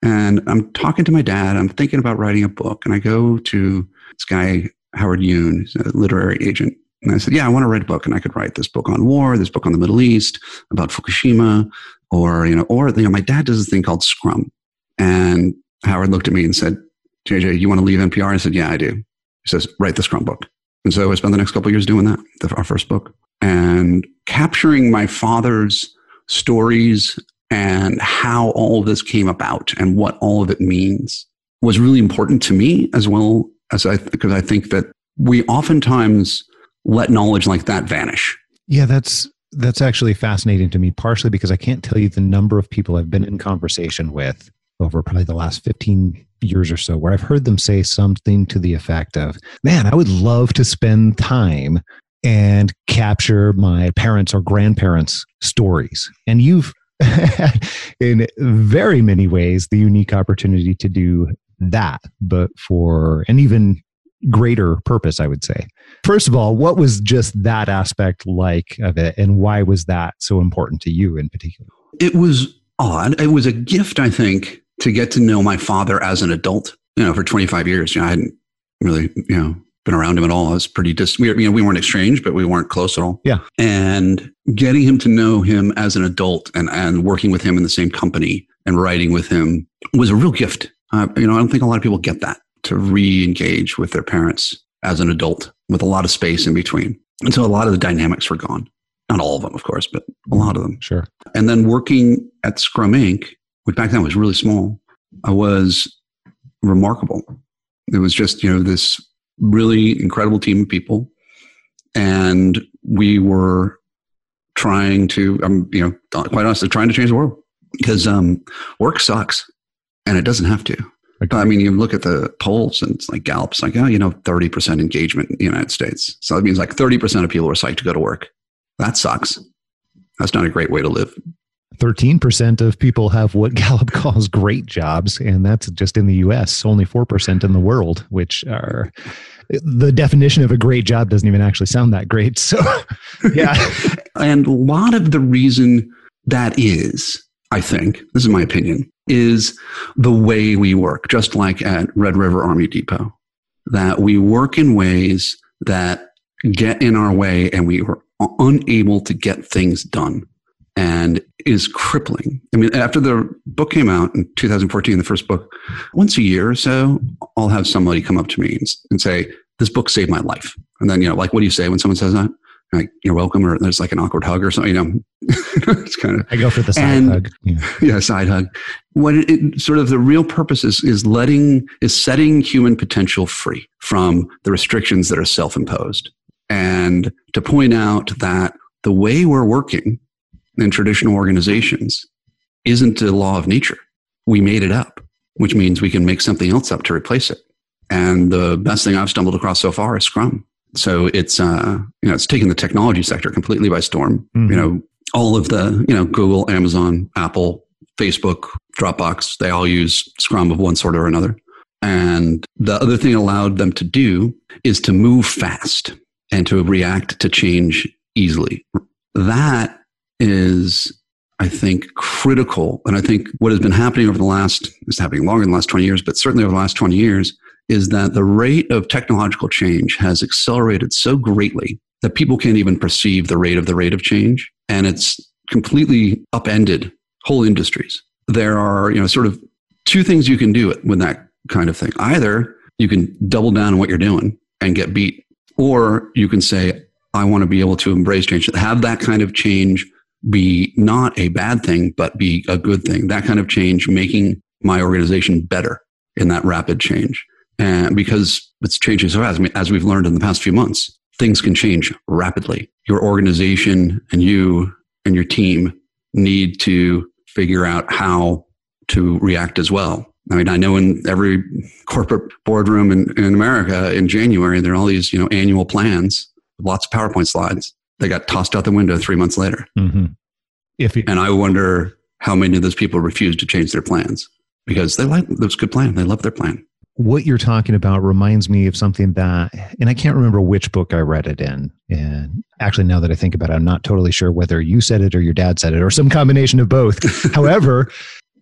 And 0.02 0.40
I'm 0.46 0.72
talking 0.72 1.04
to 1.04 1.12
my 1.12 1.22
dad. 1.22 1.56
I'm 1.56 1.68
thinking 1.68 1.98
about 1.98 2.18
writing 2.18 2.44
a 2.44 2.48
book. 2.48 2.84
And 2.84 2.94
I 2.94 2.98
go 2.98 3.38
to 3.38 3.88
this 4.12 4.24
guy, 4.24 4.68
Howard 4.94 5.20
Yoon, 5.20 5.74
a 5.84 5.96
literary 5.96 6.38
agent. 6.40 6.76
And 7.02 7.14
I 7.14 7.18
said, 7.18 7.34
Yeah, 7.34 7.46
I 7.46 7.48
want 7.48 7.64
to 7.64 7.68
write 7.68 7.82
a 7.82 7.86
book. 7.86 8.06
And 8.06 8.14
I 8.14 8.20
could 8.20 8.34
write 8.36 8.54
this 8.54 8.68
book 8.68 8.88
on 8.88 9.04
war, 9.04 9.36
this 9.36 9.50
book 9.50 9.66
on 9.66 9.72
the 9.72 9.78
Middle 9.78 10.00
East, 10.00 10.38
about 10.70 10.90
Fukushima, 10.90 11.68
or, 12.10 12.46
you 12.46 12.56
know, 12.56 12.64
or, 12.64 12.90
you 12.90 13.02
know, 13.02 13.10
my 13.10 13.20
dad 13.20 13.46
does 13.46 13.58
this 13.58 13.68
thing 13.68 13.82
called 13.82 14.02
Scrum. 14.02 14.50
And 14.98 15.54
Howard 15.84 16.10
looked 16.10 16.28
at 16.28 16.34
me 16.34 16.44
and 16.44 16.54
said, 16.54 16.76
JJ, 17.28 17.58
you 17.58 17.68
want 17.68 17.80
to 17.80 17.84
leave 17.84 17.98
NPR? 17.98 18.34
I 18.34 18.36
said, 18.36 18.54
Yeah, 18.54 18.70
I 18.70 18.76
do. 18.76 18.94
He 18.94 19.48
says, 19.48 19.68
Write 19.78 19.96
the 19.96 20.02
Scrum 20.02 20.24
book. 20.24 20.46
And 20.84 20.94
so 20.94 21.10
I 21.10 21.14
spent 21.16 21.32
the 21.32 21.38
next 21.38 21.52
couple 21.52 21.70
years 21.70 21.86
doing 21.86 22.04
that, 22.06 22.18
our 22.56 22.64
first 22.64 22.88
book, 22.88 23.14
and 23.42 24.06
capturing 24.26 24.90
my 24.90 25.06
father's 25.06 25.94
stories 26.28 27.18
and 27.50 28.00
how 28.00 28.50
all 28.50 28.80
of 28.80 28.86
this 28.86 29.02
came 29.02 29.28
about 29.28 29.72
and 29.78 29.96
what 29.96 30.18
all 30.20 30.42
of 30.42 30.50
it 30.50 30.60
means 30.60 31.26
was 31.62 31.78
really 31.78 31.98
important 31.98 32.42
to 32.42 32.52
me 32.52 32.90
as 32.94 33.08
well 33.08 33.48
as 33.72 33.86
I, 33.86 33.96
because 33.96 34.32
I 34.32 34.40
think 34.40 34.70
that 34.70 34.86
we 35.16 35.44
oftentimes 35.44 36.44
let 36.84 37.10
knowledge 37.10 37.46
like 37.46 37.64
that 37.64 37.84
vanish. 37.84 38.36
Yeah, 38.66 38.86
that's 38.86 39.28
that's 39.52 39.80
actually 39.80 40.12
fascinating 40.12 40.68
to 40.70 40.78
me, 40.78 40.90
partially 40.90 41.30
because 41.30 41.50
I 41.50 41.56
can't 41.56 41.82
tell 41.82 41.98
you 41.98 42.10
the 42.10 42.20
number 42.20 42.58
of 42.58 42.68
people 42.68 42.96
I've 42.96 43.10
been 43.10 43.24
in 43.24 43.38
conversation 43.38 44.12
with 44.12 44.50
over 44.80 45.02
probably 45.02 45.24
the 45.24 45.34
last 45.34 45.64
15 45.64 46.24
years 46.40 46.70
or 46.70 46.76
so 46.76 46.96
where 46.96 47.12
I've 47.12 47.20
heard 47.20 47.44
them 47.44 47.58
say 47.58 47.82
something 47.82 48.46
to 48.46 48.58
the 48.58 48.74
effect 48.74 49.16
of, 49.16 49.38
man, 49.64 49.86
I 49.86 49.94
would 49.94 50.08
love 50.08 50.52
to 50.54 50.64
spend 50.64 51.18
time 51.18 51.80
and 52.24 52.72
capture 52.86 53.52
my 53.54 53.90
parents 53.96 54.34
or 54.34 54.40
grandparents' 54.40 55.24
stories. 55.40 56.10
And 56.26 56.42
you've, 56.42 56.72
in 58.00 58.26
very 58.38 59.02
many 59.02 59.26
ways, 59.26 59.68
the 59.68 59.78
unique 59.78 60.12
opportunity 60.12 60.74
to 60.74 60.88
do 60.88 61.28
that, 61.60 62.00
but 62.20 62.50
for 62.58 63.24
an 63.28 63.38
even 63.38 63.82
greater 64.30 64.76
purpose, 64.84 65.20
I 65.20 65.26
would 65.26 65.44
say. 65.44 65.66
First 66.04 66.28
of 66.28 66.34
all, 66.34 66.56
what 66.56 66.76
was 66.76 67.00
just 67.00 67.40
that 67.42 67.68
aspect 67.68 68.26
like 68.26 68.76
of 68.80 68.98
it, 68.98 69.16
and 69.16 69.38
why 69.38 69.62
was 69.62 69.84
that 69.84 70.14
so 70.18 70.40
important 70.40 70.82
to 70.82 70.90
you 70.90 71.16
in 71.16 71.28
particular? 71.28 71.68
It 72.00 72.14
was 72.14 72.58
odd. 72.78 73.20
It 73.20 73.28
was 73.28 73.46
a 73.46 73.52
gift, 73.52 73.98
I 73.98 74.10
think, 74.10 74.60
to 74.80 74.92
get 74.92 75.10
to 75.12 75.20
know 75.20 75.42
my 75.42 75.56
father 75.56 76.02
as 76.02 76.22
an 76.22 76.30
adult. 76.30 76.74
You 76.96 77.04
know, 77.04 77.14
for 77.14 77.22
25 77.22 77.68
years, 77.68 77.94
you 77.94 78.00
know, 78.00 78.06
I 78.06 78.10
hadn't 78.10 78.34
really, 78.80 79.10
you 79.28 79.36
know, 79.36 79.56
been 79.84 79.94
around 79.94 80.18
him 80.18 80.24
at 80.24 80.30
all. 80.30 80.48
I 80.48 80.52
was 80.52 80.66
pretty 80.66 80.92
dis. 80.92 81.18
We, 81.18 81.28
you 81.28 81.46
know, 81.46 81.50
we 81.50 81.62
weren't 81.62 81.78
estranged, 81.78 82.24
but 82.24 82.34
we 82.34 82.44
weren't 82.44 82.68
close 82.68 82.98
at 82.98 83.04
all. 83.04 83.20
Yeah. 83.24 83.38
And 83.58 84.30
getting 84.54 84.82
him 84.82 84.98
to 84.98 85.08
know 85.08 85.42
him 85.42 85.72
as 85.76 85.96
an 85.96 86.04
adult 86.04 86.50
and 86.54 86.68
and 86.70 87.04
working 87.04 87.30
with 87.30 87.42
him 87.42 87.56
in 87.56 87.62
the 87.62 87.68
same 87.68 87.90
company 87.90 88.46
and 88.66 88.80
writing 88.80 89.12
with 89.12 89.28
him 89.28 89.66
was 89.94 90.10
a 90.10 90.16
real 90.16 90.32
gift. 90.32 90.70
Uh, 90.92 91.08
you 91.16 91.26
know, 91.26 91.34
I 91.34 91.38
don't 91.38 91.48
think 91.48 91.62
a 91.62 91.66
lot 91.66 91.76
of 91.76 91.82
people 91.82 91.98
get 91.98 92.20
that 92.20 92.38
to 92.64 92.76
re-engage 92.76 93.78
with 93.78 93.92
their 93.92 94.02
parents 94.02 94.56
as 94.82 95.00
an 95.00 95.10
adult 95.10 95.52
with 95.68 95.82
a 95.82 95.86
lot 95.86 96.04
of 96.04 96.10
space 96.10 96.46
in 96.46 96.54
between. 96.54 96.98
And 97.22 97.32
so 97.32 97.44
a 97.44 97.46
lot 97.46 97.66
of 97.66 97.72
the 97.72 97.78
dynamics 97.78 98.30
were 98.30 98.36
gone. 98.36 98.68
Not 99.10 99.20
all 99.20 99.36
of 99.36 99.42
them, 99.42 99.54
of 99.54 99.64
course, 99.64 99.86
but 99.86 100.04
a 100.30 100.34
lot 100.34 100.56
of 100.56 100.62
them. 100.62 100.78
Sure. 100.80 101.06
And 101.34 101.48
then 101.48 101.66
working 101.66 102.30
at 102.44 102.58
Scrum 102.58 102.92
Inc., 102.92 103.26
which 103.64 103.76
back 103.76 103.90
then 103.90 104.02
was 104.02 104.16
really 104.16 104.34
small, 104.34 104.80
I 105.24 105.30
was 105.30 105.94
remarkable. 106.62 107.22
It 107.92 107.98
was 107.98 108.12
just, 108.12 108.42
you 108.42 108.52
know, 108.52 108.62
this 108.62 109.00
really 109.40 110.00
incredible 110.00 110.38
team 110.38 110.62
of 110.62 110.68
people. 110.68 111.10
And 111.94 112.60
we 112.82 113.18
were 113.18 113.78
trying 114.54 115.08
to, 115.08 115.38
I'm 115.42 115.68
you 115.72 115.82
know, 116.12 116.22
quite 116.24 116.46
honestly, 116.46 116.68
trying 116.68 116.88
to 116.88 116.94
change 116.94 117.10
the 117.10 117.16
world 117.16 117.40
because 117.72 118.06
um, 118.06 118.42
work 118.78 119.00
sucks 119.00 119.50
and 120.06 120.16
it 120.16 120.24
doesn't 120.24 120.46
have 120.46 120.64
to. 120.64 120.76
Okay. 121.22 121.36
I 121.36 121.44
mean, 121.44 121.60
you 121.60 121.72
look 121.72 121.94
at 121.94 122.02
the 122.02 122.32
polls 122.40 122.80
and 122.80 122.94
it's 122.94 123.08
like 123.08 123.24
Gallup's 123.24 123.62
like, 123.62 123.76
oh, 123.76 123.86
you 123.86 123.98
know, 123.98 124.10
30% 124.10 124.80
engagement 124.80 125.30
in 125.30 125.36
the 125.36 125.44
United 125.44 125.72
States. 125.72 126.16
So 126.20 126.36
that 126.36 126.42
means 126.42 126.58
like 126.58 126.76
30% 126.76 127.24
of 127.24 127.30
people 127.30 127.48
are 127.48 127.54
psyched 127.54 127.78
to 127.78 127.84
go 127.84 127.92
to 127.92 127.98
work. 127.98 128.28
That 128.78 128.96
sucks. 128.96 129.38
That's 130.18 130.34
not 130.34 130.44
a 130.44 130.50
great 130.50 130.70
way 130.70 130.82
to 130.82 130.88
live. 130.88 131.12
13% 131.76 132.60
of 132.60 132.78
people 132.78 133.08
have 133.10 133.34
what 133.34 133.54
Gallup 133.54 133.92
calls 133.92 134.28
great 134.28 134.66
jobs, 134.66 135.20
and 135.20 135.44
that's 135.44 135.70
just 135.70 135.96
in 135.96 136.06
the 136.06 136.16
US, 136.16 136.64
only 136.64 136.84
4% 136.84 137.44
in 137.44 137.52
the 137.52 137.60
world, 137.60 138.04
which 138.10 138.44
are 138.46 138.92
the 139.50 139.92
definition 139.92 140.42
of 140.42 140.50
a 140.50 140.56
great 140.56 140.84
job 140.84 141.08
doesn't 141.08 141.28
even 141.28 141.40
actually 141.40 141.66
sound 141.66 141.92
that 141.92 142.08
great. 142.08 142.38
So, 142.38 142.58
yeah. 143.34 143.54
and 144.16 144.46
a 144.46 144.52
lot 144.52 144.94
of 144.94 145.10
the 145.10 145.20
reason 145.20 145.90
that 146.26 146.58
is, 146.58 147.22
I 147.50 147.60
think, 147.60 148.02
this 148.12 148.24
is 148.24 148.28
my 148.28 148.42
opinion, 148.42 148.90
is 149.08 149.58
the 149.96 150.12
way 150.12 150.56
we 150.56 150.74
work, 150.74 151.08
just 151.08 151.34
like 151.34 151.62
at 151.62 151.88
Red 151.96 152.16
River 152.16 152.44
Army 152.44 152.66
Depot, 152.66 153.14
that 153.66 154.00
we 154.00 154.18
work 154.18 154.58
in 154.58 154.74
ways 154.74 155.36
that 155.62 156.10
get 156.52 156.82
in 156.82 156.94
our 156.94 157.12
way 157.12 157.50
and 157.50 157.66
we 157.66 157.80
are 157.82 157.98
unable 158.38 159.00
to 159.00 159.14
get 159.14 159.44
things 159.44 159.82
done 159.82 160.24
and 160.78 161.20
is 161.44 161.66
crippling. 161.66 162.40
I 162.54 162.58
mean, 162.58 162.74
after 162.74 163.00
the 163.00 163.28
book 163.46 163.72
came 163.72 163.88
out 163.88 164.14
in 164.14 164.28
2014, 164.36 164.96
the 164.96 165.04
first 165.04 165.26
book, 165.26 165.52
once 165.92 166.16
a 166.16 166.22
year 166.22 166.48
or 166.48 166.54
so, 166.54 167.00
I'll 167.36 167.48
have 167.48 167.66
somebody 167.66 168.00
come 168.00 168.16
up 168.16 168.28
to 168.28 168.40
me 168.40 168.56
and, 168.56 168.68
and 168.90 169.00
say, 169.00 169.32
This 169.58 169.70
book 169.70 169.90
saved 169.90 170.08
my 170.10 170.20
life. 170.20 170.54
And 170.80 170.88
then, 170.88 171.02
you 171.02 171.08
know, 171.08 171.16
like, 171.16 171.32
what 171.32 171.40
do 171.40 171.44
you 171.44 171.50
say 171.50 171.68
when 171.68 171.80
someone 171.80 171.96
says 171.96 172.12
that? 172.12 172.30
Like, 172.72 172.90
you're 173.02 173.14
welcome, 173.14 173.44
or 173.44 173.58
there's 173.58 173.80
like 173.80 173.92
an 173.92 173.98
awkward 173.98 174.22
hug 174.24 174.44
or 174.44 174.50
something, 174.50 174.74
you 174.74 174.84
know. 174.84 175.00
it's 175.22 175.96
kind 175.96 176.20
of. 176.20 176.26
I 176.30 176.36
go 176.36 176.50
for 176.50 176.62
the 176.62 176.72
side 176.72 176.84
And- 176.84 177.10
hug. 177.10 177.28
Yeah. 177.42 177.72
Yeah, 177.80 177.98
side 178.00 178.28
hug. 178.28 178.46
What 178.92 179.14
it, 179.16 179.30
it 179.30 179.60
sort 179.60 179.78
of 179.78 179.88
the 179.88 179.98
real 179.98 180.22
purpose 180.24 180.62
is 180.64 180.84
is 180.84 181.04
letting 181.06 181.66
is 181.80 182.00
setting 182.00 182.40
human 182.40 182.76
potential 182.76 183.26
free 183.26 183.68
from 183.80 184.28
the 184.44 184.52
restrictions 184.52 185.08
that 185.08 185.18
are 185.18 185.24
self 185.24 185.56
imposed, 185.56 186.10
and 186.50 187.10
to 187.32 187.40
point 187.42 187.74
out 187.74 188.16
that 188.18 188.54
the 188.84 188.92
way 188.92 189.24
we're 189.24 189.44
working 189.44 189.98
in 190.58 190.70
traditional 190.70 191.14
organizations 191.14 192.04
isn't 192.64 193.00
a 193.00 193.12
law 193.12 193.38
of 193.38 193.46
nature. 193.46 193.78
We 194.26 194.40
made 194.40 194.62
it 194.62 194.72
up, 194.72 195.00
which 195.34 195.54
means 195.54 195.80
we 195.80 195.90
can 195.90 196.04
make 196.04 196.20
something 196.20 196.50
else 196.50 196.70
up 196.70 196.82
to 196.84 196.94
replace 196.94 197.30
it. 197.30 197.38
And 197.90 198.30
the 198.30 198.58
best 198.58 198.84
thing 198.84 198.96
I've 198.96 199.10
stumbled 199.10 199.34
across 199.34 199.60
so 199.60 199.72
far 199.72 199.96
is 199.96 200.04
Scrum. 200.04 200.44
So 200.74 201.06
it's 201.14 201.40
uh, 201.40 201.78
you 202.02 202.08
know 202.08 202.14
it's 202.14 202.26
taken 202.26 202.48
the 202.48 202.54
technology 202.54 203.02
sector 203.02 203.30
completely 203.30 203.70
by 203.70 203.80
storm. 203.80 204.28
Mhm. 204.36 204.50
You 204.50 204.56
know 204.56 204.82
all 205.14 205.36
of 205.36 205.48
the 205.48 205.84
you 205.88 205.94
know 205.94 206.04
Google, 206.04 206.50
Amazon, 206.50 207.08
Apple, 207.16 207.64
Facebook, 207.98 208.50
Dropbox, 208.78 209.38
they 209.38 209.50
all 209.50 209.66
use 209.66 210.08
Scrum 210.18 210.50
of 210.50 210.58
one 210.58 210.76
sort 210.76 210.96
or 210.96 211.06
another. 211.06 211.36
And 211.80 212.44
the 212.56 212.74
other 212.74 212.96
thing 212.96 213.12
it 213.12 213.14
allowed 213.14 213.58
them 213.58 213.72
to 213.72 213.84
do 213.84 214.34
is 214.64 214.80
to 214.82 214.92
move 214.92 215.24
fast 215.24 215.94
and 216.32 216.46
to 216.46 216.62
react 216.62 217.18
to 217.20 217.28
change 217.28 217.88
easily. 218.14 218.66
That 219.14 219.77
is, 220.20 220.92
I 221.38 221.48
think, 221.48 221.94
critical. 221.94 222.82
And 222.86 222.96
I 222.96 223.00
think 223.00 223.28
what 223.38 223.52
has 223.52 223.60
been 223.60 223.72
happening 223.72 224.08
over 224.08 224.18
the 224.18 224.24
last, 224.24 224.70
it's 224.86 224.98
happening 224.98 225.24
longer 225.24 225.42
than 225.42 225.50
the 225.50 225.56
last 225.56 225.68
20 225.68 225.84
years, 225.84 226.02
but 226.02 226.16
certainly 226.16 226.44
over 226.44 226.52
the 226.52 226.58
last 226.58 226.74
20 226.74 226.96
years, 226.96 227.36
is 227.68 227.90
that 227.90 228.14
the 228.14 228.24
rate 228.24 228.70
of 228.70 228.88
technological 228.88 229.48
change 229.48 229.96
has 229.96 230.22
accelerated 230.22 230.92
so 230.92 231.16
greatly 231.16 231.78
that 232.02 232.14
people 232.14 232.38
can't 232.38 232.56
even 232.56 232.78
perceive 232.78 233.28
the 233.28 233.36
rate 233.36 233.58
of 233.58 233.66
the 233.66 233.74
rate 233.74 233.92
of 233.92 234.02
change. 234.02 234.50
And 234.68 234.86
it's 234.86 235.20
completely 235.50 236.24
upended 236.32 236.92
whole 237.24 237.44
industries. 237.44 238.02
There 238.26 238.58
are, 238.58 238.90
you 238.90 239.00
know, 239.00 239.06
sort 239.06 239.26
of 239.26 239.38
two 239.84 240.02
things 240.02 240.28
you 240.28 240.38
can 240.38 240.52
do 240.52 240.68
with 240.84 240.98
that 241.00 241.28
kind 241.48 241.68
of 241.68 241.76
thing. 241.76 241.92
Either 241.98 242.54
you 242.78 242.88
can 242.88 243.16
double 243.28 243.50
down 243.50 243.74
on 243.74 243.78
what 243.78 243.88
you're 243.88 243.98
doing 243.98 244.38
and 244.60 244.74
get 244.74 244.94
beat, 244.94 245.24
or 245.56 246.10
you 246.14 246.28
can 246.28 246.40
say, 246.40 246.82
I 247.14 247.24
want 247.24 247.42
to 247.42 247.46
be 247.46 247.60
able 247.60 247.76
to 247.78 247.92
embrace 247.92 248.26
change, 248.26 248.48
have 248.54 248.82
that 248.82 249.00
kind 249.00 249.22
of 249.22 249.34
change 249.34 249.86
be 250.28 250.72
not 250.76 251.18
a 251.18 251.28
bad 251.28 251.62
thing, 251.62 251.92
but 251.96 252.18
be 252.18 252.44
a 252.48 252.58
good 252.58 252.82
thing. 252.82 253.08
That 253.08 253.24
kind 253.24 253.38
of 253.38 253.48
change 253.48 253.88
making 253.88 254.42
my 254.62 254.80
organization 254.80 255.42
better 255.42 255.80
in 256.16 256.28
that 256.28 256.44
rapid 256.44 256.80
change. 256.80 257.24
And 257.58 257.96
because 257.96 258.52
it's 258.62 258.78
changing 258.78 259.10
so 259.10 259.20
fast, 259.20 259.40
as 259.54 259.70
we've 259.70 259.84
learned 259.84 260.06
in 260.06 260.14
the 260.14 260.20
past 260.20 260.42
few 260.42 260.52
months, 260.52 260.96
things 261.18 261.40
can 261.40 261.54
change 261.54 261.92
rapidly. 262.06 262.70
Your 262.88 263.02
organization 263.02 264.00
and 264.12 264.22
you 264.22 264.72
and 265.04 265.14
your 265.14 265.24
team 265.24 265.78
need 266.14 266.60
to 266.60 267.08
figure 267.26 267.64
out 267.64 267.92
how 267.92 268.46
to 268.88 269.18
react 269.18 269.58
as 269.58 269.70
well. 269.70 270.06
I 270.30 270.34
mean, 270.34 270.48
I 270.48 270.56
know 270.56 270.76
in 270.76 271.02
every 271.06 271.42
corporate 271.86 272.32
boardroom 272.44 272.90
in, 272.90 273.12
in 273.16 273.34
America 273.34 273.94
in 273.94 274.08
January, 274.08 274.60
there 274.60 274.72
are 274.72 274.76
all 274.76 274.86
these, 274.86 275.12
you 275.12 275.18
know, 275.18 275.28
annual 275.28 275.64
plans, 275.64 276.30
lots 276.60 276.86
of 276.86 276.90
PowerPoint 276.90 277.28
slides. 277.28 277.74
They 277.98 278.08
got 278.08 278.28
tossed 278.28 278.54
out 278.54 278.64
the 278.64 278.72
window 278.72 278.98
three 278.98 279.16
months 279.16 279.36
later. 279.36 279.66
Mm-hmm. 279.78 280.06
If 280.78 280.96
you, 280.96 281.04
and 281.08 281.18
I 281.18 281.30
wonder 281.30 281.98
how 282.20 282.34
many 282.34 282.56
of 282.56 282.62
those 282.62 282.74
people 282.74 283.00
refuse 283.00 283.36
to 283.36 283.46
change 283.46 283.72
their 283.72 283.82
plans 283.82 284.28
because 284.66 284.96
they 284.96 285.04
like 285.04 285.26
this 285.28 285.56
good 285.56 285.72
plan. 285.72 285.94
They 285.94 286.04
love 286.04 286.22
their 286.22 286.30
plan. 286.30 286.64
What 286.94 287.24
you're 287.24 287.38
talking 287.38 287.74
about 287.74 288.02
reminds 288.02 288.48
me 288.48 288.66
of 288.66 288.76
something 288.76 289.12
that, 289.12 289.50
and 289.80 289.88
I 289.88 289.94
can't 289.94 290.16
remember 290.16 290.40
which 290.40 290.72
book 290.72 290.92
I 290.92 290.98
read 290.98 291.28
it 291.28 291.40
in. 291.40 291.72
And 291.88 292.42
actually, 292.60 292.84
now 292.84 292.98
that 293.00 293.10
I 293.10 293.14
think 293.14 293.34
about 293.34 293.50
it, 293.50 293.54
I'm 293.54 293.64
not 293.64 293.84
totally 293.84 294.10
sure 294.10 294.32
whether 294.32 294.60
you 294.60 294.80
said 294.80 295.00
it 295.00 295.14
or 295.14 295.20
your 295.20 295.32
dad 295.32 295.60
said 295.60 295.74
it 295.74 295.82
or 295.82 295.90
some 295.90 296.10
combination 296.10 296.58
of 296.58 296.68
both. 296.68 296.98
However, 297.34 297.88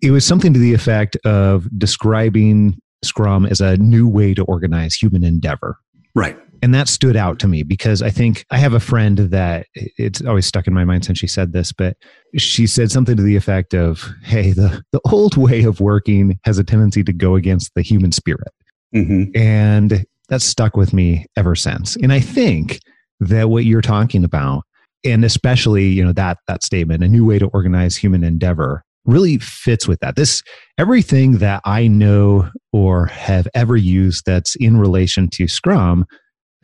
it 0.03 0.11
was 0.11 0.25
something 0.25 0.55
to 0.55 0.59
the 0.59 0.73
effect 0.73 1.17
of 1.25 1.69
describing 1.79 2.79
Scrum 3.05 3.45
as 3.47 3.61
a 3.61 3.77
new 3.77 4.09
way 4.09 4.33
to 4.35 4.43
organize 4.45 4.95
human 4.95 5.23
endeavor. 5.23 5.79
Right. 6.15 6.39
And 6.63 6.75
that 6.75 6.89
stood 6.89 7.17
out 7.17 7.39
to 7.41 7.49
me 7.49 7.63
because 7.63 8.03
I 8.03 8.11
think 8.11 8.45
I 8.51 8.59
have 8.59 8.73
a 8.73 8.81
friend 8.81 9.19
that 9.19 9.67
it's 9.75 10.23
always 10.25 10.47
stuck 10.47 10.67
in 10.67 10.75
my 10.75 10.85
mind 10.85 11.05
since 11.05 11.19
she 11.19 11.27
said 11.27 11.53
this, 11.53 11.73
but 11.73 11.97
she 12.37 12.67
said 12.67 12.91
something 12.91 13.17
to 13.17 13.23
the 13.23 13.37
effect 13.37 13.75
of, 13.75 14.09
Hey, 14.23 14.53
the, 14.53 14.83
the 14.93 15.01
old 15.11 15.37
way 15.37 15.65
of 15.65 15.81
working 15.81 16.39
has 16.45 16.59
a 16.59 16.65
tendency 16.65 17.03
to 17.05 17.13
go 17.13 17.37
against 17.37 17.73
the 17.75 17.83
human 17.83 18.13
spirit. 18.13 18.53
Mm-hmm. 18.95 19.37
And 19.37 20.05
that's 20.29 20.45
stuck 20.45 20.77
with 20.77 20.93
me 20.93 21.27
ever 21.37 21.55
since. 21.55 21.97
And 21.97 22.13
I 22.13 22.21
think 22.21 22.81
that 23.21 23.49
what 23.49 23.65
you're 23.65 23.83
talking 23.83 24.25
about, 24.25 24.65
and 25.05 25.25
especially, 25.25 25.87
you 25.87 26.05
know, 26.05 26.13
that 26.13 26.39
that 26.49 26.63
statement, 26.63 27.05
a 27.05 27.09
new 27.09 27.25
way 27.25 27.39
to 27.39 27.47
organize 27.47 27.97
human 27.97 28.25
endeavor, 28.25 28.83
really 29.05 29.39
fits 29.39 29.87
with 29.87 30.01
that. 30.01 30.17
This 30.17 30.43
everything 30.79 31.39
that 31.39 31.61
I 31.65 31.87
know 31.87 32.51
or 32.73 33.07
have 33.07 33.47
ever 33.55 33.77
used 33.77 34.25
that's 34.27 34.57
in 34.57 34.77
relation 34.77 35.29
to 35.29 35.49
Scrum 35.49 36.05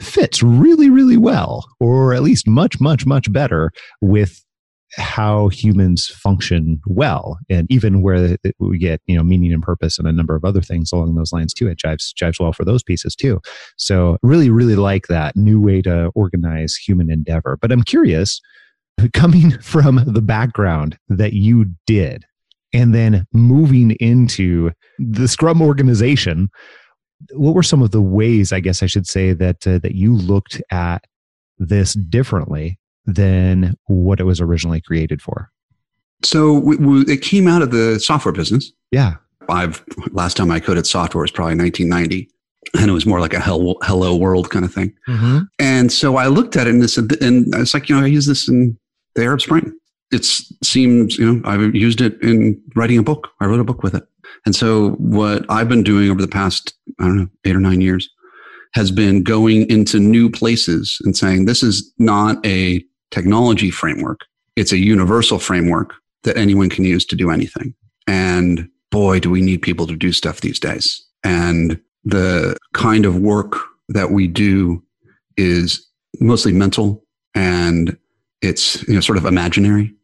fits 0.01 0.43
really, 0.43 0.91
really 0.91 1.17
well, 1.17 1.67
or 1.81 2.15
at 2.15 2.23
least 2.23 2.47
much, 2.47 2.81
much, 2.81 3.07
much 3.07 3.33
better 3.33 3.71
with 4.01 4.45
how 4.97 5.49
humans 5.49 6.07
function 6.07 6.81
well 6.87 7.39
and 7.49 7.67
even 7.71 8.03
where 8.03 8.37
we 8.59 8.79
get 8.79 9.01
you 9.07 9.17
know 9.17 9.23
meaning 9.23 9.53
and 9.53 9.63
purpose 9.63 9.99
and 9.99 10.07
a 10.07 10.13
number 10.13 10.37
of 10.37 10.45
other 10.45 10.61
things 10.61 10.93
along 10.93 11.15
those 11.15 11.33
lines 11.33 11.55
too. 11.55 11.67
It 11.67 11.79
jives 11.79 12.13
jives 12.13 12.39
well 12.39 12.53
for 12.53 12.65
those 12.65 12.83
pieces 12.83 13.17
too. 13.17 13.41
So 13.77 14.19
really 14.23 14.51
really 14.51 14.77
like 14.77 15.07
that 15.07 15.35
new 15.37 15.61
way 15.61 15.81
to 15.83 16.11
organize 16.15 16.77
human 16.77 17.11
endeavor. 17.11 17.57
But 17.61 17.73
i'm 17.73 17.83
curious 17.83 18.41
coming 19.15 19.53
from 19.61 20.03
the 20.07 20.23
background 20.23 20.99
that 21.09 21.33
you 21.33 21.67
did 21.87 22.25
and 22.75 22.95
then 22.95 23.27
moving 23.33 23.93
into 23.93 24.71
the 24.99 25.29
scrum 25.29 25.61
organization 25.61 26.49
what 27.33 27.55
were 27.55 27.63
some 27.63 27.83
of 27.83 27.91
the 27.91 28.01
ways 28.01 28.53
i 28.53 28.61
guess 28.61 28.83
i 28.83 28.87
should 28.87 29.07
say 29.07 29.33
that 29.33 29.67
uh, 29.67 29.79
that 29.79 29.95
you 29.95 30.15
looked 30.15 30.61
at 30.71 31.05
this 31.59 31.95
differently 31.95 32.79
than 33.07 33.77
what 33.87 34.21
it 34.21 34.25
was 34.25 34.41
originally 34.41 34.81
created 34.81 35.21
for 35.21 35.51
so 36.25 36.53
we, 36.53 36.77
we, 36.77 37.01
it 37.03 37.23
came 37.23 37.49
out 37.49 37.63
of 37.63 37.71
the 37.71 37.99
software 37.99 38.33
business 38.33 38.73
yeah 38.91 39.15
i've 39.49 39.85
last 40.13 40.37
time 40.37 40.51
i 40.51 40.61
coded 40.61 40.87
software 40.87 41.23
was 41.23 41.31
probably 41.31 41.57
1990 41.57 42.29
and 42.79 42.89
it 42.89 42.95
was 42.95 43.05
more 43.05 43.19
like 43.19 43.35
a 43.35 43.41
hello, 43.41 43.75
hello 43.83 44.17
world 44.17 44.51
kind 44.51 44.65
of 44.65 44.73
thing 44.73 44.95
mm-hmm. 45.09 45.41
and 45.59 45.93
so 45.93 46.17
i 46.17 46.27
looked 46.27 46.57
at 46.57 46.67
it 46.67 46.71
and, 46.71 46.83
this, 46.83 46.97
and 46.97 47.13
it's 47.55 47.75
like 47.75 47.89
you 47.89 47.97
know 47.97 48.03
i 48.03 48.07
use 48.07 48.27
this 48.27 48.49
in 48.49 48.79
the 49.15 49.23
arab 49.23 49.41
spring 49.41 49.73
it 50.13 50.25
seems, 50.63 51.17
you 51.17 51.33
know, 51.33 51.41
I've 51.45 51.75
used 51.75 52.01
it 52.01 52.21
in 52.23 52.61
writing 52.77 52.99
a 52.99 53.03
book. 53.03 53.31
I 53.41 53.47
wrote 53.47 53.61
a 53.61 53.65
book 53.65 53.83
with 53.83 53.95
it. 53.95 54.05
And 54.45 54.55
so 54.55 54.91
what 54.93 55.45
I've 55.49 55.69
been 55.69 55.83
doing 55.83 56.11
over 56.11 56.21
the 56.21 56.29
past, 56.29 56.75
I 57.01 57.05
don't 57.05 57.17
know, 57.17 57.29
eight 57.45 57.57
or 57.57 57.61
nine 57.61 57.81
years 57.81 58.09
has 58.75 58.91
been 58.91 59.23
going 59.23 59.69
into 59.71 59.99
new 59.99 60.31
places 60.31 60.99
and 61.05 61.17
saying, 61.17 61.45
this 61.45 61.63
is 61.63 61.93
not 61.99 62.45
a 62.47 62.83
technology 63.11 63.71
framework. 63.71 64.21
It's 64.57 64.73
a 64.73 64.79
universal 64.79 65.39
framework 65.39 65.95
that 66.25 66.37
anyone 66.37 66.71
can 66.71 66.85
use 66.85 67.05
to 67.07 67.17
do 67.17 67.31
anything. 67.31 67.75
And 68.07 68.69
boy, 68.91 69.21
do 69.21 69.31
we 69.31 69.43
need 69.43 69.63
people 69.63 69.87
to 69.87 69.97
do 69.97 70.13
stuff 70.13 70.41
these 70.41 70.59
days. 70.59 71.05
And 71.25 71.81
the 72.05 72.57
kind 72.75 73.05
of 73.05 73.17
work 73.17 73.57
that 73.89 74.11
we 74.11 74.27
do 74.27 74.83
is 75.37 75.87
mostly 76.21 76.53
mental 76.53 77.05
and 77.35 77.97
it's 78.43 78.87
you 78.87 78.95
know 78.95 79.01
sort 79.01 79.19
of 79.19 79.25
imaginary 79.25 79.95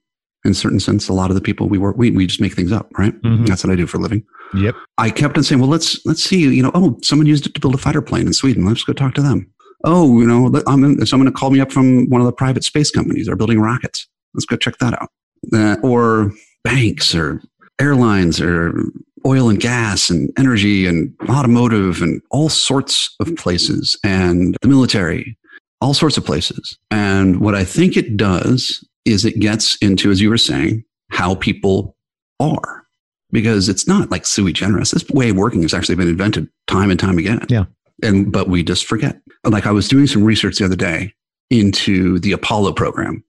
in 0.49 0.53
a 0.53 0.55
certain 0.55 0.81
sense. 0.81 1.09
A 1.09 1.13
lot 1.13 1.31
of 1.31 1.37
the 1.37 1.41
people 1.41 1.69
we 1.69 1.79
work, 1.79 1.97
we, 1.97 2.11
we 2.11 2.27
just 2.27 2.41
make 2.41 2.55
things 2.55 2.73
up, 2.73 2.91
right? 2.99 3.15
Mm-hmm. 3.23 3.45
That's 3.45 3.63
what 3.63 3.73
I 3.73 3.77
do 3.77 3.87
for 3.87 3.99
a 3.99 4.01
living. 4.01 4.25
Yep. 4.55 4.75
I 4.97 5.11
kept 5.11 5.37
on 5.37 5.45
saying, 5.45 5.61
well, 5.61 5.71
let's, 5.71 6.05
let's 6.07 6.25
see, 6.25 6.41
you 6.41 6.63
know, 6.63 6.73
oh, 6.75 6.99
someone 7.03 7.27
used 7.27 7.47
it 7.47 7.55
to 7.55 7.61
build 7.61 7.75
a 7.75 7.79
fighter 7.79 8.03
plane 8.03 8.27
in 8.27 8.33
Sweden. 8.33 8.67
Let's 8.67 8.83
go 8.83 8.93
talk 8.93 9.15
to 9.15 9.23
them. 9.23 9.49
Oh, 9.85 10.21
you 10.21 10.27
know, 10.27 10.51
I'm 10.67 10.83
in, 10.83 11.07
someone 11.07 11.33
called 11.33 11.53
me 11.53 11.61
up 11.61 11.71
from 11.71 12.09
one 12.09 12.21
of 12.21 12.27
the 12.27 12.33
private 12.33 12.65
space 12.65 12.91
companies. 12.91 13.27
They're 13.27 13.37
building 13.37 13.61
rockets. 13.61 14.09
Let's 14.35 14.47
go 14.47 14.57
check 14.57 14.79
that 14.79 15.01
out. 15.01 15.11
Uh, 15.53 15.77
or 15.83 16.33
banks 16.65 17.15
or 17.15 17.41
airlines 17.81 18.41
or 18.41 18.83
oil 19.27 19.49
and 19.49 19.61
gas 19.61 20.11
and 20.11 20.31
energy 20.39 20.87
and 20.87 21.15
automotive 21.29 22.03
and 22.03 22.21
all 22.31 22.49
sorts 22.49 23.15
of 23.21 23.35
places 23.37 23.97
and 24.03 24.57
the 24.63 24.69
military, 24.69 25.37
all 25.81 25.95
sorts 25.95 26.17
of 26.17 26.25
places. 26.25 26.77
And 26.91 27.41
what 27.41 27.55
I 27.55 27.65
think 27.65 27.97
it 27.97 28.17
does 28.17 28.85
is 29.09 29.25
it 29.25 29.41
gets 29.41 29.77
into, 29.77 30.11
as 30.11 30.21
you 30.21 30.29
were 30.29 30.39
saying, 30.39 30.85
how 31.11 31.35
people 31.35 31.97
are. 32.41 32.85
Because 33.31 33.69
it's 33.69 33.87
not 33.87 34.11
like 34.11 34.25
sui 34.25 34.53
generis. 34.53 34.93
This 34.93 35.07
way 35.11 35.31
of 35.31 35.37
working 35.37 35.63
has 35.63 35.75
actually 35.75 35.97
been 35.97 36.09
invented 36.09 36.49
time 36.67 36.91
and 36.91 36.99
time 36.99 37.19
again. 37.19 37.45
Yeah. 37.49 37.65
And 38.03 38.33
but 38.33 38.49
we 38.49 38.63
just 38.63 38.87
forget. 38.87 39.21
Like 39.45 39.67
I 39.67 39.71
was 39.71 39.89
doing 39.89 40.07
some 40.07 40.25
research 40.25 40.59
the 40.59 40.65
other 40.65 40.77
day 40.77 41.13
into 41.51 42.19
the 42.21 42.33
Apollo 42.33 42.73
program 42.73 43.23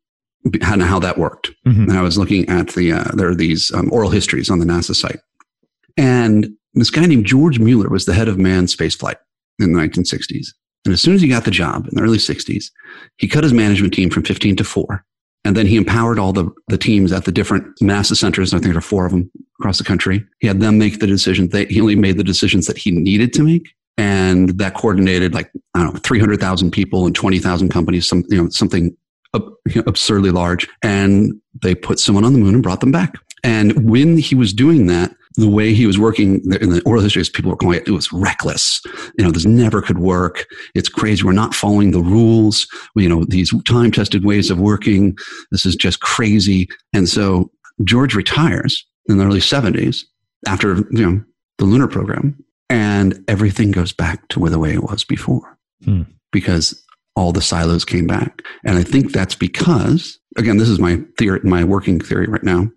and 0.45 0.81
how 0.83 0.99
that 0.99 1.17
worked. 1.17 1.51
Mm-hmm. 1.67 1.89
And 1.89 1.93
I 1.93 2.01
was 2.01 2.17
looking 2.17 2.47
at 2.47 2.69
the 2.69 2.93
uh, 2.93 3.11
there 3.13 3.27
are 3.27 3.35
these 3.35 3.73
um, 3.73 3.91
oral 3.91 4.09
histories 4.09 4.49
on 4.49 4.59
the 4.59 4.65
NASA 4.65 4.95
site, 4.95 5.19
and 5.97 6.49
this 6.75 6.91
guy 6.91 7.05
named 7.05 7.25
George 7.25 7.59
Mueller 7.59 7.89
was 7.89 8.05
the 8.05 8.13
head 8.13 8.29
of 8.29 8.37
manned 8.37 8.67
spaceflight 8.67 9.17
in 9.59 9.73
the 9.73 9.79
1960s. 9.79 10.47
And 10.85 10.93
as 10.93 11.01
soon 11.01 11.15
as 11.15 11.21
he 11.21 11.27
got 11.27 11.43
the 11.43 11.51
job 11.51 11.87
in 11.87 11.95
the 11.95 12.01
early 12.01 12.17
60s, 12.17 12.65
he 13.17 13.27
cut 13.27 13.43
his 13.43 13.51
management 13.51 13.93
team 13.93 14.09
from 14.09 14.23
15 14.23 14.55
to 14.57 14.63
four 14.63 15.05
and 15.45 15.55
then 15.55 15.65
he 15.65 15.77
empowered 15.77 16.19
all 16.19 16.33
the, 16.33 16.49
the 16.67 16.77
teams 16.77 17.11
at 17.11 17.25
the 17.25 17.31
different 17.31 17.77
NASA 17.79 18.15
centers. 18.15 18.53
I 18.53 18.57
think 18.57 18.73
there 18.73 18.77
are 18.77 18.81
four 18.81 19.05
of 19.05 19.11
them 19.11 19.31
across 19.59 19.77
the 19.77 19.83
country. 19.83 20.25
He 20.39 20.47
had 20.47 20.59
them 20.59 20.77
make 20.77 20.99
the 20.99 21.07
decisions. 21.07 21.51
They, 21.51 21.65
he 21.65 21.79
only 21.79 21.95
made 21.95 22.17
the 22.17 22.23
decisions 22.23 22.65
that 22.67 22.77
he 22.77 22.91
needed 22.91 23.33
to 23.33 23.43
make. 23.43 23.69
And 23.97 24.57
that 24.59 24.75
coordinated 24.75 25.33
like, 25.33 25.51
I 25.75 25.83
don't 25.83 25.93
know, 25.93 25.99
300,000 25.99 26.71
people 26.71 27.05
and 27.05 27.15
20,000 27.15 27.69
companies, 27.69 28.07
some, 28.07 28.23
you 28.29 28.41
know, 28.41 28.49
something 28.49 28.95
absurdly 29.75 30.31
large. 30.31 30.67
And 30.83 31.39
they 31.61 31.75
put 31.75 31.99
someone 31.99 32.25
on 32.25 32.33
the 32.33 32.39
moon 32.39 32.53
and 32.53 32.63
brought 32.63 32.79
them 32.79 32.91
back. 32.91 33.15
And 33.43 33.89
when 33.89 34.17
he 34.17 34.35
was 34.35 34.53
doing 34.53 34.87
that, 34.87 35.15
the 35.35 35.49
way 35.49 35.73
he 35.73 35.85
was 35.85 35.99
working 35.99 36.35
in 36.59 36.69
the 36.69 36.81
oral 36.85 37.01
histories, 37.01 37.29
people 37.29 37.51
were 37.51 37.57
calling 37.57 37.77
it, 37.77 37.87
it 37.87 37.91
was 37.91 38.11
reckless. 38.11 38.81
You 39.17 39.23
know, 39.23 39.31
this 39.31 39.45
never 39.45 39.81
could 39.81 39.99
work. 39.99 40.45
It's 40.75 40.89
crazy. 40.89 41.23
We're 41.23 41.33
not 41.33 41.53
following 41.53 41.91
the 41.91 42.01
rules. 42.01 42.67
You 42.95 43.09
know, 43.09 43.25
these 43.25 43.53
time 43.63 43.91
tested 43.91 44.25
ways 44.25 44.49
of 44.49 44.59
working. 44.59 45.15
This 45.51 45.65
is 45.65 45.75
just 45.75 45.99
crazy. 45.99 46.67
And 46.93 47.07
so 47.07 47.51
George 47.83 48.15
retires 48.15 48.85
in 49.07 49.17
the 49.17 49.25
early 49.25 49.39
70s 49.39 50.01
after, 50.47 50.77
you 50.91 51.05
know, 51.05 51.23
the 51.57 51.65
lunar 51.65 51.87
program 51.87 52.43
and 52.69 53.23
everything 53.27 53.71
goes 53.71 53.91
back 53.91 54.27
to 54.29 54.39
where 54.39 54.51
the 54.51 54.59
way 54.59 54.73
it 54.73 54.83
was 54.83 55.03
before 55.03 55.57
hmm. 55.83 56.03
because 56.31 56.83
all 57.15 57.31
the 57.31 57.41
silos 57.41 57.83
came 57.83 58.07
back. 58.07 58.43
And 58.63 58.77
I 58.77 58.83
think 58.83 59.11
that's 59.11 59.35
because, 59.35 60.17
again, 60.37 60.57
this 60.57 60.69
is 60.69 60.79
my 60.79 61.01
theory, 61.17 61.41
my 61.43 61.63
working 61.63 61.99
theory 61.99 62.27
right 62.27 62.43
now. 62.43 62.69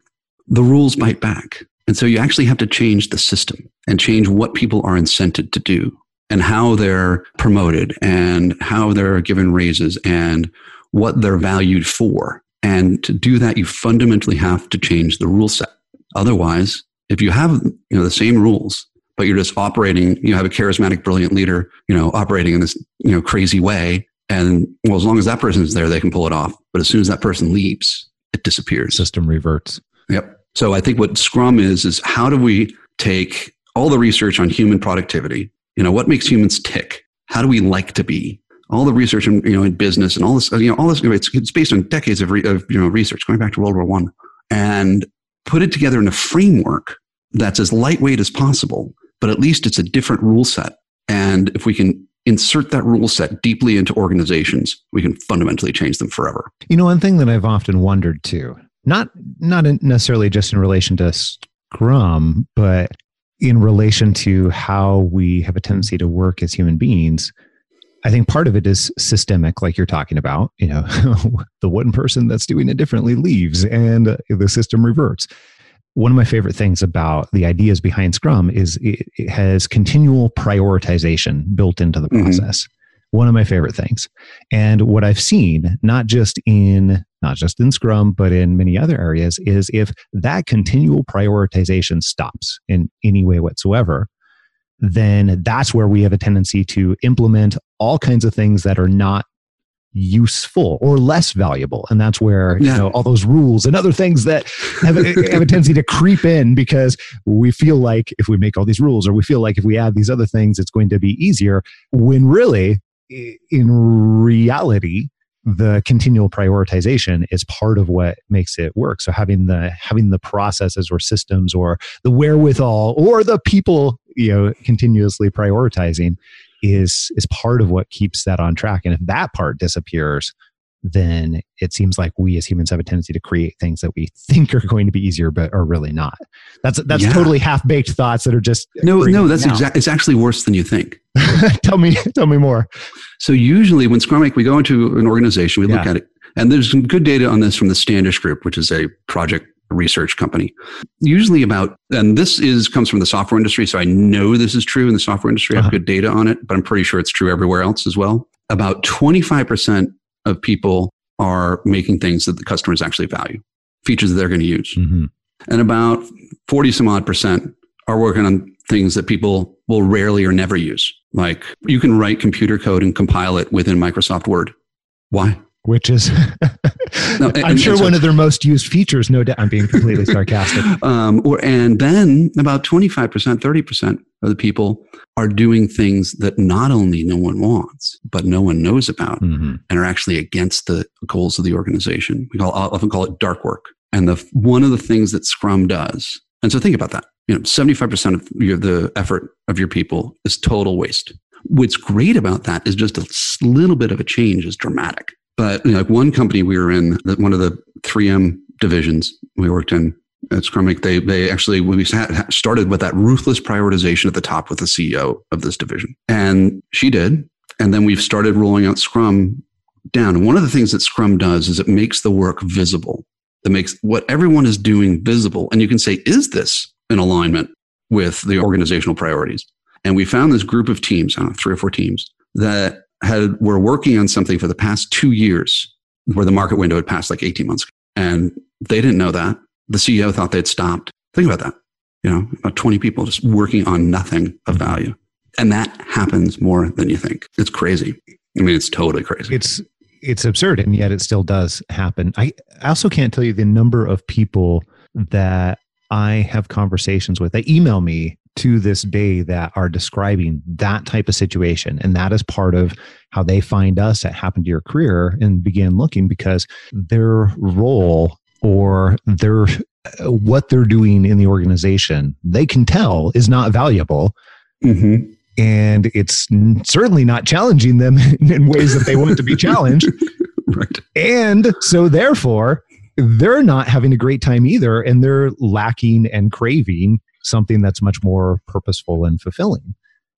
The 0.49 0.63
rules 0.63 0.97
bite 0.97 1.21
back 1.21 1.65
and 1.87 1.97
so 1.97 2.07
you 2.07 2.19
actually 2.19 2.45
have 2.45 2.59
to 2.59 2.67
change 2.67 3.11
the 3.11 3.19
system 3.19 3.69
and 3.89 3.99
change 3.99 4.29
what 4.29 4.55
people 4.55 4.81
are 4.85 4.95
incented 4.97 5.53
to 5.53 5.59
do 5.59 5.97
and 6.31 6.41
how 6.43 6.77
they're 6.77 7.25
promoted 7.39 7.97
and 8.01 8.55
how 8.61 8.93
they're 8.93 9.21
given 9.21 9.53
raises 9.53 9.99
and 10.05 10.51
what 10.93 11.21
they're 11.21 11.39
valued 11.39 11.87
for. 11.87 12.43
And 12.63 13.03
to 13.05 13.13
do 13.13 13.39
that, 13.39 13.59
you 13.59 13.65
fundamentally 13.67 14.37
have 14.37 14.69
to 14.71 14.79
change 14.79 15.19
the 15.19 15.27
rule 15.27 15.49
set. 15.49 15.69
Otherwise, 16.15 16.83
if 17.09 17.21
you 17.21 17.31
have 17.31 17.61
you 17.91 17.99
know 17.99 18.05
the 18.05 18.11
same 18.11 18.41
rules, 18.41 18.87
but 19.17 19.27
you're 19.27 19.37
just 19.37 19.57
operating, 19.59 20.17
you 20.25 20.35
have 20.35 20.47
a 20.47 20.51
charismatic, 20.51 21.03
brilliant 21.03 21.33
leader, 21.33 21.71
you 21.89 21.97
know, 21.97 22.11
operating 22.13 22.55
in 22.55 22.61
this 22.61 22.77
you 22.99 23.11
know 23.11 23.21
crazy 23.21 23.61
way, 23.61 24.07
And 24.29 24.69
well, 24.85 24.97
as 24.97 25.05
long 25.05 25.19
as 25.19 25.25
that 25.25 25.41
person 25.41 25.63
is 25.63 25.75
there, 25.75 25.89
they 25.89 26.01
can 26.01 26.11
pull 26.11 26.27
it 26.27 26.33
off. 26.33 26.55
But 26.73 26.81
as 26.81 26.89
soon 26.89 27.01
as 27.01 27.09
that 27.09 27.21
person 27.21 27.53
leaves, 27.53 28.09
it 28.33 28.45
disappears. 28.45 28.97
System 28.97 29.27
reverts. 29.27 29.81
Yep. 30.09 30.42
So 30.55 30.75
I 30.75 30.81
think 30.81 30.99
what 30.99 31.19
Scrum 31.19 31.59
is 31.59 31.85
is 31.85 32.01
how 32.05 32.29
do 32.29 32.37
we 32.37 32.75
take 32.99 33.53
all 33.75 33.89
the 33.89 33.99
research 33.99 34.39
on 34.39 34.51
human 34.51 34.79
productivity? 34.79 35.51
You 35.77 35.83
know, 35.83 35.93
what 35.93 36.09
makes 36.09 36.27
humans 36.27 36.61
tick? 36.61 37.05
How 37.27 37.43
do 37.43 37.49
we 37.49 37.61
like 37.61 37.93
to 37.93 38.05
be? 38.05 38.41
All 38.71 38.85
the 38.85 38.93
research 38.93 39.27
in 39.27 39.43
you 39.43 39.55
know 39.55 39.63
in 39.63 39.75
business 39.75 40.17
and 40.17 40.25
all 40.25 40.35
this 40.35 40.51
you 40.53 40.71
know 40.71 40.77
all 40.77 40.89
this 40.89 41.03
it's, 41.03 41.35
it's 41.35 41.51
based 41.51 41.75
on 41.75 41.83
decades 41.89 42.23
of, 42.23 42.31
re, 42.31 42.43
of 42.45 42.65
you 42.71 42.81
know 42.81 42.89
research 42.89 43.27
going 43.27 43.39
back 43.39 43.53
to 43.53 43.61
World 43.61 43.75
War 43.75 43.85
One, 43.85 44.11
and 44.51 45.05
put 45.45 45.63
it 45.63 45.73
together 45.73 45.99
in 45.99 46.09
a 46.09 46.13
framework 46.13 46.97
that's 47.33 47.61
as 47.61 47.73
lightweight 47.73 48.21
as 48.21 48.31
possible, 48.31 48.95
but 49.21 49.31
at 49.31 49.39
least 49.39 49.67
it's 49.67 49.79
a 49.79 49.83
different 49.83 50.23
rule 50.23 50.45
set. 50.45 50.75
And 51.09 51.51
if 51.51 51.67
we 51.67 51.75
can 51.75 52.07
insert 52.25 52.71
that 52.71 52.85
rule 52.85 53.09
set 53.09 53.43
deeply 53.43 53.77
into 53.77 53.95
organizations, 53.95 54.81
we 54.93 55.03
can 55.03 55.17
fundamentally 55.17 55.73
change 55.73 55.99
them 55.99 56.09
forever. 56.09 56.51
You 56.69 56.77
know, 56.77 56.85
one 56.85 57.01
thing 57.01 57.19
that 57.19 57.29
I've 57.29 57.45
often 57.45 57.81
wondered 57.81 58.23
too, 58.23 58.57
not 58.85 59.09
not 59.39 59.65
necessarily 59.83 60.31
just 60.31 60.53
in 60.53 60.59
relation 60.59 60.97
to 60.99 61.13
Scrum, 61.13 62.47
but 62.57 62.93
in 63.41 63.61
relation 63.61 64.15
to 64.15 64.51
how 64.51 64.99
we 65.13 65.43
have 65.43 65.57
a 65.57 65.61
tendency 65.61 65.99
to 65.99 66.09
work 66.09 66.43
as 66.43 66.53
human 66.53 66.77
beings. 66.77 67.33
I 68.05 68.11
think 68.11 68.27
part 68.27 68.49
of 68.49 68.57
it 68.57 68.67
is 68.67 68.91
systemic, 68.99 69.63
like 69.63 69.77
you're 69.77 69.87
talking 69.87 70.19
about. 70.19 70.53
You 70.59 70.69
know, 70.69 70.83
the 71.61 71.69
one 71.69 71.93
person 71.93 72.27
that's 72.29 72.47
doing 72.47 72.69
it 72.69 72.77
differently 72.77 73.15
leaves 73.15 73.65
and 73.65 74.19
the 74.29 74.49
system 74.49 74.85
reverts 74.85 75.29
one 75.95 76.11
of 76.11 76.17
my 76.17 76.25
favorite 76.25 76.57
things 76.57 76.83
about 76.83 77.31
the 77.33 77.45
ideas 77.45 77.81
behind 77.81 78.15
Scrum 78.15 78.51
is 78.51 78.77
it, 78.79 79.07
it 79.19 79.29
has 79.29 79.67
continual 79.67 80.31
prioritization 80.31 81.55
built 81.55 81.81
into 81.81 82.01
the 82.01 82.09
mm-hmm. 82.09 82.25
process. 82.25 82.63
Mm-hmm. 82.65 83.19
One 83.19 83.29
of 83.29 83.35
my 83.35 83.45
favorite 83.45 83.75
things. 83.75 84.09
And 84.51 84.83
what 84.83 85.05
I've 85.05 85.21
seen, 85.21 85.79
not 85.83 86.07
just 86.07 86.39
in 86.47 87.05
not 87.23 87.37
just 87.37 87.61
in 87.61 87.73
Scrum, 87.73 88.13
but 88.13 88.33
in 88.33 88.57
many 88.57 88.77
other 88.77 89.01
areas, 89.01 89.39
is 89.47 89.71
if 89.73 89.93
that 90.13 90.47
continual 90.47 91.05
prioritization 91.05 92.03
stops 92.03 92.59
in 92.69 92.91
any 93.05 93.25
way 93.25 93.41
whatsoever, 93.41 94.09
then 94.81 95.41
that's 95.45 95.73
where 95.73 95.89
we 95.89 96.03
have 96.03 96.13
a 96.13 96.19
tendency 96.19 96.65
to 96.65 96.97
implement 97.03 97.57
all 97.79 97.99
kinds 97.99 98.25
of 98.25 98.35
things 98.35 98.65
that 98.65 98.79
are 98.79 98.89
not 98.89 99.25
useful 99.95 100.79
or 100.81 100.97
less 100.97 101.33
valuable 101.33 101.87
and 101.91 102.01
that's 102.01 102.19
where 102.19 102.57
yeah. 102.59 102.73
you 102.73 102.79
know 102.79 102.89
all 102.91 103.03
those 103.03 103.27
rules 103.27 103.67
and 103.67 103.77
other 103.77 103.93
things 103.93 104.25
that 104.25 104.51
have, 104.81 104.97
have 104.97 105.43
a 105.43 105.47
tendency 105.47 105.75
to 105.75 105.83
creep 105.83 106.25
in 106.25 106.55
because 106.55 106.97
we 107.27 107.51
feel 107.51 107.77
like 107.77 108.13
if 108.19 108.27
we 108.27 108.39
make 108.39 108.57
all 108.57 108.65
these 108.65 108.81
rules 108.81 109.07
or 109.07 109.13
we 109.13 109.23
feel 109.23 109.41
like 109.41 109.59
if 109.59 109.65
we 109.65 109.77
add 109.77 109.95
these 109.95 110.09
other 110.09 110.25
things 110.25 110.59
it's 110.59 110.71
going 110.71 110.89
to 110.89 110.99
be 110.99 111.11
easier 111.23 111.63
when 111.91 112.25
really 112.25 112.81
in 113.51 113.71
reality 113.71 115.09
the 115.45 115.83
continual 115.85 116.31
prioritization 116.31 117.27
is 117.31 117.45
part 117.45 117.79
of 117.79 117.89
what 117.89 118.19
makes 118.31 118.59
it 118.59 118.77
work. 118.77 119.01
So 119.01 119.11
having 119.11 119.47
the 119.47 119.71
having 119.71 120.11
the 120.11 120.19
processes 120.19 120.89
or 120.91 121.01
systems 121.01 121.55
or 121.55 121.79
the 122.05 122.11
wherewithal 122.11 122.95
or 122.97 123.25
the 123.25 123.39
people 123.41 123.99
you 124.15 124.33
know 124.33 124.53
continuously 124.65 125.31
prioritizing 125.31 126.17
is 126.63 127.11
is 127.17 127.27
part 127.27 127.61
of 127.61 127.71
what 127.71 127.91
keeps 127.91 128.25
that 128.25 128.39
on 128.39 128.55
track. 128.55 128.83
And 128.85 128.95
if 128.95 129.01
that 129.07 129.33
part 129.33 129.59
disappears 129.59 130.33
then 130.83 131.41
it 131.61 131.73
seems 131.73 131.99
like 131.99 132.13
we 132.19 132.37
as 132.37 132.47
humans 132.47 132.71
have 132.71 132.81
a 132.81 132.83
tendency 132.83 133.13
to 133.13 133.21
create 133.21 133.55
things 133.61 133.81
that 133.81 133.93
we 133.97 134.09
think 134.29 134.55
are 134.55 134.67
going 134.67 134.87
to 134.87 134.93
be 134.93 135.01
easier 135.01 135.31
but 135.31 135.53
are 135.53 135.65
really 135.65 135.93
not 135.93 136.19
that's 136.63 136.83
that's 136.85 137.05
yeah. 137.05 137.13
totally 137.13 137.39
half-baked 137.39 137.91
thoughts 137.91 138.25
that 138.25 138.35
are 138.35 138.41
just 138.41 138.69
no 138.83 139.01
no 139.03 139.29
that's 139.29 139.45
exactly 139.45 139.79
it's 139.79 139.89
actually 139.89 140.15
worse 140.15 140.45
than 140.45 140.55
you 140.55 140.63
think 140.63 141.01
tell 141.63 141.79
me 141.79 141.95
tell 142.15 142.27
me 142.27 142.37
more 142.37 142.69
so 143.19 143.33
usually 143.33 143.87
when 143.87 144.01
scrum 144.01 144.21
we 144.21 144.45
go 144.45 144.59
into 144.59 144.99
an 144.99 145.07
organization 145.07 145.63
we 145.63 145.67
look 145.67 145.87
at 145.87 145.97
it 145.97 146.07
and 146.37 146.51
there's 146.51 146.71
some 146.71 146.83
good 146.87 147.05
data 147.05 147.27
on 147.27 147.41
this 147.41 147.57
from 147.57 147.69
the 147.69 147.75
standish 147.75 148.19
group 148.19 148.45
which 148.45 148.57
is 148.57 148.71
a 148.71 148.89
project 149.09 149.47
research 149.73 150.17
company. 150.17 150.55
Usually 151.01 151.43
about, 151.43 151.77
and 151.91 152.17
this 152.17 152.39
is 152.39 152.69
comes 152.69 152.89
from 152.89 153.01
the 153.01 153.07
software 153.07 153.39
industry, 153.39 153.67
so 153.67 153.79
I 153.79 153.85
know 153.85 154.37
this 154.37 154.55
is 154.55 154.65
true 154.65 154.87
in 154.87 154.95
the 154.95 155.01
software 155.01 155.31
industry. 155.31 155.57
I 155.57 155.59
have 155.59 155.67
uh-huh. 155.67 155.79
good 155.79 155.85
data 155.85 156.09
on 156.09 156.29
it, 156.29 156.47
but 156.47 156.55
I'm 156.55 156.63
pretty 156.63 156.85
sure 156.85 157.01
it's 157.01 157.11
true 157.11 157.31
everywhere 157.31 157.63
else 157.63 157.87
as 157.87 157.97
well. 157.97 158.29
About 158.51 158.83
25% 158.85 159.93
of 160.25 160.41
people 160.41 160.93
are 161.19 161.61
making 161.65 162.01
things 162.01 162.25
that 162.25 162.37
the 162.37 162.45
customers 162.45 162.83
actually 162.83 163.07
value, 163.07 163.41
features 163.85 164.11
that 164.11 164.17
they're 164.17 164.29
going 164.29 164.41
to 164.41 164.47
use. 164.47 164.75
Mm-hmm. 164.75 165.07
And 165.49 165.61
about 165.61 166.03
40 166.49 166.73
some 166.73 166.89
odd 166.89 167.07
percent 167.07 167.55
are 167.89 167.99
working 167.99 168.25
on 168.25 168.55
things 168.69 168.95
that 168.95 169.07
people 169.07 169.57
will 169.69 169.83
rarely 169.83 170.25
or 170.25 170.33
never 170.33 170.57
use. 170.57 170.93
Like 171.13 171.45
you 171.63 171.81
can 171.81 171.99
write 171.99 172.21
computer 172.21 172.59
code 172.59 172.83
and 172.83 172.95
compile 172.95 173.37
it 173.37 173.53
within 173.53 173.77
Microsoft 173.77 174.27
Word. 174.27 174.53
Why? 175.11 175.39
which 175.65 175.91
is 175.91 176.11
no, 177.19 177.29
and, 177.29 177.45
I'm 177.45 177.57
sure 177.57 177.77
so, 177.77 177.85
one 177.85 177.95
of 177.95 178.03
their 178.03 178.13
most 178.13 178.45
used 178.45 178.67
features. 178.67 179.11
No 179.11 179.25
doubt, 179.25 179.39
I'm 179.39 179.49
being 179.49 179.69
completely 179.69 180.05
sarcastic. 180.05 180.65
Um, 180.83 181.23
or 181.25 181.43
and 181.45 181.79
then 181.79 182.31
about 182.39 182.65
25 182.65 183.11
percent, 183.11 183.43
30 183.43 183.63
percent 183.63 184.01
of 184.23 184.31
the 184.31 184.37
people 184.37 184.85
are 185.17 185.29
doing 185.29 185.69
things 185.69 186.13
that 186.15 186.39
not 186.39 186.71
only 186.71 187.05
no 187.05 187.17
one 187.17 187.41
wants, 187.41 187.99
but 188.11 188.25
no 188.25 188.41
one 188.41 188.63
knows 188.63 188.89
about, 188.89 189.21
mm-hmm. 189.21 189.57
and 189.69 189.79
are 189.79 189.85
actually 189.85 190.19
against 190.19 190.67
the 190.67 190.85
goals 191.07 191.39
of 191.39 191.45
the 191.45 191.55
organization. 191.55 192.29
We 192.33 192.39
call 192.39 192.53
often 192.53 192.91
call 192.91 193.05
it 193.05 193.19
dark 193.19 193.45
work. 193.45 193.67
And 193.93 194.09
the 194.09 194.25
one 194.33 194.65
of 194.65 194.71
the 194.71 194.79
things 194.79 195.13
that 195.13 195.25
Scrum 195.25 195.69
does, 195.69 196.21
and 196.43 196.51
so 196.51 196.59
think 196.59 196.75
about 196.75 196.91
that. 196.93 197.05
You 197.29 197.39
know, 197.39 197.45
75 197.45 197.91
percent 197.91 198.17
of 198.17 198.29
your, 198.35 198.57
the 198.57 198.91
effort 198.97 199.31
of 199.49 199.59
your 199.59 199.69
people 199.69 200.17
is 200.25 200.39
total 200.39 200.77
waste. 200.77 201.13
What's 201.45 201.77
great 201.77 202.17
about 202.17 202.45
that 202.45 202.67
is 202.67 202.75
just 202.75 202.99
a 202.99 203.07
little 203.43 203.77
bit 203.77 203.93
of 203.93 204.01
a 204.01 204.05
change 204.05 204.47
is 204.47 204.57
dramatic. 204.57 205.13
But 205.37 205.65
you 205.65 205.73
know, 205.73 205.79
like 205.79 205.89
one 205.89 206.13
company 206.13 206.43
we 206.43 206.59
were 206.59 206.71
in, 206.71 206.99
one 207.19 207.33
of 207.33 207.39
the 207.39 207.59
3M 207.83 208.39
divisions 208.61 209.13
we 209.37 209.51
worked 209.51 209.73
in 209.73 209.95
at 210.31 210.45
Scrum 210.45 210.67
Inc., 210.67 210.83
they 210.83 211.01
they 211.01 211.31
actually 211.31 211.61
we 211.61 211.85
started 211.85 212.71
with 212.71 212.81
that 212.81 212.95
ruthless 212.95 213.41
prioritization 213.41 214.07
at 214.07 214.15
the 214.15 214.21
top 214.21 214.51
with 214.51 214.59
the 214.59 214.67
CEO 214.67 215.21
of 215.33 215.43
this 215.43 215.57
division, 215.57 215.95
and 216.09 216.63
she 216.73 216.91
did, 216.91 217.29
and 217.59 217.75
then 217.75 217.85
we've 217.85 218.01
started 218.01 218.37
rolling 218.37 218.67
out 218.67 218.79
Scrum 218.79 219.43
down. 219.91 220.25
One 220.25 220.37
of 220.37 220.43
the 220.43 220.49
things 220.49 220.73
that 220.73 220.81
Scrum 220.81 221.19
does 221.19 221.49
is 221.49 221.59
it 221.59 221.69
makes 221.69 222.03
the 222.03 222.11
work 222.11 222.41
visible. 222.43 223.05
That 223.43 223.51
makes 223.51 223.77
what 223.83 224.09
everyone 224.09 224.47
is 224.47 224.57
doing 224.57 225.03
visible, 225.05 225.49
and 225.51 225.61
you 225.61 225.67
can 225.67 225.79
say, 225.79 225.95
is 226.07 226.31
this 226.31 226.73
in 226.89 226.99
alignment 226.99 227.51
with 227.91 228.23
the 228.23 228.39
organizational 228.39 228.95
priorities? 228.95 229.45
And 229.85 229.97
we 229.97 230.05
found 230.05 230.33
this 230.33 230.45
group 230.45 230.69
of 230.69 230.81
teams, 230.81 231.17
I 231.17 231.23
don't 231.23 231.31
know, 231.31 231.35
three 231.35 231.53
or 231.53 231.57
four 231.57 231.71
teams 231.71 232.09
that 232.37 232.82
had 233.03 233.41
were 233.41 233.59
working 233.59 233.99
on 233.99 234.09
something 234.09 234.39
for 234.39 234.47
the 234.47 234.55
past 234.55 234.91
two 234.91 235.13
years 235.13 235.73
where 236.07 236.25
the 236.25 236.33
market 236.33 236.57
window 236.57 236.77
had 236.77 236.87
passed 236.87 237.11
like 237.11 237.23
18 237.23 237.47
months 237.47 237.67
and 237.97 238.33
they 238.61 238.81
didn't 238.81 238.99
know 238.99 239.11
that. 239.11 239.39
The 239.69 239.79
ceo 239.79 240.13
thought 240.13 240.33
they'd 240.33 240.47
stopped. 240.47 240.91
Think 241.15 241.27
about 241.27 241.41
that. 241.41 241.55
You 242.03 242.11
know 242.11 242.29
about 242.39 242.57
20 242.57 242.79
people 242.79 243.05
just 243.05 243.23
working 243.25 243.67
on 243.67 243.91
nothing 243.91 244.39
of 244.47 244.57
mm-hmm. 244.57 244.65
value. 244.65 244.95
And 245.39 245.51
that 245.51 245.69
happens 245.89 246.41
more 246.41 246.69
than 246.69 246.91
you 246.91 246.97
think. 246.97 247.27
It's 247.39 247.51
crazy. 247.51 248.01
I 248.39 248.43
mean 248.43 248.55
it's 248.55 248.69
totally 248.69 249.05
crazy. 249.05 249.35
It's 249.35 249.61
it's 250.03 250.25
absurd 250.25 250.59
and 250.59 250.75
yet 250.75 250.91
it 250.91 251.01
still 251.01 251.23
does 251.23 251.63
happen. 251.71 252.13
I, 252.17 252.33
I 252.61 252.71
also 252.71 252.89
can't 252.89 253.15
tell 253.15 253.25
you 253.25 253.33
the 253.33 253.45
number 253.45 253.87
of 253.87 254.07
people 254.07 254.65
that 254.95 255.59
i 255.91 256.15
have 256.15 256.49
conversations 256.49 257.21
with. 257.21 257.33
They 257.33 257.45
email 257.47 257.81
me 257.81 258.19
to 258.37 258.59
this 258.59 258.83
day 258.83 259.23
that 259.23 259.53
are 259.57 259.69
describing 259.69 260.43
that 260.47 260.87
type 260.87 261.09
of 261.09 261.15
situation. 261.15 261.79
And 261.83 261.95
that 261.95 262.13
is 262.13 262.23
part 262.23 262.55
of 262.55 262.75
how 263.11 263.23
they 263.23 263.41
find 263.41 263.79
us 263.79 264.05
at 264.05 264.15
Happen 264.15 264.43
to 264.45 264.49
Your 264.49 264.63
Career 264.63 265.19
and 265.21 265.43
begin 265.43 265.77
looking 265.77 266.09
because 266.09 266.47
their 266.73 267.33
role 267.37 268.19
or 268.43 268.97
their 269.07 269.47
what 270.01 270.49
they're 270.49 270.65
doing 270.65 271.05
in 271.05 271.19
the 271.19 271.27
organization, 271.27 272.17
they 272.25 272.47
can 272.47 272.65
tell 272.65 273.13
is 273.15 273.29
not 273.29 273.53
valuable. 273.53 274.15
Mm-hmm. 274.65 275.13
And 275.39 275.91
it's 275.95 276.29
certainly 276.65 277.05
not 277.05 277.27
challenging 277.27 277.79
them 277.79 277.99
in 278.21 278.47
ways 278.47 278.75
that 278.77 278.87
they 278.87 278.97
want 278.97 279.17
to 279.17 279.23
be 279.23 279.37
challenged. 279.37 279.91
right. 280.49 280.79
And 280.95 281.55
so, 281.61 281.89
therefore, 281.89 282.63
they're 282.97 283.43
not 283.43 283.67
having 283.67 283.93
a 283.93 283.97
great 283.97 284.21
time 284.21 284.47
either. 284.47 284.83
And 284.83 285.03
they're 285.03 285.31
lacking 285.39 286.07
and 286.07 286.31
craving 286.31 287.01
something 287.23 287.61
that's 287.61 287.83
much 287.83 288.03
more 288.03 288.41
purposeful 288.47 289.05
and 289.05 289.21
fulfilling. 289.21 289.75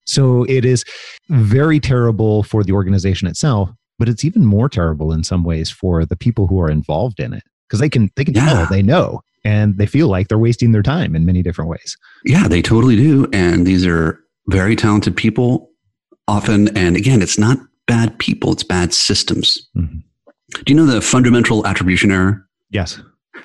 So 0.06 0.44
it 0.44 0.64
is 0.64 0.84
very 1.30 1.80
terrible 1.80 2.42
for 2.42 2.62
the 2.62 2.72
organization 2.72 3.26
itself, 3.26 3.70
but 3.98 4.08
it's 4.08 4.24
even 4.24 4.44
more 4.44 4.68
terrible 4.68 5.12
in 5.12 5.24
some 5.24 5.44
ways 5.44 5.70
for 5.70 6.04
the 6.04 6.16
people 6.16 6.46
who 6.46 6.60
are 6.60 6.70
involved 6.70 7.20
in 7.20 7.32
it 7.32 7.42
because 7.68 7.80
they 7.80 7.88
can 7.88 8.10
they 8.16 8.24
can 8.24 8.34
yeah. 8.34 8.44
tell 8.44 8.66
they 8.66 8.82
know 8.82 9.20
and 9.44 9.78
they 9.78 9.86
feel 9.86 10.08
like 10.08 10.28
they're 10.28 10.38
wasting 10.38 10.72
their 10.72 10.82
time 10.82 11.14
in 11.14 11.26
many 11.26 11.42
different 11.42 11.70
ways. 11.70 11.96
Yeah, 12.24 12.48
they 12.48 12.62
totally 12.62 12.96
do. 12.96 13.28
And 13.32 13.66
these 13.66 13.86
are 13.86 14.20
very 14.48 14.76
talented 14.76 15.16
people 15.16 15.70
often. 16.28 16.74
And 16.76 16.96
again, 16.96 17.22
it's 17.22 17.38
not 17.38 17.58
bad 17.86 18.18
people, 18.18 18.52
it's 18.52 18.64
bad 18.64 18.94
systems. 18.94 19.58
Mm-hmm. 19.76 19.98
Do 20.64 20.72
you 20.72 20.74
know 20.74 20.86
the 20.86 21.00
fundamental 21.00 21.66
attribution 21.66 22.10
error? 22.10 22.46
Yes. 22.70 23.00